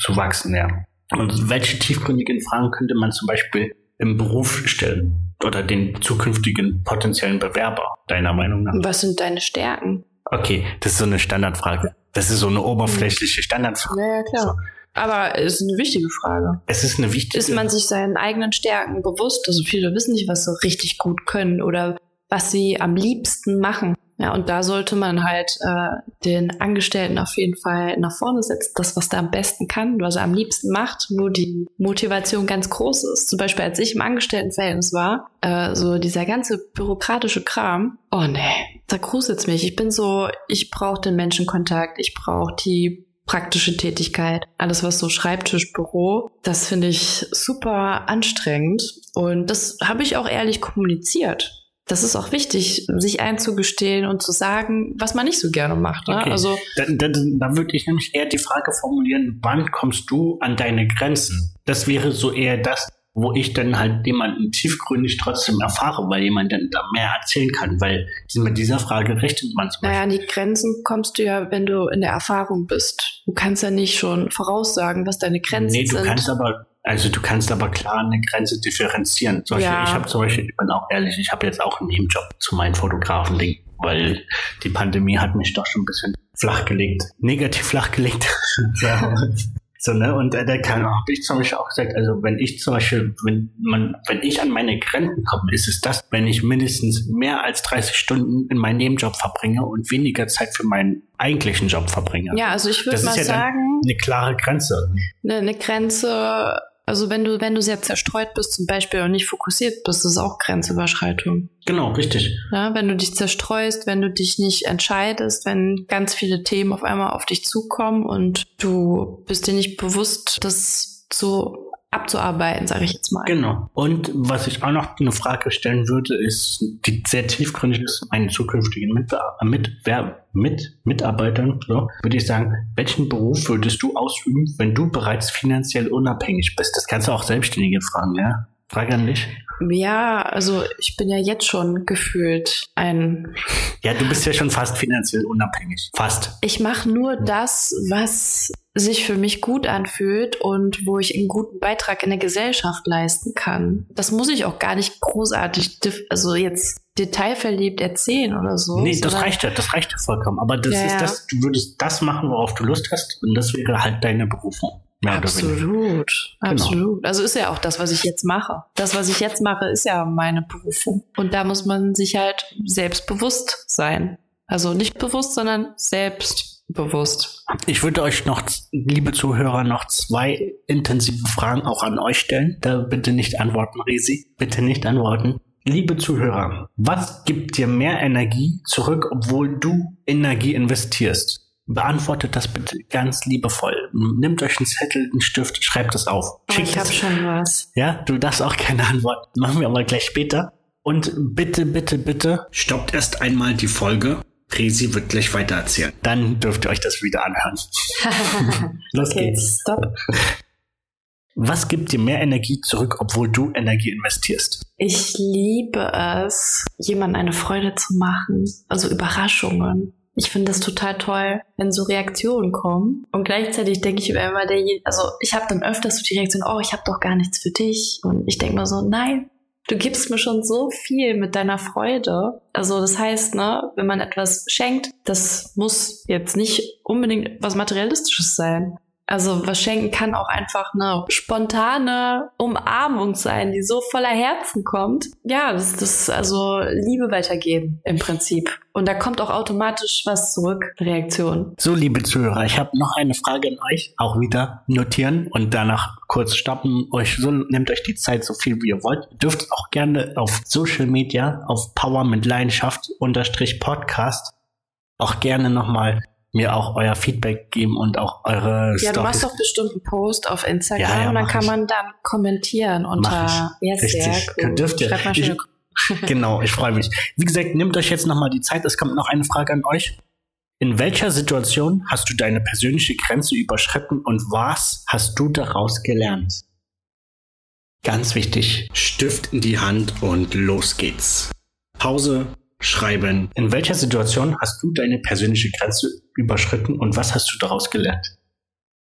zu 0.00 0.16
wachsen, 0.16 0.54
ja. 0.56 0.68
Und 1.12 1.48
welche 1.48 1.78
tiefgründigen 1.78 2.40
Fragen 2.40 2.72
könnte 2.72 2.94
man 2.96 3.12
zum 3.12 3.28
Beispiel 3.28 3.72
im 3.98 4.16
Beruf 4.16 4.66
stellen 4.66 5.32
oder 5.44 5.62
den 5.62 6.02
zukünftigen 6.02 6.82
potenziellen 6.82 7.38
Bewerber, 7.38 7.94
deiner 8.08 8.32
Meinung 8.32 8.64
nach? 8.64 8.74
Was 8.82 9.02
sind 9.02 9.20
deine 9.20 9.40
Stärken? 9.40 10.04
Okay, 10.24 10.66
das 10.80 10.92
ist 10.92 10.98
so 10.98 11.04
eine 11.04 11.20
Standardfrage. 11.20 11.94
Das 12.14 12.30
ist 12.30 12.40
so 12.40 12.48
eine 12.48 12.62
oberflächliche 12.62 13.42
Standardfrage. 13.44 14.00
Ja, 14.00 14.16
ja, 14.16 14.22
klar. 14.24 14.56
Aber 14.94 15.38
es 15.38 15.60
ist 15.60 15.68
eine 15.68 15.78
wichtige 15.78 16.08
Frage. 16.22 16.60
Es 16.66 16.84
ist 16.84 16.98
eine 16.98 17.12
wichtige 17.12 17.38
Ist 17.38 17.50
man 17.50 17.68
sich 17.68 17.86
seinen 17.86 18.16
eigenen 18.16 18.52
Stärken 18.52 19.02
bewusst? 19.02 19.48
Also 19.48 19.62
viele 19.64 19.94
wissen 19.94 20.12
nicht, 20.12 20.28
was 20.28 20.44
sie 20.44 20.54
richtig 20.62 20.98
gut 20.98 21.26
können 21.26 21.62
oder 21.62 21.96
was 22.28 22.50
sie 22.50 22.80
am 22.80 22.96
liebsten 22.96 23.58
machen. 23.58 23.94
Ja, 24.18 24.32
und 24.34 24.48
da 24.48 24.62
sollte 24.62 24.94
man 24.94 25.24
halt 25.24 25.58
äh, 25.62 25.88
den 26.24 26.60
Angestellten 26.60 27.18
auf 27.18 27.36
jeden 27.36 27.56
Fall 27.56 27.98
nach 27.98 28.16
vorne 28.16 28.42
setzen, 28.42 28.72
das, 28.76 28.94
was 28.94 29.08
er 29.08 29.18
am 29.18 29.32
besten 29.32 29.66
kann, 29.66 30.00
was 30.00 30.14
er 30.14 30.22
am 30.22 30.34
liebsten 30.34 30.70
macht, 30.70 31.08
wo 31.10 31.28
die 31.28 31.66
Motivation 31.76 32.46
ganz 32.46 32.70
groß 32.70 33.04
ist. 33.14 33.30
Zum 33.30 33.36
Beispiel, 33.38 33.64
als 33.64 33.80
ich 33.80 33.96
im 33.96 34.00
Angestelltenverhältnis 34.00 34.92
war, 34.92 35.30
äh, 35.40 35.74
so 35.74 35.98
dieser 35.98 36.24
ganze 36.24 36.58
bürokratische 36.72 37.42
Kram, 37.42 37.98
oh 38.12 38.26
nee, 38.28 38.80
da 38.86 38.98
gruselt's 38.98 39.48
mich. 39.48 39.64
Ich 39.64 39.74
bin 39.74 39.90
so, 39.90 40.28
ich 40.46 40.70
brauche 40.70 41.00
den 41.00 41.16
Menschenkontakt, 41.16 41.98
ich 41.98 42.14
brauche 42.14 42.54
die 42.64 43.06
praktische 43.26 43.76
Tätigkeit, 43.76 44.44
alles 44.58 44.82
was 44.82 44.98
so 44.98 45.08
Schreibtisch, 45.08 45.72
Büro, 45.72 46.30
das 46.42 46.66
finde 46.66 46.88
ich 46.88 47.26
super 47.30 48.08
anstrengend 48.08 48.82
und 49.14 49.46
das 49.46 49.78
habe 49.82 50.02
ich 50.02 50.16
auch 50.16 50.28
ehrlich 50.28 50.60
kommuniziert 50.60 51.62
das 51.86 52.04
ist 52.04 52.16
auch 52.16 52.32
wichtig, 52.32 52.86
sich 52.96 53.20
einzugestehen 53.20 54.06
und 54.06 54.22
zu 54.22 54.32
sagen, 54.32 54.94
was 54.98 55.14
man 55.14 55.26
nicht 55.26 55.40
so 55.40 55.50
gerne 55.50 55.74
macht. 55.74 56.08
Ne? 56.08 56.16
Okay. 56.16 56.30
Also 56.30 56.56
da, 56.76 56.84
da, 56.88 57.08
da 57.08 57.56
würde 57.56 57.76
ich 57.76 57.86
nämlich 57.86 58.14
eher 58.14 58.26
die 58.26 58.38
Frage 58.38 58.72
formulieren, 58.72 59.40
wann 59.42 59.70
kommst 59.70 60.10
du 60.10 60.38
an 60.40 60.56
deine 60.56 60.86
Grenzen? 60.86 61.54
Das 61.64 61.88
wäre 61.88 62.12
so 62.12 62.32
eher 62.32 62.56
das, 62.56 62.88
wo 63.14 63.34
ich 63.34 63.52
dann 63.52 63.78
halt 63.78 64.06
jemanden 64.06 64.52
tiefgründig 64.52 65.18
trotzdem 65.18 65.60
erfahre, 65.60 66.08
weil 66.08 66.22
jemand 66.22 66.50
dann 66.52 66.68
da 66.70 66.82
mehr 66.94 67.14
erzählen 67.20 67.50
kann, 67.52 67.80
weil 67.80 68.08
mit 68.34 68.56
dieser 68.56 68.78
Frage 68.78 69.20
rechnet 69.20 69.54
man 69.54 69.70
zum 69.70 69.86
Naja, 69.86 70.02
an 70.02 70.10
die 70.10 70.24
Grenzen 70.26 70.82
kommst 70.82 71.18
du 71.18 71.24
ja, 71.24 71.50
wenn 71.50 71.66
du 71.66 71.88
in 71.88 72.00
der 72.00 72.10
Erfahrung 72.10 72.66
bist. 72.66 73.22
Du 73.26 73.32
kannst 73.32 73.62
ja 73.62 73.70
nicht 73.70 73.98
schon 73.98 74.30
voraussagen, 74.30 75.06
was 75.06 75.18
deine 75.18 75.40
Grenzen 75.40 75.70
sind. 75.70 75.82
Nee, 75.82 75.88
du 75.88 75.96
sind. 75.96 76.06
kannst 76.06 76.30
aber 76.30 76.66
also 76.84 77.08
du 77.08 77.20
kannst 77.20 77.52
aber 77.52 77.70
klar 77.70 77.98
eine 77.98 78.20
Grenze 78.20 78.60
differenzieren. 78.60 79.44
Beispiel, 79.48 79.60
ja. 79.60 79.84
ich 79.84 79.90
habe 79.90 80.06
zum 80.06 80.22
Beispiel, 80.22 80.46
ich 80.46 80.56
bin 80.56 80.68
auch 80.70 80.88
ehrlich, 80.90 81.16
ich 81.18 81.30
habe 81.30 81.46
jetzt 81.46 81.60
auch 81.60 81.80
einen 81.80 81.88
Nebenjob 81.88 82.24
zu 82.40 82.56
meinen 82.56 82.74
Fotografen-Ding, 82.74 83.58
weil 83.78 84.24
die 84.64 84.68
Pandemie 84.68 85.16
hat 85.16 85.36
mich 85.36 85.52
doch 85.52 85.66
schon 85.66 85.82
ein 85.82 85.84
bisschen 85.84 86.14
flachgelegt, 86.36 87.04
negativ 87.18 87.66
flachgelegt. 87.66 88.26
So, 89.84 89.92
ne? 89.92 90.14
Und 90.14 90.32
äh, 90.32 90.44
der 90.44 90.62
kann, 90.62 90.84
habe 90.84 91.12
ich 91.12 91.24
zum 91.24 91.38
Beispiel 91.38 91.58
auch 91.58 91.68
gesagt, 91.68 91.96
also 91.96 92.22
wenn 92.22 92.38
ich 92.38 92.60
zum 92.60 92.74
Beispiel, 92.74 93.16
wenn 93.24 93.50
man, 93.60 93.96
wenn 94.06 94.22
ich 94.22 94.40
an 94.40 94.48
meine 94.50 94.78
Grenzen 94.78 95.24
komme, 95.24 95.52
ist 95.52 95.66
es 95.66 95.80
das, 95.80 96.04
wenn 96.12 96.28
ich 96.28 96.44
mindestens 96.44 97.08
mehr 97.08 97.42
als 97.42 97.62
30 97.62 97.96
Stunden 97.96 98.46
in 98.48 98.58
meinen 98.58 98.76
Nebenjob 98.76 99.16
verbringe 99.16 99.66
und 99.66 99.90
weniger 99.90 100.28
Zeit 100.28 100.56
für 100.56 100.64
meinen 100.64 101.02
eigentlichen 101.18 101.66
Job 101.66 101.90
verbringe. 101.90 102.30
Ja, 102.36 102.50
also 102.50 102.70
ich 102.70 102.86
würde 102.86 103.02
mal 103.02 103.16
ja 103.16 103.24
sagen. 103.24 103.80
Eine 103.84 103.96
klare 103.96 104.36
Grenze. 104.36 104.94
Eine, 105.24 105.38
eine 105.38 105.54
Grenze 105.54 106.60
also 106.84 107.10
wenn 107.10 107.24
du, 107.24 107.40
wenn 107.40 107.54
du 107.54 107.62
sehr 107.62 107.80
zerstreut 107.80 108.34
bist 108.34 108.54
zum 108.54 108.66
Beispiel 108.66 109.00
und 109.00 109.12
nicht 109.12 109.26
fokussiert 109.26 109.84
bist, 109.84 110.04
ist 110.04 110.18
auch 110.18 110.38
Grenzüberschreitung. 110.38 111.48
Genau, 111.64 111.92
richtig. 111.92 112.36
Ja, 112.50 112.74
wenn 112.74 112.88
du 112.88 112.96
dich 112.96 113.14
zerstreust, 113.14 113.86
wenn 113.86 114.02
du 114.02 114.10
dich 114.10 114.38
nicht 114.38 114.66
entscheidest, 114.66 115.46
wenn 115.46 115.86
ganz 115.86 116.14
viele 116.14 116.42
Themen 116.42 116.72
auf 116.72 116.82
einmal 116.82 117.12
auf 117.12 117.24
dich 117.24 117.44
zukommen 117.44 118.04
und 118.04 118.44
du 118.58 119.22
bist 119.26 119.46
dir 119.46 119.54
nicht 119.54 119.76
bewusst, 119.76 120.38
das 120.42 121.06
so 121.12 121.71
abzuarbeiten, 121.92 122.66
sage 122.66 122.84
ich 122.84 122.92
jetzt 122.92 123.12
mal. 123.12 123.24
Genau. 123.24 123.68
Und 123.74 124.10
was 124.14 124.46
ich 124.46 124.62
auch 124.62 124.72
noch 124.72 124.98
eine 124.98 125.12
Frage 125.12 125.50
stellen 125.50 125.88
würde, 125.88 126.16
ist, 126.16 126.64
die 126.86 127.02
sehr 127.06 127.26
tiefgründig 127.26 127.82
ist, 127.82 128.06
meinen 128.10 128.30
zukünftigen 128.30 128.94
Mitbe 128.94 129.20
Mitwer 129.42 130.24
mit 130.32 130.78
Mitarbeitern, 130.84 131.60
so, 131.66 131.88
würde 132.02 132.16
ich 132.16 132.26
sagen, 132.26 132.54
welchen 132.74 133.08
Beruf 133.08 133.48
würdest 133.48 133.82
du 133.82 133.94
ausüben, 133.94 134.54
wenn 134.56 134.74
du 134.74 134.90
bereits 134.90 135.30
finanziell 135.30 135.88
unabhängig 135.88 136.56
bist? 136.56 136.76
Das 136.76 136.86
kannst 136.86 137.08
du 137.08 137.12
auch 137.12 137.22
Selbstständige 137.22 137.80
fragen, 137.82 138.14
ja? 138.14 138.46
Frage 138.72 138.94
an 138.94 139.06
dich. 139.06 139.28
Ja, 139.70 140.22
also 140.22 140.64
ich 140.78 140.96
bin 140.96 141.08
ja 141.08 141.18
jetzt 141.18 141.46
schon 141.46 141.86
gefühlt 141.86 142.66
ein. 142.74 143.34
Ja, 143.82 143.94
du 143.94 144.08
bist 144.08 144.24
ja 144.26 144.32
schon 144.32 144.50
fast 144.50 144.78
finanziell 144.78 145.24
unabhängig. 145.26 145.90
Fast. 145.94 146.38
Ich 146.40 146.58
mache 146.58 146.88
nur 146.88 147.16
das, 147.16 147.74
was 147.90 148.50
sich 148.74 149.04
für 149.04 149.16
mich 149.16 149.42
gut 149.42 149.66
anfühlt 149.66 150.36
und 150.40 150.86
wo 150.86 150.98
ich 150.98 151.14
einen 151.14 151.28
guten 151.28 151.60
Beitrag 151.60 152.02
in 152.02 152.08
der 152.08 152.18
Gesellschaft 152.18 152.86
leisten 152.86 153.34
kann. 153.34 153.86
Das 153.90 154.10
muss 154.10 154.30
ich 154.30 154.46
auch 154.46 154.58
gar 154.58 154.74
nicht 154.74 155.00
großartig, 155.00 155.78
also 156.08 156.34
jetzt 156.34 156.80
detailverliebt 156.98 157.82
erzählen 157.82 158.34
oder 158.36 158.56
so. 158.56 158.80
Nee, 158.80 158.98
das 159.00 159.20
reicht 159.20 159.42
ja, 159.42 159.50
das 159.50 159.74
reicht 159.74 159.92
ja 159.92 159.98
vollkommen. 159.98 160.38
Aber 160.38 160.56
das 160.56 160.72
ja, 160.72 160.86
ist 160.86 161.00
das, 161.00 161.26
du 161.26 161.42
würdest 161.42 161.80
das 161.80 162.00
machen, 162.00 162.30
worauf 162.30 162.54
du 162.54 162.64
Lust 162.64 162.90
hast 162.90 163.22
und 163.22 163.34
das 163.34 163.52
wäre 163.54 163.84
halt 163.84 164.02
deine 164.02 164.26
Berufung. 164.26 164.80
Mehr 165.04 165.14
absolut, 165.14 166.36
absolut. 166.38 166.96
Genau. 166.96 167.08
Also 167.08 167.24
ist 167.24 167.34
ja 167.34 167.50
auch 167.50 167.58
das, 167.58 167.80
was 167.80 167.90
ich 167.90 168.04
jetzt 168.04 168.24
mache. 168.24 168.62
Das, 168.76 168.94
was 168.94 169.08
ich 169.08 169.18
jetzt 169.18 169.42
mache, 169.42 169.66
ist 169.66 169.84
ja 169.84 170.04
meine 170.04 170.42
Berufung. 170.42 171.02
Und 171.16 171.34
da 171.34 171.42
muss 171.42 171.66
man 171.66 171.96
sich 171.96 172.14
halt 172.14 172.44
selbstbewusst 172.64 173.64
sein. 173.66 174.18
Also 174.46 174.74
nicht 174.74 174.98
bewusst, 174.98 175.34
sondern 175.34 175.72
selbstbewusst. 175.76 177.44
Ich 177.66 177.82
würde 177.82 178.02
euch 178.02 178.26
noch, 178.26 178.42
liebe 178.70 179.10
Zuhörer, 179.10 179.64
noch 179.64 179.88
zwei 179.88 180.52
intensive 180.68 181.26
Fragen 181.34 181.62
auch 181.62 181.82
an 181.82 181.98
euch 181.98 182.18
stellen. 182.18 182.58
Da 182.60 182.78
bitte 182.78 183.12
nicht 183.12 183.40
antworten, 183.40 183.80
Resi. 183.80 184.32
Bitte 184.38 184.62
nicht 184.62 184.86
antworten. 184.86 185.40
Liebe 185.64 185.96
Zuhörer, 185.96 186.68
was 186.76 187.24
gibt 187.24 187.56
dir 187.56 187.66
mehr 187.66 188.00
Energie 188.00 188.60
zurück, 188.66 189.08
obwohl 189.10 189.58
du 189.58 189.96
Energie 190.06 190.54
investierst? 190.54 191.40
Beantwortet 191.66 192.36
das 192.36 192.46
bitte 192.46 192.78
ganz 192.90 193.24
liebevoll. 193.26 193.81
Nehmt 193.92 194.42
euch 194.42 194.58
einen 194.58 194.66
Zettel, 194.66 195.08
einen 195.10 195.20
Stift, 195.20 195.62
schreibt 195.62 195.94
es 195.94 196.06
auf. 196.06 196.40
Oh, 196.50 196.54
ich 196.60 196.78
habe 196.78 196.92
schon 196.92 197.24
was. 197.26 197.70
Ja, 197.74 198.02
du 198.06 198.18
darfst 198.18 198.42
auch 198.42 198.56
keine 198.56 198.86
Antwort. 198.86 199.36
Machen 199.36 199.60
wir 199.60 199.68
aber 199.68 199.84
gleich 199.84 200.04
später. 200.04 200.52
Und 200.82 201.12
bitte, 201.16 201.64
bitte, 201.64 201.98
bitte, 201.98 202.46
stoppt 202.50 202.92
erst 202.94 203.22
einmal 203.22 203.54
die 203.54 203.68
Folge. 203.68 204.20
Resi 204.52 204.92
wird 204.94 205.08
gleich 205.08 205.32
weiter 205.32 205.56
erzählen. 205.56 205.92
Dann 206.02 206.40
dürft 206.40 206.64
ihr 206.64 206.70
euch 206.70 206.80
das 206.80 207.02
wieder 207.02 207.24
anhören. 207.24 207.56
Los 208.92 209.10
okay, 209.10 209.30
geht's. 209.30 209.60
Stopp. 209.60 209.94
Was 211.34 211.68
gibt 211.68 211.92
dir 211.92 211.98
mehr 211.98 212.20
Energie 212.20 212.60
zurück, 212.60 212.96
obwohl 213.00 213.30
du 213.30 213.52
Energie 213.54 213.90
investierst? 213.90 214.66
Ich 214.76 215.14
liebe 215.16 215.90
es, 216.26 216.64
jemandem 216.78 217.20
eine 217.20 217.32
Freude 217.32 217.74
zu 217.74 217.94
machen. 217.94 218.44
Also 218.68 218.88
Überraschungen. 218.88 219.94
Ich 220.14 220.30
finde 220.30 220.52
das 220.52 220.60
total 220.60 220.98
toll, 220.98 221.40
wenn 221.56 221.72
so 221.72 221.84
Reaktionen 221.84 222.52
kommen. 222.52 223.06
Und 223.12 223.24
gleichzeitig 223.24 223.80
denke 223.80 224.02
ich 224.02 224.10
immer, 224.10 224.46
der, 224.46 224.62
also 224.84 225.02
ich 225.20 225.34
habe 225.34 225.46
dann 225.48 225.62
öfters 225.62 225.98
so 225.98 226.02
die 226.02 226.18
Reaktion, 226.18 226.42
oh, 226.46 226.60
ich 226.60 226.72
habe 226.72 226.82
doch 226.84 227.00
gar 227.00 227.16
nichts 227.16 227.38
für 227.38 227.50
dich. 227.50 228.00
Und 228.04 228.24
ich 228.26 228.38
denke 228.38 228.56
mir 228.56 228.66
so, 228.66 228.82
nein, 228.82 229.30
du 229.68 229.76
gibst 229.76 230.10
mir 230.10 230.18
schon 230.18 230.42
so 230.42 230.70
viel 230.70 231.16
mit 231.16 231.34
deiner 231.34 231.58
Freude. 231.58 232.42
Also 232.52 232.80
das 232.80 232.98
heißt, 232.98 233.34
ne, 233.34 233.72
wenn 233.76 233.86
man 233.86 234.00
etwas 234.00 234.44
schenkt, 234.48 234.90
das 235.04 235.56
muss 235.56 236.04
jetzt 236.08 236.36
nicht 236.36 236.80
unbedingt 236.84 237.42
was 237.42 237.54
Materialistisches 237.54 238.36
sein. 238.36 238.76
Also 239.06 239.46
was 239.46 239.60
schenken 239.60 239.90
kann 239.90 240.14
auch 240.14 240.28
einfach 240.28 240.72
eine 240.74 241.04
spontane 241.08 242.30
Umarmung 242.38 243.14
sein, 243.14 243.52
die 243.52 243.62
so 243.62 243.80
voller 243.90 244.08
Herzen 244.08 244.64
kommt. 244.64 245.06
Ja, 245.24 245.52
das, 245.52 245.76
das 245.76 246.08
also 246.08 246.60
Liebe 246.60 247.10
weitergeben 247.10 247.80
im 247.84 247.98
Prinzip. 247.98 248.58
Und 248.72 248.88
da 248.88 248.94
kommt 248.94 249.20
auch 249.20 249.30
automatisch 249.30 250.02
was 250.06 250.32
zurück, 250.32 250.74
Reaktion. 250.80 251.54
So, 251.58 251.74
liebe 251.74 252.02
Zuhörer, 252.02 252.44
ich 252.44 252.58
habe 252.58 252.70
noch 252.78 252.96
eine 252.96 253.12
Frage 253.14 253.48
an 253.48 253.58
euch. 253.70 253.92
Auch 253.98 254.18
wieder 254.18 254.62
notieren 254.66 255.26
und 255.30 255.52
danach 255.52 255.98
kurz 256.06 256.34
stoppen. 256.34 256.88
Euch 256.92 257.16
so 257.16 257.30
nehmt 257.30 257.70
euch 257.70 257.82
die 257.82 257.94
Zeit 257.94 258.24
so 258.24 258.32
viel 258.32 258.56
wie 258.62 258.70
ihr 258.70 258.82
wollt. 258.82 259.06
Ihr 259.10 259.18
dürft 259.18 259.52
auch 259.52 259.70
gerne 259.70 260.14
auf 260.16 260.40
Social 260.44 260.86
Media, 260.86 261.42
auf 261.48 261.74
Power 261.74 262.04
mit 262.04 262.24
Leidenschaft 262.24 262.88
unterstrich 262.98 263.60
Podcast 263.60 264.32
auch 265.02 265.20
gerne 265.20 265.50
nochmal 265.50 266.00
mir 266.32 266.56
auch 266.56 266.76
euer 266.76 266.94
Feedback 266.94 267.50
geben 267.50 267.76
und 267.76 267.98
auch 267.98 268.24
eure 268.24 268.72
Ja, 268.72 268.78
Storys. 268.78 268.92
du 268.92 269.02
machst 269.02 269.22
doch 269.22 269.36
bestimmt 269.36 269.70
einen 269.72 269.82
Post 269.82 270.30
auf 270.30 270.46
Instagram 270.46 270.88
ja, 270.88 271.02
ja, 271.02 271.08
und 271.10 271.14
dann 271.14 271.26
kann 271.26 271.42
ich. 271.42 271.46
man 271.46 271.66
dann 271.66 271.92
kommentieren 272.02 272.86
unter 272.86 273.56
ja, 273.60 273.76
sehr 273.76 274.16
cool. 274.42 274.54
Dürft 274.54 274.80
ihr. 274.80 274.90
Ich, 275.14 275.32
genau, 276.06 276.40
ich 276.40 276.50
freue 276.50 276.72
mich. 276.72 276.90
Wie 277.16 277.24
gesagt, 277.24 277.54
nehmt 277.54 277.76
euch 277.76 277.90
jetzt 277.90 278.06
nochmal 278.06 278.30
die 278.30 278.40
Zeit. 278.40 278.64
Es 278.64 278.78
kommt 278.78 278.94
noch 278.94 279.08
eine 279.08 279.24
Frage 279.24 279.52
an 279.52 279.62
euch. 279.64 279.98
In 280.58 280.78
welcher 280.78 281.10
Situation 281.10 281.84
hast 281.90 282.08
du 282.08 282.14
deine 282.14 282.40
persönliche 282.40 282.94
Grenze 282.96 283.34
überschritten 283.34 284.00
und 284.00 284.20
was 284.30 284.84
hast 284.86 285.18
du 285.18 285.28
daraus 285.28 285.82
gelernt? 285.82 286.44
Ganz 287.84 288.14
wichtig, 288.14 288.68
Stift 288.72 289.32
in 289.32 289.40
die 289.40 289.58
Hand 289.58 290.02
und 290.02 290.34
los 290.34 290.76
geht's. 290.76 291.32
Pause, 291.78 292.26
schreiben. 292.62 293.30
In 293.34 293.52
welcher 293.52 293.74
Situation 293.74 294.36
hast 294.40 294.62
du 294.62 294.72
deine 294.72 294.98
persönliche 294.98 295.50
Grenze 295.58 295.88
überschritten 296.16 296.78
und 296.78 296.96
was 296.96 297.14
hast 297.14 297.32
du 297.32 297.38
daraus 297.38 297.70
gelernt? 297.70 298.16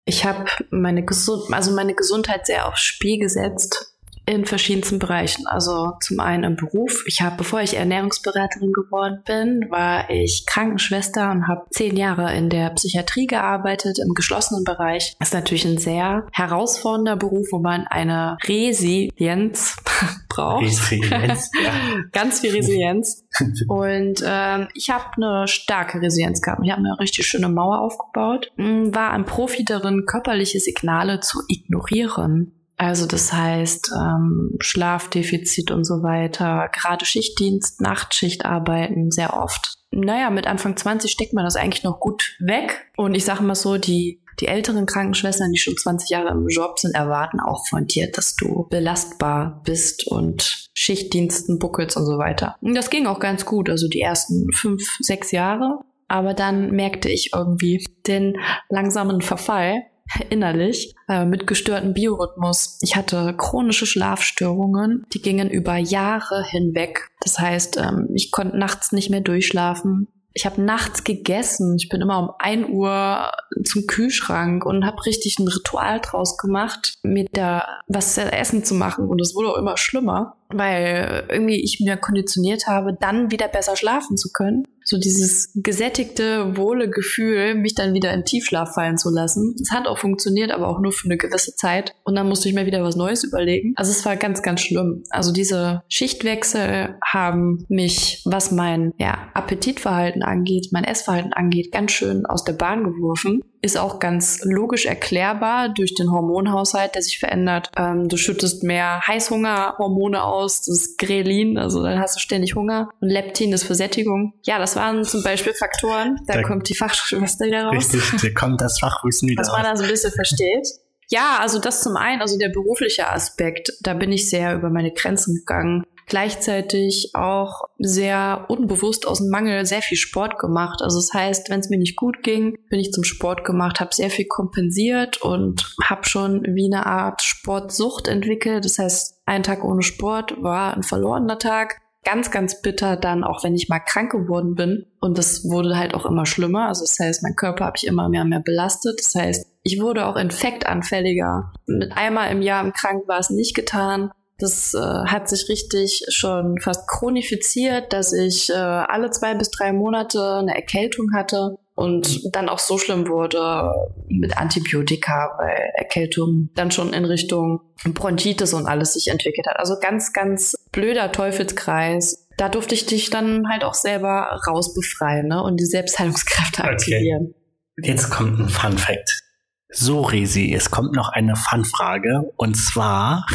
Ich 0.06 0.24
habe 0.24 0.44
meine, 0.70 1.04
Gesund 1.04 1.52
also 1.52 1.72
meine 1.74 1.94
Gesundheit 1.94 2.46
sehr 2.46 2.68
aufs 2.68 2.82
Spiel 2.82 3.18
gesetzt 3.18 3.94
in 4.26 4.46
verschiedensten 4.46 4.98
Bereichen. 4.98 5.46
Also 5.46 5.92
zum 6.00 6.20
einen 6.20 6.44
im 6.44 6.56
Beruf. 6.56 7.04
Ich 7.06 7.20
habe, 7.20 7.36
bevor 7.36 7.60
ich 7.60 7.74
Ernährungsberaterin 7.74 8.72
geworden 8.72 9.22
bin, 9.26 9.66
war 9.70 10.08
ich 10.10 10.44
Krankenschwester 10.46 11.30
und 11.30 11.46
habe 11.46 11.66
zehn 11.70 11.96
Jahre 11.96 12.34
in 12.34 12.48
der 12.48 12.70
Psychiatrie 12.70 13.26
gearbeitet, 13.26 13.98
im 13.98 14.14
geschlossenen 14.14 14.64
Bereich. 14.64 15.14
Das 15.18 15.28
ist 15.28 15.34
natürlich 15.34 15.64
ein 15.64 15.78
sehr 15.78 16.26
herausfordernder 16.32 17.16
Beruf, 17.16 17.48
wo 17.50 17.58
man 17.58 17.86
eine 17.86 18.38
Resilienz 18.44 19.76
braucht. 20.28 20.64
Resilienz, 20.64 21.50
ja. 21.62 21.72
Ganz 22.12 22.40
viel 22.40 22.52
Resilienz. 22.52 23.24
Und 23.68 24.22
ähm, 24.24 24.68
ich 24.74 24.90
habe 24.90 25.04
eine 25.16 25.48
starke 25.48 26.00
Resilienz 26.00 26.40
gehabt. 26.40 26.60
Ich 26.64 26.70
habe 26.70 26.80
eine 26.80 26.98
richtig 26.98 27.26
schöne 27.26 27.48
Mauer 27.48 27.80
aufgebaut. 27.80 28.50
Mm, 28.56 28.94
War 28.94 29.10
ein 29.10 29.24
Profi 29.24 29.64
darin, 29.64 30.04
körperliche 30.06 30.60
Signale 30.60 31.20
zu 31.20 31.40
ignorieren. 31.48 32.52
Also 32.76 33.06
das 33.06 33.32
heißt 33.32 33.92
ähm, 33.96 34.56
Schlafdefizit 34.58 35.70
und 35.70 35.84
so 35.84 36.02
weiter, 36.02 36.68
gerade 36.72 37.04
Schichtdienst, 37.04 37.80
Nachtschicht 37.80 38.44
arbeiten, 38.44 39.10
sehr 39.12 39.40
oft. 39.40 39.78
Naja, 39.92 40.30
mit 40.30 40.48
Anfang 40.48 40.76
20 40.76 41.10
steckt 41.10 41.34
man 41.34 41.44
das 41.44 41.54
eigentlich 41.54 41.84
noch 41.84 42.00
gut 42.00 42.36
weg. 42.40 42.90
Und 42.96 43.14
ich 43.14 43.24
sage 43.24 43.44
mal 43.44 43.54
so, 43.54 43.78
die, 43.78 44.20
die 44.40 44.46
älteren 44.46 44.86
Krankenschwestern, 44.86 45.52
die 45.52 45.58
schon 45.58 45.76
20 45.76 46.10
Jahre 46.10 46.30
im 46.30 46.48
Job 46.48 46.78
sind, 46.78 46.94
erwarten 46.94 47.40
auch 47.40 47.66
von 47.68 47.86
dir, 47.86 48.10
dass 48.10 48.36
du 48.36 48.66
belastbar 48.70 49.62
bist 49.64 50.06
und 50.06 50.68
Schichtdiensten 50.74 51.58
buckelst 51.58 51.96
und 51.96 52.06
so 52.06 52.18
weiter. 52.18 52.56
Und 52.60 52.74
das 52.74 52.90
ging 52.90 53.06
auch 53.06 53.20
ganz 53.20 53.44
gut, 53.44 53.70
also 53.70 53.88
die 53.88 54.00
ersten 54.00 54.52
fünf, 54.52 54.82
sechs 55.00 55.30
Jahre. 55.30 55.80
Aber 56.08 56.34
dann 56.34 56.70
merkte 56.72 57.08
ich 57.08 57.30
irgendwie 57.34 57.86
den 58.06 58.36
langsamen 58.68 59.20
Verfall 59.20 59.82
innerlich 60.30 60.94
äh, 61.08 61.24
mit 61.24 61.46
gestörtem 61.46 61.94
Biorhythmus. 61.94 62.78
Ich 62.82 62.96
hatte 62.96 63.34
chronische 63.36 63.86
Schlafstörungen, 63.86 65.06
die 65.12 65.22
gingen 65.22 65.50
über 65.50 65.76
Jahre 65.76 66.44
hinweg. 66.44 67.08
Das 67.20 67.38
heißt, 67.38 67.78
ähm, 67.78 68.08
ich 68.14 68.30
konnte 68.30 68.58
nachts 68.58 68.92
nicht 68.92 69.10
mehr 69.10 69.22
durchschlafen. 69.22 70.08
Ich 70.34 70.46
habe 70.46 70.60
nachts 70.60 71.04
gegessen. 71.04 71.76
Ich 71.76 71.88
bin 71.88 72.00
immer 72.00 72.18
um 72.18 72.30
1 72.38 72.68
Uhr 72.68 73.30
zum 73.64 73.86
Kühlschrank 73.86 74.66
und 74.66 74.84
habe 74.84 75.06
richtig 75.06 75.38
ein 75.38 75.46
Ritual 75.46 76.00
draus 76.00 76.36
gemacht, 76.36 76.98
mir 77.04 77.26
da 77.32 77.64
was 77.86 78.14
zu 78.14 78.20
essen 78.20 78.64
zu 78.64 78.74
machen. 78.74 79.08
Und 79.08 79.20
es 79.20 79.34
wurde 79.34 79.50
auch 79.50 79.56
immer 79.56 79.76
schlimmer, 79.76 80.36
weil 80.48 81.24
irgendwie 81.28 81.62
ich 81.62 81.80
mir 81.80 81.96
konditioniert 81.96 82.66
habe, 82.66 82.96
dann 82.98 83.30
wieder 83.30 83.48
besser 83.48 83.76
schlafen 83.76 84.16
zu 84.16 84.30
können 84.32 84.64
so 84.84 84.98
dieses 84.98 85.50
gesättigte, 85.54 86.56
wohle 86.56 86.90
Gefühl, 86.90 87.54
mich 87.54 87.74
dann 87.74 87.94
wieder 87.94 88.12
in 88.12 88.24
Tiefschlaf 88.24 88.74
fallen 88.74 88.98
zu 88.98 89.10
lassen. 89.10 89.56
Es 89.60 89.70
hat 89.70 89.86
auch 89.86 89.98
funktioniert, 89.98 90.50
aber 90.50 90.68
auch 90.68 90.80
nur 90.80 90.92
für 90.92 91.06
eine 91.06 91.16
gewisse 91.16 91.56
Zeit. 91.56 91.94
Und 92.04 92.14
dann 92.14 92.28
musste 92.28 92.48
ich 92.48 92.54
mir 92.54 92.66
wieder 92.66 92.82
was 92.82 92.94
Neues 92.94 93.24
überlegen. 93.24 93.72
Also 93.76 93.90
es 93.90 94.04
war 94.04 94.16
ganz, 94.16 94.42
ganz 94.42 94.60
schlimm. 94.60 95.02
Also 95.08 95.32
diese 95.32 95.82
Schichtwechsel 95.88 96.96
haben 97.02 97.64
mich, 97.68 98.22
was 98.26 98.52
mein 98.52 98.92
ja, 98.98 99.30
Appetitverhalten 99.32 100.22
angeht, 100.22 100.68
mein 100.70 100.84
Essverhalten 100.84 101.32
angeht, 101.32 101.72
ganz 101.72 101.92
schön 101.92 102.26
aus 102.26 102.44
der 102.44 102.52
Bahn 102.52 102.84
geworfen 102.84 103.40
ist 103.64 103.78
auch 103.78 103.98
ganz 103.98 104.40
logisch 104.44 104.84
erklärbar 104.86 105.70
durch 105.70 105.94
den 105.94 106.10
Hormonhaushalt, 106.12 106.94
der 106.94 107.02
sich 107.02 107.18
verändert. 107.18 107.70
Ähm, 107.76 108.08
du 108.08 108.16
schüttest 108.16 108.62
mehr 108.62 109.00
Heißhungerhormone 109.06 110.22
aus, 110.22 110.58
das 110.62 110.68
ist 110.80 110.98
Grelin, 110.98 111.58
also 111.58 111.82
dann 111.82 111.98
hast 111.98 112.16
du 112.16 112.20
ständig 112.20 112.54
Hunger. 112.54 112.90
Und 113.00 113.08
Leptin 113.08 113.52
ist 113.52 113.64
für 113.64 113.74
Sättigung. 113.74 114.34
Ja, 114.44 114.58
das 114.58 114.76
waren 114.76 115.04
zum 115.04 115.22
Beispiel 115.22 115.54
Faktoren. 115.54 116.20
Da, 116.26 116.34
Da- 116.34 116.42
kommt 116.42 116.68
die 116.68 116.74
Fachschwester 116.74 117.46
wieder 117.46 117.64
raus. 117.64 117.74
Richtig, 117.94 118.20
da 118.20 118.30
kommt 118.38 118.60
das 118.60 118.78
Fachwissen 118.78 119.28
wieder 119.28 119.40
was 119.40 119.48
man 119.48 119.62
raus. 119.62 119.70
da 119.70 119.76
so 119.78 119.84
ein 119.84 119.90
bisschen 119.90 120.12
versteht. 120.12 120.68
Ja, 121.10 121.38
also 121.40 121.58
das 121.58 121.82
zum 121.82 121.96
einen, 121.96 122.22
also 122.22 122.38
der 122.38 122.48
berufliche 122.48 123.10
Aspekt, 123.10 123.72
da 123.82 123.94
bin 123.94 124.10
ich 124.12 124.28
sehr 124.30 124.54
über 124.54 124.70
meine 124.70 124.90
Grenzen 124.92 125.34
gegangen. 125.36 125.84
Gleichzeitig 126.06 127.10
auch 127.14 127.64
sehr 127.78 128.46
unbewusst 128.48 129.06
aus 129.06 129.18
dem 129.18 129.30
Mangel 129.30 129.64
sehr 129.66 129.82
viel 129.82 129.96
Sport 129.96 130.38
gemacht. 130.38 130.80
Also 130.82 130.98
das 130.98 131.12
heißt, 131.12 131.50
wenn 131.50 131.60
es 131.60 131.70
mir 131.70 131.78
nicht 131.78 131.96
gut 131.96 132.22
ging, 132.22 132.58
bin 132.68 132.80
ich 132.80 132.92
zum 132.92 133.04
Sport 133.04 133.44
gemacht, 133.44 133.80
habe 133.80 133.94
sehr 133.94 134.10
viel 134.10 134.26
kompensiert 134.26 135.20
und 135.22 135.74
habe 135.82 136.04
schon 136.04 136.42
wie 136.54 136.72
eine 136.72 136.86
Art 136.86 137.22
Sportsucht 137.22 138.08
entwickelt. 138.08 138.64
Das 138.64 138.78
heißt, 138.78 139.20
ein 139.26 139.42
Tag 139.42 139.64
ohne 139.64 139.82
Sport 139.82 140.42
war 140.42 140.74
ein 140.74 140.82
verlorener 140.82 141.38
Tag 141.38 141.80
ganz, 142.04 142.30
ganz 142.30 142.60
bitter 142.60 142.96
dann, 142.96 143.24
auch 143.24 143.42
wenn 143.42 143.54
ich 143.54 143.68
mal 143.68 143.80
krank 143.80 144.12
geworden 144.12 144.54
bin. 144.54 144.86
Und 145.00 145.18
das 145.18 145.44
wurde 145.44 145.76
halt 145.76 145.94
auch 145.94 146.06
immer 146.06 146.26
schlimmer. 146.26 146.68
Also 146.68 146.84
das 146.84 146.98
heißt, 146.98 147.22
mein 147.22 147.34
Körper 147.34 147.64
habe 147.64 147.76
ich 147.76 147.86
immer 147.86 148.08
mehr 148.08 148.22
und 148.22 148.28
mehr 148.28 148.42
belastet. 148.44 149.00
Das 149.00 149.14
heißt, 149.14 149.46
ich 149.62 149.80
wurde 149.80 150.06
auch 150.06 150.16
infektanfälliger. 150.16 151.52
Mit 151.66 151.96
einmal 151.96 152.30
im 152.30 152.42
Jahr 152.42 152.62
im 152.62 152.72
Krank 152.72 153.08
war 153.08 153.18
es 153.18 153.30
nicht 153.30 153.54
getan. 153.54 154.12
Das 154.38 154.74
äh, 154.74 154.78
hat 154.78 155.28
sich 155.28 155.48
richtig 155.48 156.04
schon 156.08 156.58
fast 156.60 156.88
chronifiziert, 156.88 157.92
dass 157.92 158.12
ich 158.12 158.50
äh, 158.50 158.54
alle 158.54 159.10
zwei 159.10 159.34
bis 159.34 159.50
drei 159.50 159.72
Monate 159.72 160.38
eine 160.38 160.54
Erkältung 160.54 161.08
hatte 161.14 161.56
und 161.76 162.34
dann 162.34 162.48
auch 162.48 162.58
so 162.58 162.78
schlimm 162.78 163.08
wurde 163.08 163.72
mit 164.08 164.36
Antibiotika, 164.36 165.30
weil 165.38 165.70
Erkältung 165.74 166.50
dann 166.54 166.70
schon 166.70 166.92
in 166.92 167.04
Richtung 167.04 167.60
Bronchitis 167.84 168.54
und 168.54 168.66
alles 168.66 168.94
sich 168.94 169.08
entwickelt 169.08 169.46
hat. 169.48 169.58
Also 169.58 169.76
ganz, 169.80 170.12
ganz 170.12 170.54
blöder 170.72 171.10
Teufelskreis. 171.12 172.28
Da 172.36 172.48
durfte 172.48 172.74
ich 172.74 172.86
dich 172.86 173.10
dann 173.10 173.48
halt 173.48 173.64
auch 173.64 173.74
selber 173.74 174.40
rausbefreien 174.48 175.28
ne? 175.28 175.42
und 175.42 175.58
die 175.58 175.66
Selbstheilungskräfte 175.66 176.62
Okay. 176.62 176.72
aktivieren. 176.72 177.34
Jetzt 177.82 178.10
kommt 178.10 178.38
ein 178.38 178.48
Fun 178.48 178.78
Fact. 178.78 179.20
So, 179.68 180.02
Resi, 180.02 180.54
es 180.54 180.70
kommt 180.70 180.94
noch 180.94 181.08
eine 181.08 181.34
Fun-Frage. 181.34 182.32
Und 182.36 182.54
zwar, 182.54 183.26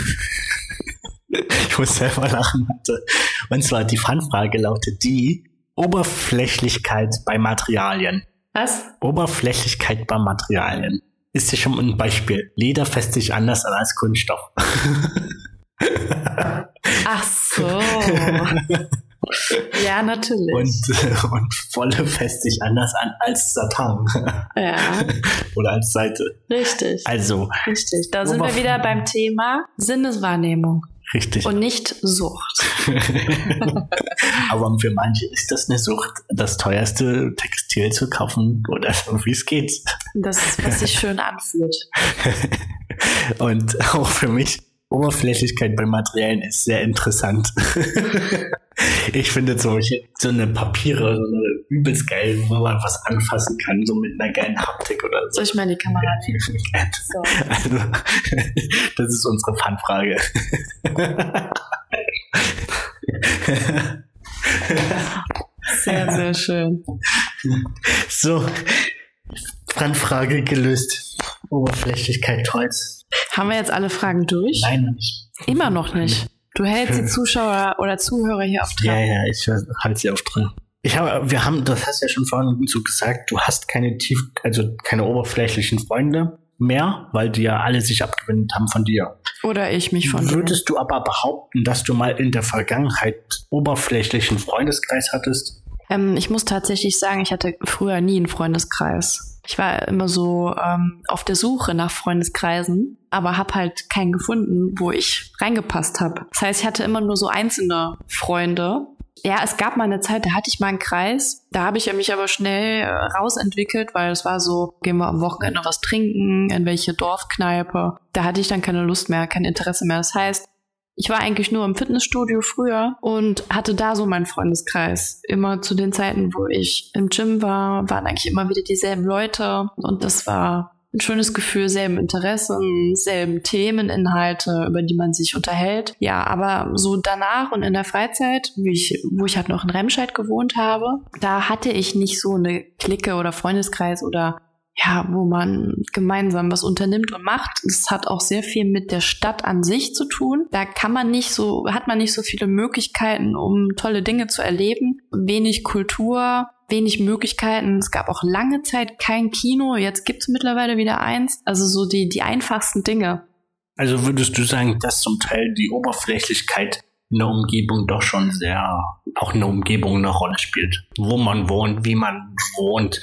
ich 1.67 1.77
muss 1.77 1.95
selber 1.95 2.27
lachen, 2.27 2.67
hatte. 2.69 3.03
Und 3.49 3.63
zwar, 3.63 3.83
die 3.83 3.97
Fun-Frage 3.97 4.57
lautet 4.59 5.03
die 5.03 5.45
Oberflächlichkeit 5.75 7.15
bei 7.25 7.37
Materialien. 7.37 8.23
Was? 8.53 8.83
Oberflächlichkeit 8.99 10.07
bei 10.07 10.17
Materialien. 10.17 11.01
Ist 11.31 11.51
ja 11.51 11.57
schon 11.57 11.77
ein 11.79 11.95
Beispiel. 11.97 12.51
Leder 12.55 12.85
fässt 12.85 13.13
sich 13.13 13.33
anders 13.33 13.63
an 13.63 13.73
als 13.73 13.95
Kunststoff. 13.95 14.39
Ach 17.05 17.23
so. 17.23 17.67
ja, 19.85 20.01
natürlich. 20.01 20.53
Und, 20.53 21.31
und 21.31 21.53
Wolle 21.75 22.05
fässt 22.05 22.41
sich 22.43 22.59
anders 22.61 22.93
an 22.95 23.11
als 23.19 23.53
Satan. 23.53 24.05
ja, 24.55 24.75
Oder 25.55 25.73
als 25.73 25.91
Seite. 25.91 26.41
richtig. 26.49 27.05
Also, 27.05 27.49
Richtig. 27.67 28.09
Da 28.11 28.25
sind 28.25 28.41
wir 28.41 28.55
wieder 28.55 28.79
beim 28.79 29.05
Thema 29.05 29.65
Sinneswahrnehmung 29.77 30.85
richtig. 31.13 31.45
und 31.45 31.59
nicht 31.59 31.95
Sucht. 32.01 32.65
Aber 34.49 34.77
für 34.79 34.91
manche 34.91 35.27
ist 35.27 35.51
das 35.51 35.69
eine 35.69 35.79
Sucht, 35.79 36.13
das 36.29 36.57
teuerste 36.57 37.33
Textil 37.35 37.91
zu 37.91 38.09
kaufen 38.09 38.63
oder 38.69 38.93
so 38.93 39.23
wie 39.25 39.31
es 39.31 39.45
geht. 39.45 39.71
Das 40.13 40.37
ist, 40.45 40.63
was 40.63 40.79
sich 40.79 40.99
schön 40.99 41.19
anfühlt. 41.19 41.75
Und 43.39 43.79
auch 43.93 44.07
für 44.07 44.27
mich, 44.27 44.59
Oberflächlichkeit 44.89 45.75
bei 45.75 45.85
Materialien 45.85 46.41
ist 46.41 46.63
sehr 46.63 46.81
interessant. 46.81 47.53
ich 49.13 49.31
finde 49.31 49.57
solche, 49.57 50.01
so 50.17 50.29
eine 50.29 50.47
Papiere, 50.47 51.15
so 51.15 51.23
eine 51.23 51.43
übelst 51.69 52.07
geil, 52.07 52.37
wo 52.47 52.55
man 52.55 52.75
was 52.77 53.05
anfassen 53.05 53.57
kann, 53.57 53.85
so 53.85 53.95
mit 53.95 54.19
einer 54.19 54.31
geilen 54.31 54.57
Haptik 54.57 55.03
oder 55.03 55.21
so. 55.29 55.43
Soll 55.43 55.61
ich 55.61 55.63
in 55.63 55.69
die 55.69 55.75
Kamera 55.75 56.15
nehmen? 56.27 56.39
So. 57.11 57.21
Also, 57.49 57.69
das 58.97 59.07
ist 59.07 59.25
unsere 59.25 59.55
Fanfrage. 59.57 60.17
Sehr, 65.83 66.11
sehr 66.11 66.33
schön. 66.33 66.83
so, 68.09 68.45
Fanfrage 69.69 70.43
gelöst. 70.43 71.17
Oberflächlichkeit 71.49 72.53
Holz. 72.53 73.05
Haben 73.31 73.49
wir 73.49 73.57
jetzt 73.57 73.71
alle 73.71 73.89
Fragen 73.89 74.25
durch? 74.25 74.61
Nein, 74.61 74.85
noch 74.85 74.93
nicht. 74.93 75.29
Immer 75.47 75.69
noch 75.69 75.93
nicht. 75.93 76.29
Du 76.59 76.65
hältst 76.65 76.99
die 76.99 77.05
Zuschauer 77.07 77.77
oder 77.79 77.97
Zuhörer 77.97 78.43
hier 78.43 78.61
auf 78.61 78.71
Ja, 78.81 78.91
Trab. 78.93 79.05
ja, 79.07 79.23
ich 79.31 79.47
halte 79.81 79.99
sie 79.99 80.09
auf 80.09 80.21
drin. 80.23 80.49
Ich 80.81 80.97
habe, 80.97 81.31
wir 81.31 81.45
haben, 81.45 81.63
das 81.63 81.87
hast 81.87 82.01
du 82.01 82.05
ja 82.05 82.09
schon 82.13 82.25
vorhin 82.25 82.67
so 82.67 82.81
gesagt, 82.83 83.31
du 83.31 83.39
hast 83.39 83.69
keine 83.69 83.97
tief, 83.97 84.19
also 84.43 84.75
keine 84.83 85.05
oberflächlichen 85.05 85.79
Freunde 85.79 86.37
mehr, 86.57 87.07
weil 87.13 87.29
die 87.29 87.43
ja 87.43 87.61
alle 87.61 87.79
sich 87.79 88.03
abgewendet 88.03 88.51
haben 88.55 88.67
von 88.67 88.83
dir. 88.83 89.17
Oder 89.43 89.71
ich 89.71 89.93
mich 89.93 90.09
von 90.09 90.27
dir. 90.27 90.33
Würdest 90.35 90.67
du 90.69 90.77
aber 90.77 91.01
behaupten, 91.01 91.63
dass 91.63 91.83
du 91.85 91.93
mal 91.93 92.11
in 92.19 92.31
der 92.31 92.43
Vergangenheit 92.43 93.15
oberflächlichen 93.49 94.37
Freundeskreis 94.37 95.11
hattest? 95.13 95.63
Ähm, 95.89 96.17
ich 96.17 96.29
muss 96.29 96.43
tatsächlich 96.43 96.99
sagen, 96.99 97.21
ich 97.21 97.31
hatte 97.31 97.55
früher 97.63 98.01
nie 98.01 98.17
einen 98.17 98.27
Freundeskreis. 98.27 99.28
Ich 99.47 99.57
war 99.57 99.87
immer 99.87 100.07
so 100.07 100.55
ähm, 100.55 101.01
auf 101.07 101.23
der 101.23 101.35
Suche 101.35 101.73
nach 101.73 101.91
Freundeskreisen, 101.91 102.97
aber 103.09 103.37
habe 103.37 103.55
halt 103.55 103.89
keinen 103.89 104.11
gefunden, 104.11 104.75
wo 104.77 104.91
ich 104.91 105.33
reingepasst 105.39 105.99
habe. 105.99 106.25
Das 106.31 106.41
heißt, 106.41 106.61
ich 106.61 106.67
hatte 106.67 106.83
immer 106.83 107.01
nur 107.01 107.17
so 107.17 107.27
einzelne 107.27 107.97
Freunde. 108.07 108.87
Ja, 109.23 109.41
es 109.43 109.57
gab 109.57 109.75
mal 109.75 109.83
eine 109.83 109.99
Zeit, 109.99 110.25
da 110.25 110.31
hatte 110.31 110.49
ich 110.49 110.59
mal 110.59 110.67
einen 110.67 110.79
Kreis. 110.79 111.45
Da 111.51 111.63
habe 111.63 111.77
ich 111.77 111.91
mich 111.93 112.13
aber 112.13 112.27
schnell 112.27 112.81
äh, 112.81 112.87
rausentwickelt, 113.17 113.93
weil 113.93 114.11
es 114.11 114.23
war 114.23 114.39
so, 114.39 114.75
gehen 114.81 114.97
wir 114.97 115.07
am 115.07 115.21
Wochenende 115.21 115.61
was 115.63 115.81
trinken, 115.81 116.49
in 116.49 116.65
welche 116.65 116.93
Dorfkneipe. 116.93 117.97
Da 118.13 118.23
hatte 118.23 118.39
ich 118.39 118.47
dann 118.47 118.61
keine 118.61 118.83
Lust 118.83 119.09
mehr, 119.09 119.27
kein 119.27 119.45
Interesse 119.45 119.85
mehr. 119.85 119.97
Das 119.97 120.13
heißt, 120.13 120.47
Ich 121.01 121.09
war 121.09 121.19
eigentlich 121.19 121.53
nur 121.53 121.63
im 121.63 121.75
Fitnessstudio 121.75 122.41
früher 122.41 122.97
und 122.99 123.45
hatte 123.49 123.73
da 123.73 123.95
so 123.95 124.05
meinen 124.05 124.25
Freundeskreis. 124.25 125.21
Immer 125.29 125.61
zu 125.61 125.73
den 125.73 125.93
Zeiten, 125.93 126.33
wo 126.33 126.45
ich 126.47 126.91
im 126.93 127.07
Gym 127.07 127.41
war, 127.41 127.89
waren 127.89 128.05
eigentlich 128.05 128.29
immer 128.29 128.49
wieder 128.49 128.63
dieselben 128.63 129.05
Leute 129.05 129.69
und 129.77 130.03
das 130.03 130.27
war 130.27 130.75
ein 130.93 130.99
schönes 130.99 131.33
Gefühl, 131.33 131.69
selben 131.69 131.97
Interessen, 131.97 132.95
selben 132.95 133.43
Themeninhalte, 133.43 134.65
über 134.67 134.81
die 134.81 134.95
man 134.95 135.13
sich 135.13 135.37
unterhält. 135.37 135.95
Ja, 135.99 136.27
aber 136.27 136.71
so 136.77 136.97
danach 136.97 137.53
und 137.53 137.63
in 137.63 137.73
der 137.73 137.85
Freizeit, 137.85 138.51
ich, 138.57 139.01
wo 139.09 139.25
ich 139.25 139.37
halt 139.37 139.47
noch 139.47 139.63
in 139.63 139.69
Remscheid 139.69 140.13
gewohnt 140.13 140.57
habe, 140.57 140.99
da 141.21 141.47
hatte 141.47 141.69
ich 141.69 141.95
nicht 141.95 142.19
so 142.19 142.33
eine 142.33 142.63
Clique 142.77 143.15
oder 143.15 143.31
Freundeskreis 143.31 144.03
oder 144.03 144.41
ja, 144.81 145.05
wo 145.09 145.25
man 145.25 145.73
gemeinsam 145.91 146.51
was 146.51 146.63
unternimmt 146.63 147.11
und 147.11 147.23
macht. 147.23 147.63
Es 147.65 147.89
hat 147.89 148.07
auch 148.07 148.21
sehr 148.21 148.43
viel 148.43 148.65
mit 148.65 148.91
der 148.91 149.01
Stadt 149.01 149.43
an 149.43 149.63
sich 149.63 149.93
zu 149.93 150.05
tun. 150.05 150.47
Da 150.51 150.65
kann 150.65 150.93
man 150.93 151.11
nicht 151.11 151.31
so, 151.31 151.65
hat 151.69 151.87
man 151.87 151.97
nicht 151.97 152.13
so 152.13 152.21
viele 152.21 152.47
Möglichkeiten, 152.47 153.35
um 153.35 153.69
tolle 153.75 154.03
Dinge 154.03 154.27
zu 154.27 154.41
erleben. 154.41 155.01
Wenig 155.11 155.63
Kultur, 155.63 156.47
wenig 156.69 156.99
Möglichkeiten. 156.99 157.79
Es 157.79 157.91
gab 157.91 158.07
auch 158.07 158.23
lange 158.23 158.61
Zeit 158.61 158.99
kein 158.99 159.31
Kino. 159.31 159.75
Jetzt 159.75 160.05
gibt 160.05 160.21
es 160.21 160.27
mittlerweile 160.29 160.77
wieder 160.77 161.01
eins. 161.01 161.41
Also 161.45 161.65
so 161.65 161.87
die, 161.87 162.07
die 162.07 162.21
einfachsten 162.21 162.83
Dinge. 162.83 163.27
Also 163.75 164.05
würdest 164.05 164.37
du 164.37 164.43
sagen, 164.43 164.77
dass 164.79 165.01
zum 165.01 165.19
Teil 165.19 165.53
die 165.57 165.71
Oberflächlichkeit 165.71 166.81
in 167.11 167.19
der 167.19 167.27
Umgebung 167.27 167.87
doch 167.87 168.01
schon 168.01 168.31
sehr, 168.31 168.83
auch 169.15 169.33
in 169.33 169.39
der 169.39 169.49
Umgebung 169.49 169.97
eine 169.97 170.09
Rolle 170.09 170.37
spielt. 170.37 170.87
Wo 170.97 171.17
man 171.17 171.49
wohnt, 171.49 171.83
wie 171.83 171.95
man 171.95 172.35
wohnt, 172.57 173.01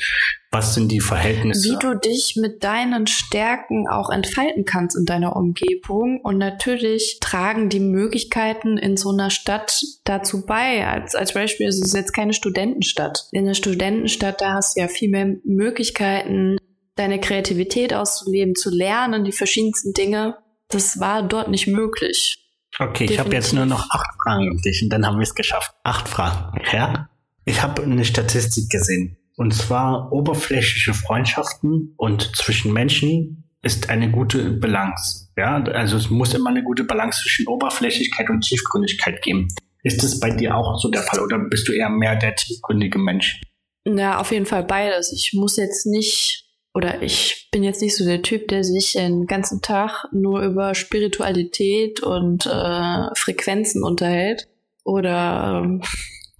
was 0.52 0.74
sind 0.74 0.92
die 0.92 1.00
Verhältnisse? 1.00 1.70
Wie 1.70 1.78
du 1.78 1.98
dich 1.98 2.36
mit 2.40 2.62
deinen 2.62 3.08
Stärken 3.08 3.88
auch 3.88 4.10
entfalten 4.10 4.64
kannst 4.64 4.96
in 4.96 5.04
deiner 5.04 5.34
Umgebung. 5.34 6.20
Und 6.22 6.38
natürlich 6.38 7.18
tragen 7.20 7.68
die 7.68 7.80
Möglichkeiten 7.80 8.78
in 8.78 8.96
so 8.96 9.10
einer 9.10 9.30
Stadt 9.30 9.82
dazu 10.04 10.46
bei. 10.46 10.86
Als, 10.86 11.14
als 11.16 11.34
Beispiel 11.34 11.66
ist 11.66 11.84
es 11.84 11.92
jetzt 11.92 12.12
keine 12.12 12.32
Studentenstadt. 12.32 13.28
In 13.32 13.44
einer 13.44 13.54
Studentenstadt, 13.54 14.40
da 14.40 14.54
hast 14.54 14.76
du 14.76 14.82
ja 14.82 14.88
viel 14.88 15.10
mehr 15.10 15.36
Möglichkeiten, 15.44 16.58
deine 16.94 17.20
Kreativität 17.20 17.92
auszuleben, 17.92 18.54
zu 18.54 18.70
lernen, 18.70 19.24
die 19.24 19.32
verschiedensten 19.32 19.92
Dinge. 19.92 20.38
Das 20.68 21.00
war 21.00 21.22
dort 21.22 21.48
nicht 21.48 21.66
möglich. 21.66 22.45
Okay, 22.78 23.06
Definitiv. 23.06 23.10
ich 23.10 23.18
habe 23.18 23.34
jetzt 23.34 23.52
nur 23.54 23.66
noch 23.66 23.90
acht 23.90 24.10
Fragen 24.22 24.50
um 24.50 24.60
dich 24.60 24.82
und 24.82 24.90
dann 24.90 25.06
haben 25.06 25.16
wir 25.16 25.22
es 25.22 25.34
geschafft. 25.34 25.72
Acht 25.82 26.08
Fragen. 26.08 26.60
Ja? 26.72 27.08
Ich 27.44 27.62
habe 27.62 27.82
eine 27.82 28.04
Statistik 28.04 28.68
gesehen. 28.70 29.16
Und 29.36 29.54
zwar 29.54 30.12
oberflächliche 30.12 30.94
Freundschaften 30.94 31.94
und 31.96 32.36
zwischen 32.36 32.72
Menschen 32.72 33.44
ist 33.62 33.90
eine 33.90 34.10
gute 34.10 34.50
Balance. 34.50 35.28
Ja, 35.36 35.62
also 35.62 35.96
es 35.96 36.08
muss 36.08 36.34
immer 36.34 36.50
eine 36.50 36.62
gute 36.62 36.84
Balance 36.84 37.20
zwischen 37.22 37.46
Oberflächlichkeit 37.46 38.30
und 38.30 38.40
Tiefgründigkeit 38.42 39.22
geben. 39.22 39.48
Ist 39.82 40.02
das 40.02 40.18
bei 40.18 40.30
dir 40.30 40.56
auch 40.56 40.78
so 40.80 40.90
der 40.90 41.02
Fall 41.02 41.20
oder 41.20 41.38
bist 41.38 41.68
du 41.68 41.72
eher 41.72 41.90
mehr 41.90 42.16
der 42.16 42.34
tiefgründige 42.34 42.98
Mensch? 42.98 43.40
Ja, 43.84 44.18
auf 44.18 44.32
jeden 44.32 44.46
Fall 44.46 44.64
beides. 44.64 45.12
Ich 45.12 45.32
muss 45.32 45.56
jetzt 45.56 45.86
nicht 45.86 46.45
oder 46.76 47.02
ich 47.02 47.48
bin 47.50 47.64
jetzt 47.64 47.80
nicht 47.80 47.96
so 47.96 48.04
der 48.04 48.20
Typ, 48.20 48.48
der 48.48 48.62
sich 48.62 48.92
den 48.92 49.26
ganzen 49.26 49.62
Tag 49.62 50.08
nur 50.12 50.42
über 50.42 50.74
Spiritualität 50.74 52.00
und 52.00 52.44
äh, 52.44 53.14
Frequenzen 53.14 53.82
unterhält 53.82 54.46
oder 54.84 55.62
ähm, 55.64 55.82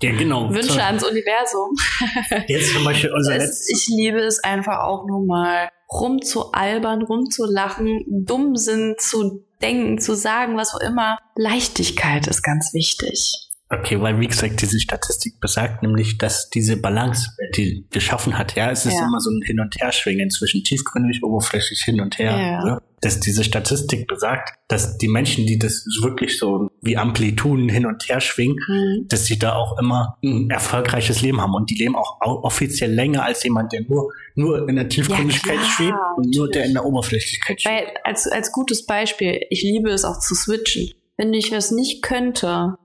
ja, 0.03 0.13
genau. 0.13 0.51
Wünsche 0.53 0.73
so. 0.73 0.79
ans 0.79 1.05
Universum. 1.05 1.75
Jetzt 2.49 2.75
zum 2.75 2.85
Beispiel 2.85 3.13
unser 3.15 3.37
es, 3.37 3.67
Ich 3.71 3.89
liebe 3.89 4.19
es 4.19 4.45
einfach 4.45 4.81
auch 4.81 5.07
nur 5.07 5.25
mal 5.25 5.71
rumzualbern, 5.91 7.01
rumzulachen, 7.01 8.05
dumm 8.07 8.57
sind, 8.57 9.01
zu 9.01 9.43
denken, 9.63 9.99
zu 9.99 10.15
sagen, 10.15 10.59
was 10.59 10.75
auch 10.75 10.81
immer. 10.81 11.17
Leichtigkeit 11.35 12.27
ist 12.27 12.43
ganz 12.43 12.75
wichtig. 12.75 13.46
Okay, 13.69 14.01
weil 14.01 14.21
wie 14.21 14.29
gesagt, 14.29 14.63
diese 14.63 14.79
Statistik 14.79 15.41
besagt 15.41 15.83
nämlich, 15.83 16.19
dass 16.19 16.51
diese 16.51 16.77
Balance, 16.77 17.31
die 17.57 17.85
geschaffen 17.91 18.39
hat, 18.39 18.55
ja, 18.55 18.71
es 18.71 18.87
ist 18.87 18.95
ja. 18.95 19.05
immer 19.05 19.19
so 19.19 19.31
ein 19.31 19.43
Hin- 19.43 19.59
und 19.59 19.75
Herschwingen 19.77 20.31
zwischen 20.31 20.63
tiefgründig, 20.63 21.25
oberflächlich 21.25 21.83
hin 21.85 22.01
und 22.01 22.17
her. 22.17 22.39
Ja. 22.39 22.65
Ne? 22.65 22.83
Dass 23.01 23.19
diese 23.19 23.43
Statistik 23.43 24.07
besagt, 24.07 24.55
dass 24.69 24.99
die 24.99 25.09
Menschen, 25.09 25.47
die 25.47 25.59
das 25.59 25.85
wirklich 26.01 26.39
so 26.39 26.71
wie 26.81 26.97
Amplituden 26.97 27.69
hin 27.69 27.87
und 27.87 28.09
her 28.09 28.21
schwingen, 28.21 28.57
mhm. 28.69 29.09
dass 29.09 29.27
sie 29.27 29.39
da 29.39 29.57
auch 29.57 29.79
immer 29.79 30.17
ein 30.23 30.49
erfolgreiches 30.49 31.21
Leben 31.21 31.41
haben. 31.41 31.55
Und 31.55 31.69
die 31.69 31.75
leben 31.75 31.97
auch 31.97 32.21
offiziell 32.21 32.93
länger 32.93 33.25
als 33.25 33.43
jemand, 33.43 33.73
der 33.73 33.83
nur, 33.83 34.13
nur 34.37 34.69
in 34.69 34.77
der 34.77 34.89
Tiefgründigkeit 34.89 35.59
ja, 35.59 35.65
schwebt 35.65 35.99
und 36.17 36.35
nur 36.35 36.49
der 36.49 36.67
in 36.67 36.73
der 36.73 36.85
Oberflächlichkeit 36.85 37.61
schwebt. 37.61 37.75
Weil, 37.75 37.95
als, 38.05 38.29
als 38.29 38.53
gutes 38.53 38.87
Beispiel, 38.87 39.41
ich 39.51 39.65
liebe 39.65 39.91
es 39.91 40.05
auch 40.05 40.21
zu 40.21 40.37
switchen. 40.37 40.93
Wenn 41.17 41.35
ich 41.35 41.51
das 41.51 41.73
nicht 41.73 42.03
könnte, 42.03 42.77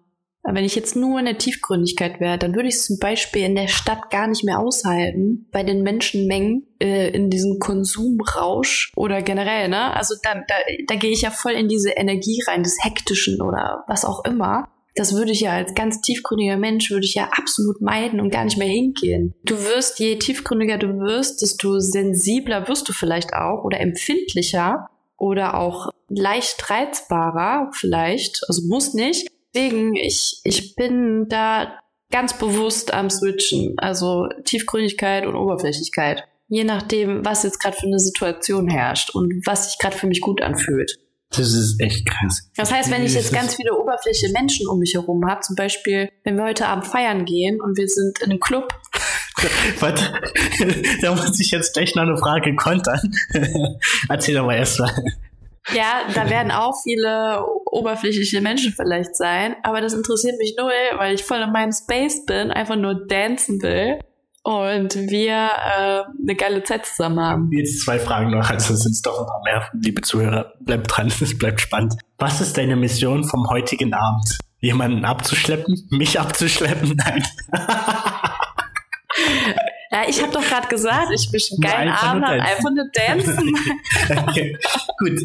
wenn 0.44 0.66
ich 0.66 0.76
jetzt 0.76 0.96
nur 0.96 1.20
in 1.20 1.26
der 1.26 1.38
Tiefgründigkeit 1.38 2.20
wäre, 2.20 2.38
dann 2.38 2.56
würde 2.56 2.68
ich 2.68 2.76
es 2.76 2.86
zum 2.86 3.00
Beispiel 3.00 3.44
in 3.44 3.56
der 3.56 3.68
Stadt 3.68 4.10
gar 4.10 4.28
nicht 4.28 4.44
mehr 4.44 4.60
aushalten, 4.60 5.48
bei 5.52 5.64
den 5.64 5.84
Menschenmengen, 5.84 6.68
äh, 6.80 7.10
in 7.10 7.30
diesem 7.30 7.60
Konsumrausch 7.60 8.92
oder 8.96 9.22
generell, 9.22 9.70
ne? 9.70 9.96
Also 9.96 10.16
da, 10.24 10.36
da, 10.36 10.56
da 10.88 10.96
gehe 10.96 11.12
ich 11.12 11.22
ja 11.22 11.32
voll 11.32 11.54
in 11.54 11.68
diese 11.68 11.92
Energie 11.92 12.42
rein, 12.48 12.64
des 12.64 12.78
Hektischen 12.84 13.42
oder 13.42 13.84
was 13.88 14.04
auch 14.04 14.26
immer. 14.26 14.68
Das 14.96 15.16
würde 15.16 15.32
ich 15.32 15.42
ja 15.42 15.54
als 15.54 15.74
ganz 15.74 16.02
tiefgründiger 16.02 16.58
Mensch, 16.58 16.92
würde 16.92 17.06
ich 17.06 17.14
ja 17.14 17.30
absolut 17.32 17.80
meiden 17.82 18.20
und 18.20 18.30
gar 18.30 18.44
nicht 18.44 18.58
mehr 18.58 18.68
hingehen. 18.68 19.34
Du 19.44 19.56
wirst, 19.64 20.00
je 20.00 20.18
tiefgründiger 20.18 20.78
du 20.78 21.00
wirst, 21.00 21.42
desto 21.42 21.80
sensibler 21.80 22.68
wirst 22.68 22.90
du 22.90 22.94
vielleicht 22.94 23.34
auch 23.34 23.64
oder 23.64 23.80
empfindlicher 23.80 24.90
oder 25.18 25.58
auch 25.58 25.92
leicht 26.10 26.70
reizbarer 26.70 27.70
vielleicht, 27.74 28.42
also 28.50 28.68
muss 28.68 28.94
nicht, 28.94 29.30
Deswegen, 29.54 29.96
ich, 29.96 30.42
ich 30.44 30.76
bin 30.76 31.28
da 31.30 31.80
ganz 32.12 32.38
bewusst 32.38 32.94
am 32.94 33.10
Switchen. 33.10 33.78
Also 33.78 34.28
Tiefgründigkeit 34.46 35.26
und 35.26 35.36
Oberflächlichkeit. 35.36 36.24
Je 36.48 36.64
nachdem, 36.64 37.24
was 37.24 37.44
jetzt 37.44 37.60
gerade 37.60 37.78
für 37.78 37.88
eine 37.88 38.00
Situation 38.00 38.68
herrscht 38.68 39.16
und 39.16 39.46
was 39.46 39.70
sich 39.70 39.80
gerade 39.80 39.98
für 39.98 40.08
mich 40.08 40.22
gut 40.22 40.42
anfühlt. 40.42 41.00
Das 41.30 41.54
ist 41.54 41.80
echt 41.80 42.06
krass. 42.06 42.50
Das 42.58 42.74
heißt, 42.74 42.92
wenn 42.92 43.06
ich 43.06 43.14
jetzt 43.14 43.32
ganz 43.34 43.56
viele 43.56 43.74
oberflächliche 43.78 44.34
Menschen 44.34 44.68
um 44.68 44.80
mich 44.80 44.96
herum 44.96 45.26
habe, 45.26 45.40
zum 45.40 45.56
Beispiel, 45.56 46.10
wenn 46.26 46.36
wir 46.36 46.44
heute 46.44 46.68
Abend 46.68 46.86
feiern 46.86 47.24
gehen 47.24 47.62
und 47.62 47.78
wir 47.78 47.88
sind 47.88 48.20
in 48.20 48.32
einem 48.32 48.42
Club. 48.42 48.74
Warte, 49.80 50.14
da 51.02 51.16
muss 51.16 51.40
ich 51.40 51.52
jetzt 51.52 51.74
gleich 51.74 51.96
noch 51.96 52.04
eine 52.04 52.18
Frage 52.18 52.54
kontern. 52.56 53.00
Erzähl 54.10 54.36
doch 54.36 54.46
mal 54.46 54.58
erst 54.58 54.80
mal. 54.80 54.92
Ja, 55.74 56.02
da 56.14 56.30
werden 56.30 56.52
auch 56.52 56.74
viele 56.84 57.46
oberflächliche 57.66 58.42
Menschen 58.42 58.74
vielleicht 58.74 59.16
sein, 59.16 59.56
aber 59.64 59.80
das 59.80 59.94
interessiert 59.94 60.38
mich 60.40 60.56
null, 60.58 60.72
weil 60.98 61.14
ich 61.14 61.24
voll 61.24 61.40
in 61.40 61.52
meinem 61.52 61.72
Space 61.72 62.26
bin, 62.26 62.52
einfach 62.52 62.76
nur 62.76 63.08
dancen 63.08 63.62
will 63.62 64.00
und 64.44 64.96
wir 64.96 65.34
äh, 65.34 66.04
eine 66.22 66.36
geile 66.36 66.64
Zeit 66.64 66.86
zusammen 66.86 67.20
haben. 67.20 67.52
Jetzt 67.52 67.82
zwei 67.82 68.00
Fragen 68.00 68.32
noch, 68.32 68.50
also 68.50 68.76
sind 68.76 68.94
es 68.94 69.02
doch 69.02 69.20
ein 69.20 69.26
paar 69.26 69.42
mehr, 69.44 69.70
liebe 69.80 70.02
Zuhörer. 70.02 70.54
Bleibt 70.62 70.88
dran, 70.90 71.08
es 71.22 71.38
bleibt 71.38 71.62
spannend. 71.62 71.96
Was 72.18 72.42
ist 72.42 72.58
deine 72.58 72.76
Mission 72.76 73.24
vom 73.24 73.48
heutigen 73.50 73.94
Abend? 73.94 74.38
Jemanden 74.60 75.06
abzuschleppen? 75.06 75.88
Mich 75.90 76.20
abzuschleppen? 76.20 76.96
Nein. 76.96 77.24
Ja, 79.94 80.04
ich 80.08 80.22
habe 80.22 80.32
doch 80.32 80.42
gerade 80.42 80.70
gesagt, 80.70 81.10
ich 81.14 81.30
bin 81.32 81.42
einen 81.52 81.60
geilen 81.60 81.92
Abend, 81.92 82.24
einfach 82.24 82.72
nur 82.72 82.86
dancen. 82.94 83.54
okay. 84.28 84.58
Gut, 84.98 85.20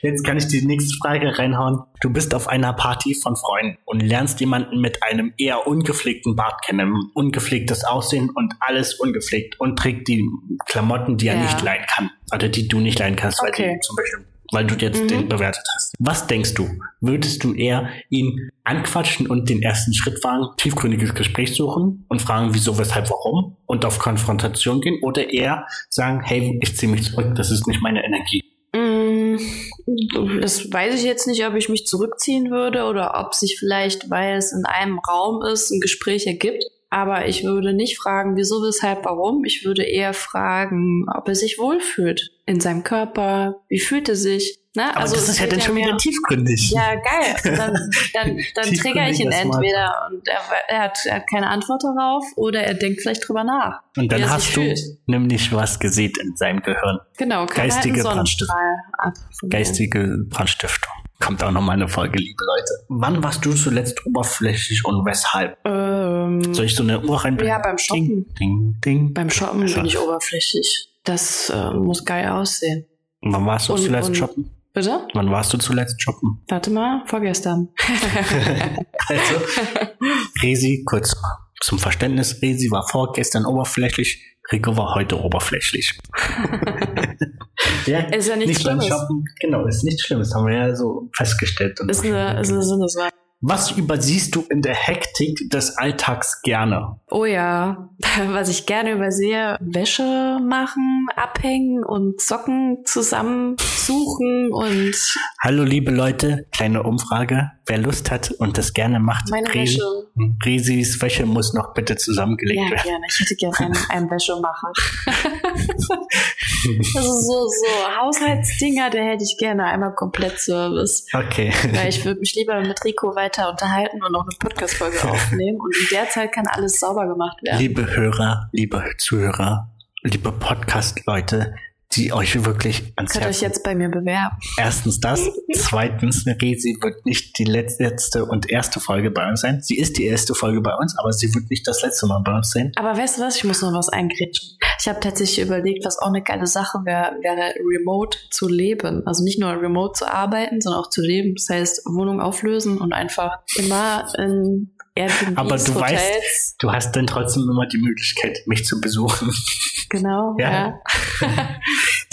jetzt 0.00 0.24
kann 0.24 0.38
ich 0.38 0.48
die 0.48 0.66
nächste 0.66 0.96
Frage 0.96 1.38
reinhauen. 1.38 1.84
Du 2.00 2.10
bist 2.10 2.34
auf 2.34 2.48
einer 2.48 2.72
Party 2.72 3.14
von 3.14 3.36
Freunden 3.36 3.78
und 3.84 4.00
lernst 4.00 4.40
jemanden 4.40 4.80
mit 4.80 5.04
einem 5.04 5.34
eher 5.38 5.68
ungepflegten 5.68 6.34
Bart 6.34 6.64
kennen, 6.64 7.10
ungepflegtes 7.14 7.84
Aussehen 7.84 8.28
und 8.30 8.54
alles 8.58 8.94
ungepflegt 8.94 9.60
und 9.60 9.78
trägt 9.78 10.08
die 10.08 10.28
Klamotten, 10.66 11.16
die 11.16 11.28
er 11.28 11.36
ja. 11.36 11.42
nicht 11.42 11.62
leihen 11.62 11.86
kann. 11.86 12.10
Oder 12.34 12.48
die 12.48 12.66
du 12.66 12.80
nicht 12.80 12.98
leihen 12.98 13.14
kannst, 13.14 13.40
okay. 13.40 13.52
weil 13.52 13.74
die 13.74 13.80
zum 13.80 13.94
Beispiel 13.94 14.26
weil 14.52 14.66
du 14.66 14.74
jetzt 14.76 15.02
mhm. 15.02 15.08
den 15.08 15.28
bewertet 15.28 15.64
hast. 15.74 15.94
Was 15.98 16.26
denkst 16.26 16.54
du? 16.54 16.68
Würdest 17.00 17.42
du 17.42 17.54
eher 17.54 17.88
ihn 18.10 18.50
anquatschen 18.64 19.26
und 19.26 19.48
den 19.48 19.62
ersten 19.62 19.94
Schritt 19.94 20.22
wagen, 20.22 20.46
tiefgründiges 20.56 21.14
Gespräch 21.14 21.54
suchen 21.54 22.04
und 22.08 22.22
fragen, 22.22 22.54
wieso, 22.54 22.78
weshalb, 22.78 23.10
warum 23.10 23.56
und 23.66 23.84
auf 23.84 23.98
Konfrontation 23.98 24.80
gehen 24.80 25.00
oder 25.02 25.32
eher 25.32 25.66
sagen, 25.88 26.20
hey, 26.22 26.58
ich 26.62 26.76
ziehe 26.76 26.92
mich 26.92 27.04
zurück, 27.04 27.34
das 27.34 27.50
ist 27.50 27.66
nicht 27.66 27.80
meine 27.80 28.04
Energie? 28.04 28.44
Mm, 28.74 29.36
das 30.40 30.72
weiß 30.72 30.94
ich 30.94 31.04
jetzt 31.04 31.26
nicht, 31.26 31.44
ob 31.46 31.54
ich 31.54 31.68
mich 31.68 31.86
zurückziehen 31.86 32.50
würde 32.50 32.84
oder 32.84 33.14
ob 33.18 33.34
sich 33.34 33.58
vielleicht, 33.58 34.10
weil 34.10 34.36
es 34.36 34.52
in 34.52 34.64
einem 34.64 34.98
Raum 34.98 35.42
ist, 35.42 35.70
ein 35.70 35.80
Gespräch 35.80 36.26
ergibt. 36.26 36.64
Aber 36.92 37.26
ich 37.26 37.42
würde 37.42 37.72
nicht 37.72 37.96
fragen, 37.96 38.36
wieso, 38.36 38.56
weshalb, 38.56 39.06
warum. 39.06 39.46
Ich 39.46 39.64
würde 39.64 39.82
eher 39.82 40.12
fragen, 40.12 41.06
ob 41.16 41.26
er 41.26 41.34
sich 41.34 41.58
wohlfühlt 41.58 42.32
in 42.44 42.60
seinem 42.60 42.84
Körper. 42.84 43.62
Wie 43.70 43.80
fühlt 43.80 44.10
er 44.10 44.14
sich? 44.14 44.58
Ne? 44.76 44.90
Aber 44.90 45.00
also 45.00 45.14
das 45.14 45.30
ist 45.30 45.40
ja 45.40 45.46
dann 45.46 45.62
schon 45.62 45.74
wieder 45.74 45.96
tiefgründig. 45.96 46.70
Ja, 46.70 46.96
geil. 46.96 47.34
Dann, 47.44 47.90
dann, 48.12 48.38
dann 48.54 48.74
trigger 48.74 49.08
ich 49.08 49.20
ihn 49.20 49.32
entweder 49.32 50.06
und 50.10 50.28
er, 50.28 50.40
er, 50.68 50.78
hat, 50.82 50.98
er, 51.06 51.14
hat, 51.14 51.30
keine 51.30 51.48
Antwort 51.48 51.82
darauf 51.82 52.26
oder 52.36 52.62
er 52.62 52.74
denkt 52.74 53.00
vielleicht 53.00 53.26
drüber 53.26 53.44
nach. 53.44 53.80
Und 53.96 54.12
dann 54.12 54.28
hast 54.28 54.54
du 54.54 54.60
fühlt. 54.60 54.80
nämlich 55.06 55.50
was 55.50 55.80
gesehen 55.80 56.12
in 56.20 56.36
seinem 56.36 56.60
Gehirn. 56.60 56.98
Genau, 57.16 57.46
geistige 57.46 58.04
halt 58.04 58.16
Brandstiftung. 58.16 58.56
Geistige 59.48 60.26
Brandstiftung. 60.28 60.92
Kommt 61.22 61.44
auch 61.44 61.52
nochmal 61.52 61.76
eine 61.76 61.88
Folge, 61.88 62.18
liebe 62.18 62.44
Leute. 62.44 62.72
Wann 62.88 63.22
warst 63.22 63.44
du 63.44 63.54
zuletzt 63.54 64.04
oberflächlich 64.04 64.84
und 64.84 65.06
weshalb? 65.06 65.56
Ähm, 66.26 66.54
Soll 66.54 66.64
ich 66.66 66.74
so 66.74 66.82
eine 66.82 67.00
Uhr 67.00 67.24
rein? 67.24 67.38
ja, 67.44 67.58
beim 67.58 67.78
Shoppen. 67.78 68.06
Ding, 68.06 68.34
ding, 68.38 68.76
ding. 68.84 69.14
Beim 69.14 69.30
Shoppen 69.30 69.64
bin 69.66 69.84
ich 69.86 69.98
oberflächlich. 69.98 70.88
Das 71.04 71.50
äh, 71.50 71.70
muss 71.72 72.04
geil 72.04 72.28
aussehen. 72.28 72.84
Wann 73.22 73.44
warst 73.46 73.68
du 73.68 73.74
Und- 73.74 73.80
zuletzt 73.80 74.08
und- 74.08 74.14
shoppen? 74.16 74.50
Bitte? 74.74 75.06
Wann 75.12 75.30
warst 75.30 75.52
du 75.52 75.58
zuletzt 75.58 76.00
shoppen? 76.00 76.42
Warte 76.48 76.70
mal, 76.70 77.02
vorgestern. 77.06 77.68
Also, 79.08 79.34
Resi, 80.42 80.82
kurz 80.86 81.14
zum 81.60 81.78
Verständnis, 81.78 82.40
Resi 82.40 82.70
war 82.70 82.86
vorgestern 82.88 83.44
oberflächlich, 83.44 84.22
Rico 84.50 84.74
war 84.76 84.94
heute 84.94 85.20
oberflächlich. 85.20 85.98
ja, 87.86 87.98
Ist 88.00 88.28
ja 88.28 88.36
nichts 88.36 88.62
beim 88.64 88.80
Schlimmes. 88.80 88.86
Shoppen. 88.86 89.24
Genau, 89.40 89.66
ist 89.66 89.84
nichts 89.84 90.02
Schlimmes, 90.06 90.34
haben 90.34 90.46
wir 90.46 90.54
ja 90.68 90.74
so 90.74 91.10
festgestellt. 91.16 91.80
Und 91.80 91.90
Ist 91.90 92.04
eine, 92.04 92.40
ist 92.40 92.50
eine 92.50 92.62
Sinneswahl. 92.62 93.10
Was 93.44 93.72
übersiehst 93.72 94.36
du 94.36 94.44
in 94.50 94.62
der 94.62 94.76
Hektik 94.76 95.50
des 95.50 95.76
Alltags 95.76 96.42
gerne? 96.42 97.00
Oh 97.10 97.24
ja, 97.24 97.88
was 98.28 98.48
ich 98.48 98.66
gerne 98.66 98.92
übersehe, 98.92 99.56
Wäsche 99.60 100.38
machen, 100.40 101.08
abhängen 101.16 101.82
und 101.82 102.20
Socken 102.20 102.84
zusammensuchen 102.84 104.52
und 104.52 104.94
Hallo 105.42 105.64
liebe 105.64 105.90
Leute, 105.90 106.46
kleine 106.52 106.84
Umfrage. 106.84 107.50
Wer 107.66 107.78
Lust 107.78 108.10
hat 108.10 108.32
und 108.32 108.58
das 108.58 108.72
gerne 108.74 108.98
macht, 108.98 109.30
meine 109.30 109.46
Resi- 109.48 109.78
Wäsche. 109.78 110.36
Resis 110.44 111.00
Wäsche 111.00 111.26
muss 111.26 111.54
noch 111.54 111.74
bitte 111.74 111.94
zusammengelegt 111.96 112.60
Ja, 112.60 112.70
werden. 112.70 112.82
gerne. 112.84 113.06
Ich 113.08 113.20
hätte 113.20 113.36
gerne 113.36 113.56
einen, 113.58 113.76
einen 113.88 114.10
Wäschemacher. 114.10 114.72
also 116.96 117.12
so, 117.20 117.46
so 117.46 118.00
Haushaltsdinger, 118.00 118.90
da 118.90 118.98
hätte 118.98 119.24
ich 119.24 119.36
gerne 119.38 119.64
einmal 119.64 119.94
komplett 119.94 120.38
Service. 120.40 121.06
Okay. 121.12 121.52
Weil 121.72 121.88
ich 121.88 122.04
würde 122.04 122.20
mich 122.20 122.34
lieber 122.34 122.60
mit 122.60 122.84
Rico 122.84 123.14
weiter 123.14 123.50
unterhalten 123.50 124.02
und 124.02 124.12
noch 124.12 124.22
eine 124.26 124.36
Podcast-Folge 124.38 125.02
aufnehmen. 125.10 125.60
Und 125.60 125.76
in 125.76 125.86
der 125.92 126.08
Zeit 126.08 126.32
kann 126.32 126.46
alles 126.48 126.80
sauber 126.80 127.06
gemacht 127.06 127.36
werden. 127.42 127.58
Liebe 127.58 127.94
Hörer, 127.94 128.48
liebe 128.52 128.82
Zuhörer, 128.98 129.70
liebe 130.02 130.32
Podcast-Leute, 130.32 131.54
die 131.96 132.12
euch 132.12 132.44
wirklich 132.44 132.92
ans 132.96 133.12
Könnt 133.12 133.24
Herz 133.24 133.36
euch 133.36 133.42
jetzt 133.42 133.62
bei 133.62 133.74
mir 133.74 133.88
bewerben. 133.88 134.36
Erstens 134.56 135.00
das. 135.00 135.20
Zweitens, 135.54 136.24
Resi 136.26 136.78
wird 136.80 137.04
nicht 137.04 137.38
die 137.38 137.44
letzte 137.44 138.24
und 138.24 138.50
erste 138.50 138.80
Folge 138.80 139.10
bei 139.10 139.28
uns 139.28 139.42
sein. 139.42 139.60
Sie 139.62 139.78
ist 139.78 139.98
die 139.98 140.06
erste 140.06 140.34
Folge 140.34 140.60
bei 140.60 140.74
uns, 140.74 140.98
aber 140.98 141.12
sie 141.12 141.34
wird 141.34 141.50
nicht 141.50 141.66
das 141.66 141.82
letzte 141.82 142.06
Mal 142.06 142.20
bei 142.24 142.34
uns 142.34 142.50
sein. 142.50 142.72
Aber 142.76 142.96
weißt 142.96 143.18
du 143.18 143.22
was? 143.22 143.36
Ich 143.36 143.44
muss 143.44 143.62
noch 143.62 143.72
was 143.74 143.88
eingrätschen. 143.88 144.58
Ich 144.80 144.88
habe 144.88 145.00
tatsächlich 145.00 145.46
überlegt, 145.46 145.84
was 145.84 145.98
auch 145.98 146.08
eine 146.08 146.22
geile 146.22 146.46
Sache 146.46 146.78
wäre, 146.84 147.16
wäre 147.22 147.54
remote 147.60 148.18
zu 148.30 148.48
leben. 148.48 149.06
Also 149.06 149.24
nicht 149.24 149.38
nur 149.38 149.50
remote 149.50 149.98
zu 149.98 150.12
arbeiten, 150.12 150.60
sondern 150.60 150.82
auch 150.82 150.90
zu 150.90 151.02
leben. 151.02 151.34
Das 151.34 151.48
heißt, 151.48 151.86
Wohnung 151.86 152.20
auflösen 152.20 152.78
und 152.78 152.92
einfach 152.92 153.38
immer 153.56 154.08
in 154.18 154.72
Airbnbs, 154.94 155.36
Aber 155.38 155.56
du 155.56 155.74
Hotels. 155.74 156.00
weißt, 156.02 156.56
du 156.58 156.72
hast 156.72 156.92
dann 156.92 157.06
trotzdem 157.06 157.48
immer 157.48 157.66
die 157.66 157.78
Möglichkeit, 157.78 158.38
mich 158.46 158.64
zu 158.66 158.80
besuchen. 158.80 159.32
Genau, 159.88 160.36
Ja. 160.38 160.50
ja. 160.52 160.80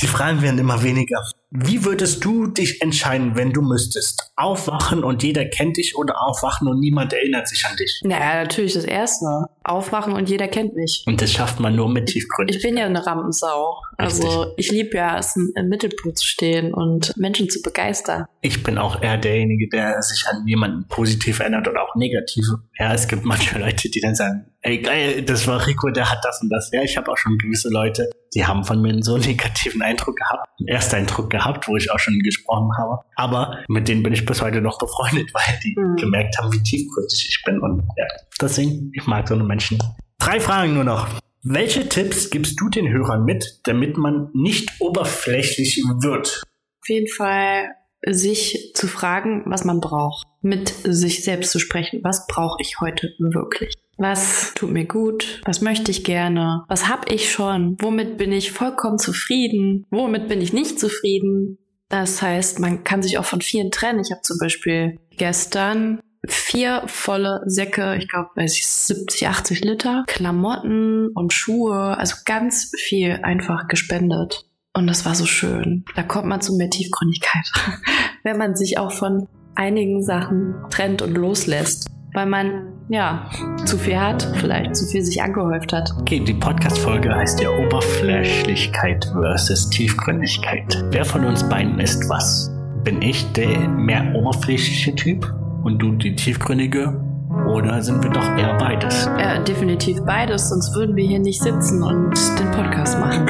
Die 0.02 0.08
Fragen 0.08 0.42
werden 0.42 0.58
immer 0.60 0.82
weniger. 0.82 1.22
Wie 1.52 1.84
würdest 1.84 2.24
du 2.24 2.46
dich 2.46 2.80
entscheiden, 2.82 3.36
wenn 3.36 3.52
du 3.52 3.64
müsstest? 3.64 4.32
Aufwachen 4.36 5.04
und 5.04 5.24
jeder 5.24 5.46
kennt 5.46 5.78
dich 5.78 5.98
oder 5.98 6.22
aufwachen 6.22 6.68
und 6.68 6.80
niemand 6.80 7.12
erinnert 7.12 7.48
sich 7.48 7.66
an 7.66 7.76
dich? 7.76 8.02
Naja, 8.04 8.44
natürlich 8.44 8.74
das 8.74 8.84
Erste. 8.84 9.26
Aufwachen 9.64 10.14
und 10.14 10.30
jeder 10.30 10.48
kennt 10.48 10.76
mich. 10.76 11.04
Und 11.08 11.22
das 11.22 11.32
schafft 11.32 11.60
man 11.60 11.76
nur 11.76 11.90
mit 11.90 12.08
tiefgründig. 12.08 12.58
Ich 12.58 12.62
bin 12.62 12.78
ja 12.78 12.86
eine 12.86 13.04
Rampensau. 13.06 13.82
Also 13.98 14.54
ich 14.58 14.72
liebe 14.72 14.96
ja 14.96 15.18
es, 15.18 15.36
im 15.36 15.52
im 15.56 15.70
Mittelpunkt 15.70 16.20
zu 16.20 16.26
stehen 16.26 16.74
und 16.74 17.18
Menschen 17.18 17.50
zu 17.50 17.62
begeistern. 17.62 18.26
Ich 18.42 18.62
bin 18.64 18.78
auch 18.78 19.02
eher 19.02 19.18
derjenige, 19.18 19.68
der 19.70 20.02
sich 20.04 20.26
an 20.28 20.48
jemanden 20.48 20.88
positiv 20.88 21.40
erinnert 21.40 21.68
oder 21.68 21.82
auch 21.82 21.96
negativ. 21.96 22.46
Ja, 22.78 22.94
es 22.94 23.08
gibt 23.08 23.26
manche 23.26 23.58
Leute, 23.58 23.90
die 23.90 24.00
dann 24.00 24.16
sagen, 24.16 24.46
ey 24.62 24.80
geil, 24.80 25.24
das 25.24 25.48
war 25.48 25.66
Rico, 25.66 25.90
der 25.90 26.12
hat 26.12 26.20
das 26.24 26.42
und 26.42 26.50
das. 26.50 26.70
Ja, 26.72 26.84
ich 26.84 26.96
habe 26.96 27.12
auch 27.12 27.18
schon 27.18 27.38
gewisse 27.38 27.70
Leute, 27.70 28.10
die 28.34 28.46
haben 28.46 28.64
von 28.64 28.82
mir 28.82 28.90
einen 28.90 29.04
so 29.04 29.18
negativen 29.30 29.82
Eindruck 29.82 30.16
gehabt, 30.18 30.48
einen 30.60 30.68
Ersteindruck 30.68 31.30
gehabt, 31.30 31.68
wo 31.68 31.76
ich 31.78 31.92
auch 31.92 32.00
schon 32.00 32.20
gesprochen 32.20 32.70
habe. 32.78 33.00
Aber 33.16 33.60
mit 33.68 33.88
denen 33.88 34.04
bin 34.04 34.14
ich 34.14 34.26
bis 34.26 34.42
heute 34.42 34.62
noch 34.62 34.78
befreundet, 34.80 35.30
weil 35.34 35.60
die 35.64 35.76
Mhm. 35.78 35.96
gemerkt 35.98 36.38
haben, 36.38 36.52
wie 36.52 36.62
tiefgründig 36.64 37.26
ich 37.30 37.42
bin. 37.46 37.60
Und 37.60 37.84
ja, 37.98 38.06
deswegen, 38.42 38.92
ich 38.94 39.06
mag 39.08 39.28
so 39.28 39.34
eine 39.36 39.44
Menschen. 39.44 39.78
Drei 40.20 40.40
Fragen 40.40 40.74
nur 40.74 40.84
noch. 40.84 41.08
Welche 41.42 41.88
Tipps 41.88 42.30
gibst 42.30 42.60
du 42.60 42.68
den 42.70 42.90
Hörern 42.90 43.24
mit, 43.24 43.62
damit 43.64 43.98
man 43.98 44.30
nicht 44.34 44.70
oberflächlich 44.80 45.82
wird? 46.02 46.44
Auf 46.82 46.90
jeden 46.90 47.08
Fall 47.08 47.70
sich 48.06 48.72
zu 48.76 48.88
fragen, 48.88 49.44
was 49.46 49.64
man 49.64 49.80
braucht. 49.80 50.28
Mit 50.42 50.70
sich 50.84 51.24
selbst 51.24 51.52
zu 51.52 51.60
sprechen. 51.60 52.00
Was 52.04 52.28
brauche 52.28 52.62
ich 52.62 52.80
heute 52.80 53.14
wirklich? 53.20 53.74
Was 53.98 54.54
tut 54.54 54.72
mir 54.72 54.86
gut? 54.86 55.42
Was 55.44 55.60
möchte 55.60 55.92
ich 55.92 56.06
gerne? 56.06 56.64
Was 56.70 56.88
habe 56.88 57.14
ich 57.14 57.32
schon? 57.32 57.76
Womit 57.82 58.18
bin 58.18 58.32
ich 58.32 58.54
vollkommen 58.54 58.98
zufrieden? 58.98 59.86
Womit 59.90 60.30
bin 60.30 60.40
ich 60.42 60.54
nicht 60.54 60.80
zufrieden? 60.80 61.58
Das 61.90 62.22
heißt, 62.22 62.60
man 62.60 62.84
kann 62.84 63.04
sich 63.04 63.18
auch 63.18 63.26
von 63.26 63.42
vielen 63.42 63.72
trennen. 63.72 64.00
Ich 64.00 64.12
habe 64.12 64.22
zum 64.22 64.38
Beispiel 64.38 64.98
gestern 65.18 66.00
vier 66.26 66.84
volle 66.86 67.42
Säcke, 67.46 67.96
ich 67.98 68.08
glaube, 68.08 68.30
weiß 68.36 68.56
ich, 68.56 68.68
70, 68.68 69.28
80 69.28 69.62
Liter, 69.62 70.04
Klamotten 70.08 71.10
und 71.14 71.34
Schuhe, 71.34 71.98
also 71.98 72.16
ganz 72.26 72.72
viel 72.78 73.20
einfach 73.24 73.68
gespendet. 73.68 74.46
Und 74.74 74.88
das 74.88 75.06
war 75.06 75.16
so 75.16 75.26
schön. 75.26 75.84
Da 75.96 76.04
kommt 76.04 76.28
man 76.28 76.42
zu 76.42 76.56
mehr 76.56 76.70
Tiefgründigkeit, 76.70 77.52
wenn 78.24 78.38
man 78.38 78.56
sich 78.56 78.78
auch 78.78 78.92
von 78.92 79.28
einigen 79.60 80.02
Sachen 80.02 80.56
trennt 80.70 81.02
und 81.02 81.16
loslässt, 81.16 81.88
weil 82.14 82.26
man 82.26 82.70
ja 82.88 83.30
zu 83.66 83.78
viel 83.78 84.00
hat, 84.00 84.24
vielleicht 84.36 84.74
zu 84.76 84.86
viel 84.86 85.04
sich 85.04 85.22
angehäuft 85.22 85.74
hat. 85.74 85.92
Okay, 86.00 86.22
die 86.22 86.34
Podcast-Folge 86.34 87.14
heißt 87.14 87.42
ja 87.42 87.50
Oberflächlichkeit 87.50 89.12
versus 89.12 89.70
Tiefgründigkeit. 89.70 90.86
Wer 90.92 91.04
von 91.04 91.26
uns 91.26 91.48
beiden 91.48 91.78
ist 91.80 92.10
was? 92.10 92.50
Bin 92.86 93.02
ich 93.02 93.30
der 93.34 93.68
mehr 93.68 94.16
oberflächliche 94.16 94.96
Typ 94.96 95.32
und 95.64 95.80
du 95.80 95.92
die 95.92 96.16
tiefgründige? 96.16 97.09
Oder 97.50 97.82
sind 97.82 98.04
wir 98.04 98.12
doch 98.12 98.38
eher 98.38 98.56
beides? 98.58 99.06
Ja, 99.20 99.40
definitiv 99.40 100.00
beides, 100.06 100.50
sonst 100.50 100.74
würden 100.76 100.96
wir 100.96 101.06
hier 101.06 101.20
nicht 101.20 101.42
sitzen 101.42 101.82
und 101.84 102.14
den 102.40 102.52
Podcast 102.52 103.00
machen. 103.00 103.26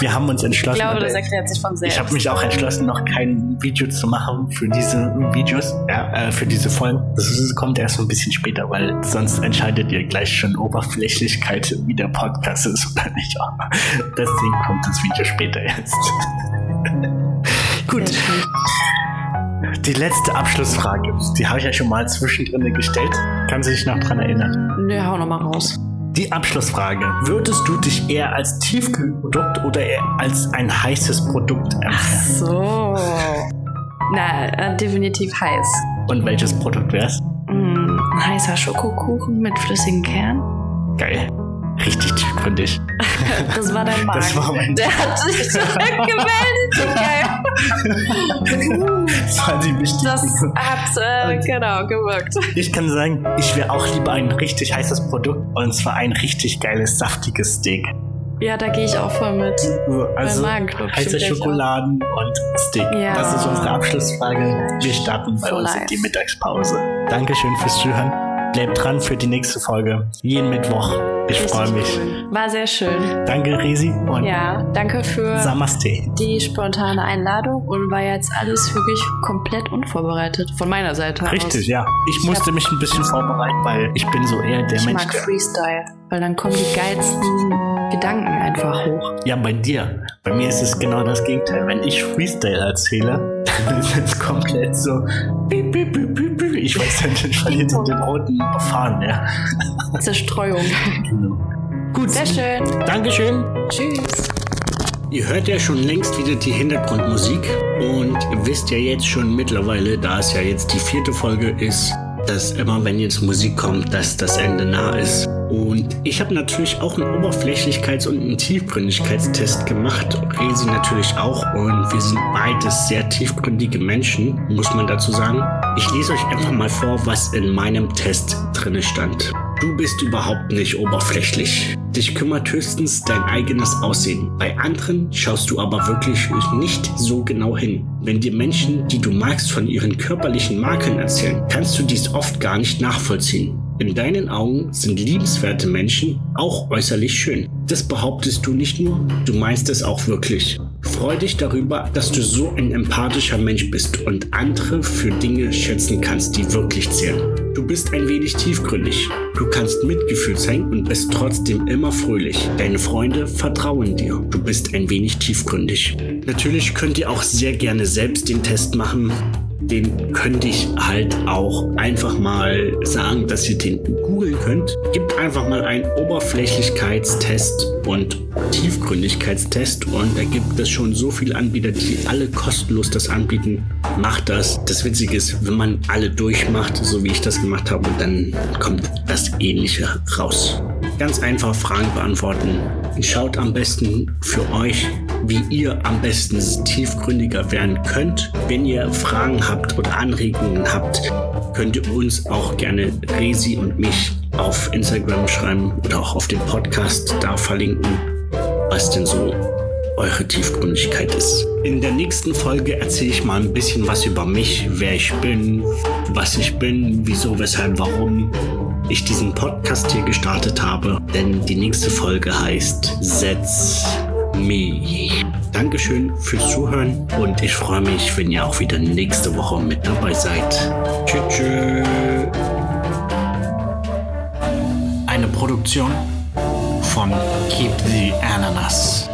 wir 0.00 0.12
haben 0.12 0.28
uns 0.28 0.42
Ich 0.42 0.46
entschlossen. 0.46 0.80
glaube, 0.80 1.00
das 1.00 1.14
erklärt 1.14 1.48
sich 1.48 1.60
von 1.60 1.74
ich 1.74 1.80
selbst. 1.80 1.98
habe 1.98 2.12
mich 2.12 2.28
auch 2.28 2.42
entschlossen, 2.42 2.86
noch 2.86 3.04
kein 3.04 3.56
Video 3.62 3.86
zu 3.88 4.06
machen 4.06 4.50
für 4.50 4.68
diese 4.68 5.14
Videos, 5.32 5.72
ja, 5.88 6.12
äh, 6.12 6.32
für 6.32 6.46
diese 6.46 6.68
Folgen. 6.70 7.00
Das 7.16 7.54
kommt 7.54 7.78
erst 7.78 7.98
ein 8.00 8.08
bisschen 8.08 8.32
später, 8.32 8.68
weil 8.68 8.96
sonst 9.02 9.38
entscheidet 9.40 9.90
ihr 9.92 10.04
gleich 10.06 10.28
schon 10.36 10.56
Oberflächlichkeit, 10.56 11.74
wie 11.86 11.94
der 11.94 12.08
Podcast 12.08 12.66
ist 12.66 12.86
oder 12.96 13.08
nicht. 13.14 13.36
Deswegen 14.18 14.54
kommt 14.66 14.84
das 14.86 15.02
Video 15.02 15.24
später 15.24 15.60
erst. 15.60 15.94
Gut. 17.88 18.10
Die 19.80 19.92
letzte 19.92 20.34
Abschlussfrage, 20.34 21.12
die 21.38 21.46
habe 21.46 21.58
ich 21.58 21.64
ja 21.64 21.72
schon 21.72 21.88
mal 21.88 22.08
zwischendrin 22.08 22.72
gestellt. 22.72 23.12
Kann 23.50 23.62
sich 23.62 23.74
sich 23.74 23.86
noch 23.86 23.98
dran 23.98 24.20
erinnern? 24.20 24.86
Nö, 24.86 25.00
hau 25.04 25.16
noch 25.16 25.26
mal 25.26 25.38
raus. 25.42 25.78
Die 26.12 26.30
Abschlussfrage. 26.30 27.04
Würdest 27.24 27.66
du 27.66 27.76
dich 27.78 28.08
eher 28.08 28.32
als 28.32 28.58
Tiefkühlprodukt 28.60 29.64
oder 29.64 29.80
eher 29.84 30.02
als 30.18 30.52
ein 30.52 30.70
heißes 30.70 31.26
Produkt 31.26 31.74
Ach 31.84 31.90
empfehlen? 31.90 32.34
so. 32.36 32.96
Na, 34.14 34.46
äh, 34.46 34.76
definitiv 34.76 35.32
heiß. 35.40 35.66
Und 36.08 36.24
welches 36.24 36.52
Produkt 36.52 36.92
wär's? 36.92 37.20
Mm, 37.48 37.98
ein 38.14 38.26
heißer 38.26 38.56
Schokokuchen 38.56 39.40
mit 39.40 39.58
flüssigem 39.58 40.02
Kern. 40.02 40.96
Geil. 40.98 41.26
Richtig 41.84 42.12
tiefgründig. 42.14 42.80
Das 43.56 43.72
war 43.74 43.84
dein 43.84 44.04
Magen. 44.04 44.20
Das 44.20 44.36
war 44.36 44.52
mein- 44.52 44.74
Der 44.76 44.86
hat 44.86 45.18
sich 45.18 45.48
zurückgemeldet. 45.50 46.74
Geil. 46.76 47.24
Das 49.26 49.48
war 49.48 49.58
die 49.60 49.78
wichtigste. 49.78 50.04
Das 50.04 50.22
hat, 50.54 51.30
äh, 51.30 51.38
genau, 51.40 51.86
gewirkt. 51.86 52.34
Ich 52.54 52.72
kann 52.72 52.88
sagen, 52.88 53.24
ich 53.38 53.56
wäre 53.56 53.70
auch 53.70 53.86
lieber 53.94 54.12
ein 54.12 54.30
richtig 54.32 54.74
heißes 54.74 55.08
Produkt 55.08 55.40
und 55.56 55.72
zwar 55.74 55.94
ein 55.94 56.12
richtig 56.12 56.60
geiles, 56.60 56.98
saftiges 56.98 57.54
Steak. 57.54 57.86
Ja, 58.40 58.56
da 58.56 58.68
gehe 58.68 58.84
ich 58.84 58.96
auch 58.98 59.10
voll 59.10 59.32
mit. 59.32 59.60
Also 60.16 60.46
heiße 60.46 61.20
Schokoladen 61.20 61.94
und 62.02 62.58
Steak. 62.58 62.86
Ja. 62.92 63.14
Das 63.14 63.34
ist 63.36 63.46
unsere 63.46 63.70
Abschlussfrage. 63.70 64.78
Wir 64.80 64.92
starten 64.92 65.38
bei 65.40 65.48
For 65.48 65.58
uns 65.58 65.72
in 65.72 65.80
life. 65.80 65.86
die 65.90 65.98
Mittagspause. 65.98 66.78
Dankeschön 67.08 67.54
fürs 67.56 67.78
Zuhören. 67.78 68.12
Bleibt 68.54 68.82
dran 68.82 69.00
für 69.00 69.16
die 69.16 69.26
nächste 69.26 69.58
Folge. 69.60 70.06
Jeden 70.22 70.48
Mittwoch. 70.48 70.92
Ich 71.28 71.40
freue 71.40 71.70
mich. 71.72 71.98
cool. 71.98 72.28
War 72.30 72.48
sehr 72.48 72.66
schön. 72.66 73.24
Danke, 73.26 73.58
Resi. 73.58 73.90
Und 73.90 74.24
Ja, 74.24 74.62
danke 74.72 75.02
für 75.02 75.38
Samaste. 75.38 75.88
die 76.18 76.40
spontane 76.40 77.02
Einladung 77.02 77.62
und 77.66 77.90
war 77.90 78.00
jetzt 78.02 78.30
alles 78.38 78.72
wirklich 78.74 79.02
komplett 79.22 79.70
unvorbereitet 79.72 80.50
von 80.56 80.68
meiner 80.68 80.94
Seite 80.94 81.30
Richtig, 81.32 81.62
aus. 81.62 81.66
ja. 81.66 81.86
Ich 82.08 82.24
musste 82.28 82.52
mich 82.52 82.66
ein 82.70 82.78
bisschen 82.78 83.02
vorbereiten, 83.04 83.64
weil 83.64 83.90
ich 83.94 84.06
bin 84.10 84.24
so 84.26 84.40
eher 84.40 84.62
der 84.66 84.78
Ich 84.78 84.86
Mensch, 84.86 85.02
mag 85.02 85.10
der 85.12 85.20
Freestyle, 85.22 85.84
weil 86.10 86.20
dann 86.20 86.36
kommen 86.36 86.54
die 86.54 86.76
geilsten 86.76 87.50
Gedanken 87.90 88.28
einfach 88.28 88.86
hoch. 88.86 89.12
Ja, 89.24 89.34
bei 89.36 89.52
dir. 89.52 90.03
Bei 90.24 90.32
mir 90.32 90.48
ist 90.48 90.62
es 90.62 90.78
genau 90.78 91.04
das 91.04 91.22
Gegenteil. 91.24 91.66
Wenn 91.66 91.82
ich 91.82 92.02
Freestyle 92.02 92.56
erzähle, 92.56 93.44
dann 93.66 93.78
ist 93.78 93.94
es 93.94 94.18
komplett 94.18 94.74
so. 94.74 95.06
Ich 95.50 96.78
weiß 96.78 97.04
nicht, 97.04 97.24
ich 97.26 97.38
verliere 97.38 97.66
den 97.66 97.98
roten 97.98 98.38
Faden, 98.70 99.02
ja. 99.02 99.26
Zerstreuung. 100.00 100.64
Genau. 101.10 101.38
Gut. 101.92 102.10
Sehr 102.10 102.24
schön. 102.24 102.80
Dankeschön. 102.86 103.44
Tschüss. 103.68 104.28
Ihr 105.10 105.28
hört 105.28 105.46
ja 105.46 105.58
schon 105.58 105.82
längst 105.82 106.16
wieder 106.16 106.36
die 106.36 106.52
Hintergrundmusik 106.52 107.46
und 107.80 108.16
wisst 108.46 108.70
ja 108.70 108.78
jetzt 108.78 109.06
schon 109.06 109.36
mittlerweile, 109.36 109.98
da 109.98 110.20
es 110.20 110.32
ja 110.32 110.40
jetzt 110.40 110.72
die 110.72 110.78
vierte 110.78 111.12
Folge 111.12 111.50
ist, 111.58 111.92
dass 112.26 112.52
immer 112.52 112.82
wenn 112.82 112.98
jetzt 112.98 113.20
Musik 113.20 113.58
kommt, 113.58 113.92
dass 113.92 114.16
das 114.16 114.38
Ende 114.38 114.64
nah 114.64 114.96
ist. 114.96 115.28
Und 115.50 115.96
ich 116.04 116.20
habe 116.20 116.34
natürlich 116.34 116.80
auch 116.80 116.98
einen 116.98 117.22
Oberflächlichkeits- 117.22 118.08
und 118.08 118.20
einen 118.20 118.38
Tiefgründigkeitstest 118.38 119.66
gemacht. 119.66 120.20
Resi 120.38 120.66
natürlich 120.66 121.16
auch. 121.16 121.44
Und 121.54 121.92
wir 121.92 122.00
sind 122.00 122.18
beides 122.32 122.88
sehr 122.88 123.08
tiefgründige 123.08 123.78
Menschen, 123.78 124.40
muss 124.48 124.72
man 124.74 124.86
dazu 124.86 125.12
sagen. 125.12 125.42
Ich 125.76 125.90
lese 125.92 126.12
euch 126.12 126.26
einfach 126.26 126.52
mal 126.52 126.68
vor, 126.68 127.04
was 127.06 127.32
in 127.34 127.50
meinem 127.50 127.92
Test 127.94 128.36
drinne 128.54 128.82
stand. 128.82 129.32
Du 129.60 129.76
bist 129.76 130.02
überhaupt 130.02 130.50
nicht 130.50 130.76
oberflächlich. 130.78 131.76
Dich 131.90 132.14
kümmert 132.14 132.50
höchstens 132.52 133.02
dein 133.02 133.22
eigenes 133.22 133.72
Aussehen. 133.82 134.36
Bei 134.36 134.56
anderen 134.58 135.12
schaust 135.12 135.50
du 135.50 135.60
aber 135.60 135.86
wirklich 135.86 136.28
nicht 136.54 136.90
so 136.98 137.24
genau 137.24 137.56
hin. 137.56 137.86
Wenn 138.02 138.20
dir 138.20 138.32
Menschen, 138.32 138.86
die 138.88 138.98
du 139.00 139.12
magst, 139.12 139.52
von 139.52 139.68
ihren 139.68 139.96
körperlichen 139.96 140.58
Makeln 140.58 140.98
erzählen, 140.98 141.42
kannst 141.48 141.78
du 141.78 141.84
dies 141.84 142.12
oft 142.12 142.40
gar 142.40 142.58
nicht 142.58 142.80
nachvollziehen. 142.80 143.63
In 143.80 143.92
deinen 143.92 144.28
Augen 144.28 144.72
sind 144.72 145.00
liebenswerte 145.00 145.66
Menschen 145.66 146.20
auch 146.36 146.70
äußerlich 146.70 147.12
schön. 147.12 147.48
Das 147.66 147.82
behauptest 147.82 148.46
du 148.46 148.52
nicht 148.52 148.78
nur, 148.78 149.04
du 149.24 149.34
meinst 149.34 149.68
es 149.68 149.82
auch 149.82 150.06
wirklich. 150.06 150.60
Freu 150.82 151.16
dich 151.16 151.36
darüber, 151.36 151.90
dass 151.92 152.12
du 152.12 152.22
so 152.22 152.50
ein 152.50 152.70
empathischer 152.70 153.36
Mensch 153.36 153.68
bist 153.72 154.02
und 154.02 154.32
andere 154.32 154.80
für 154.84 155.10
Dinge 155.10 155.52
schätzen 155.52 156.00
kannst, 156.00 156.36
die 156.36 156.52
wirklich 156.52 156.88
zählen. 156.90 157.34
Du 157.52 157.66
bist 157.66 157.92
ein 157.92 158.06
wenig 158.06 158.34
tiefgründig. 158.34 159.08
Du 159.36 159.46
kannst 159.50 159.82
Mitgefühl 159.82 160.36
zeigen 160.36 160.70
und 160.70 160.88
bist 160.88 161.12
trotzdem 161.12 161.66
immer 161.66 161.90
fröhlich. 161.90 162.48
Deine 162.56 162.78
Freunde 162.78 163.26
vertrauen 163.26 163.96
dir. 163.96 164.24
Du 164.30 164.38
bist 164.38 164.72
ein 164.72 164.88
wenig 164.88 165.16
tiefgründig. 165.16 165.96
Natürlich 166.26 166.74
könnt 166.74 166.98
ihr 166.98 167.10
auch 167.10 167.22
sehr 167.24 167.56
gerne 167.56 167.86
selbst 167.86 168.28
den 168.28 168.42
Test 168.42 168.76
machen 168.76 169.12
den 169.66 170.12
könnte 170.12 170.48
ich 170.48 170.68
halt 170.76 171.16
auch 171.26 171.74
einfach 171.76 172.18
mal 172.18 172.74
sagen, 172.82 173.26
dass 173.26 173.48
ihr 173.48 173.58
den 173.58 173.82
googeln 173.84 174.38
könnt. 174.40 174.76
Gebt 174.92 175.16
einfach 175.18 175.48
mal 175.48 175.62
einen 175.62 175.84
Oberflächlichkeitstest 175.96 177.72
und 177.86 178.18
Tiefgründigkeitstest 178.50 179.86
und 179.86 180.16
da 180.16 180.24
gibt 180.24 180.58
es 180.58 180.68
schon 180.68 180.94
so 180.94 181.10
viele 181.10 181.36
Anbieter, 181.36 181.72
die 181.72 181.98
alle 182.06 182.28
kostenlos 182.28 182.90
das 182.90 183.08
anbieten. 183.08 183.64
Macht 183.98 184.28
das. 184.28 184.64
Das 184.64 184.84
Witzige 184.84 185.16
ist, 185.16 185.46
wenn 185.46 185.54
man 185.54 185.78
alle 185.88 186.10
durchmacht, 186.10 186.76
so 186.76 187.02
wie 187.02 187.08
ich 187.08 187.20
das 187.20 187.40
gemacht 187.40 187.70
habe, 187.70 187.88
dann 187.98 188.34
kommt 188.58 188.90
das 189.06 189.30
Ähnliche 189.38 189.88
raus. 190.18 190.62
Ganz 190.98 191.18
einfach 191.20 191.54
Fragen 191.54 191.92
beantworten. 191.94 192.60
Schaut 193.00 193.36
am 193.36 193.52
besten 193.52 194.16
für 194.20 194.48
euch, 194.52 194.86
wie 195.26 195.42
ihr 195.50 195.84
am 195.84 196.00
besten 196.00 196.64
tiefgründiger 196.64 197.50
werden 197.50 197.82
könnt. 197.82 198.32
Wenn 198.46 198.64
ihr 198.64 198.88
Fragen 198.92 199.46
habt 199.46 199.76
oder 199.76 199.96
Anregungen 199.96 200.72
habt, 200.72 201.02
könnt 201.54 201.76
ihr 201.76 201.92
uns 201.92 202.24
auch 202.26 202.56
gerne 202.56 202.92
Resi 203.18 203.56
und 203.56 203.78
mich 203.78 204.12
auf 204.36 204.72
Instagram 204.72 205.26
schreiben 205.26 205.72
oder 205.84 205.98
auch 205.98 206.14
auf 206.14 206.28
dem 206.28 206.40
Podcast 206.40 207.14
da 207.20 207.36
verlinken, 207.36 207.98
was 208.70 208.90
denn 208.90 209.04
so 209.04 209.34
eure 209.96 210.26
Tiefgründigkeit 210.26 211.14
ist. 211.14 211.46
In 211.64 211.80
der 211.80 211.92
nächsten 211.92 212.34
Folge 212.34 212.78
erzähle 212.80 213.10
ich 213.10 213.24
mal 213.24 213.40
ein 213.40 213.52
bisschen 213.52 213.86
was 213.86 214.04
über 214.04 214.26
mich, 214.26 214.68
wer 214.70 214.94
ich 214.94 215.12
bin, 215.14 215.64
was 216.10 216.36
ich 216.36 216.56
bin, 216.56 217.00
wieso, 217.06 217.38
weshalb, 217.38 217.78
warum 217.78 218.30
ich 218.88 219.04
diesen 219.04 219.34
Podcast 219.34 219.90
hier 219.90 220.02
gestartet 220.02 220.62
habe, 220.62 221.00
denn 221.14 221.44
die 221.46 221.56
nächste 221.56 221.90
Folge 221.90 222.38
heißt 222.38 222.98
Setz 223.00 223.84
Me. 224.36 225.08
Dankeschön 225.52 226.14
fürs 226.16 226.50
Zuhören 226.50 227.06
und 227.18 227.40
ich 227.42 227.54
freue 227.54 227.80
mich, 227.80 228.16
wenn 228.16 228.30
ihr 228.30 228.44
auch 228.44 228.58
wieder 228.60 228.78
nächste 228.78 229.34
Woche 229.36 229.60
mit 229.60 229.86
dabei 229.86 230.12
seid. 230.12 230.72
Tschüss. 231.06 231.22
tschüss. 231.28 231.86
Eine 235.06 235.28
Produktion 235.28 235.90
von 236.82 237.12
Keep 237.48 237.72
the 237.86 238.12
Ananas. 238.20 239.08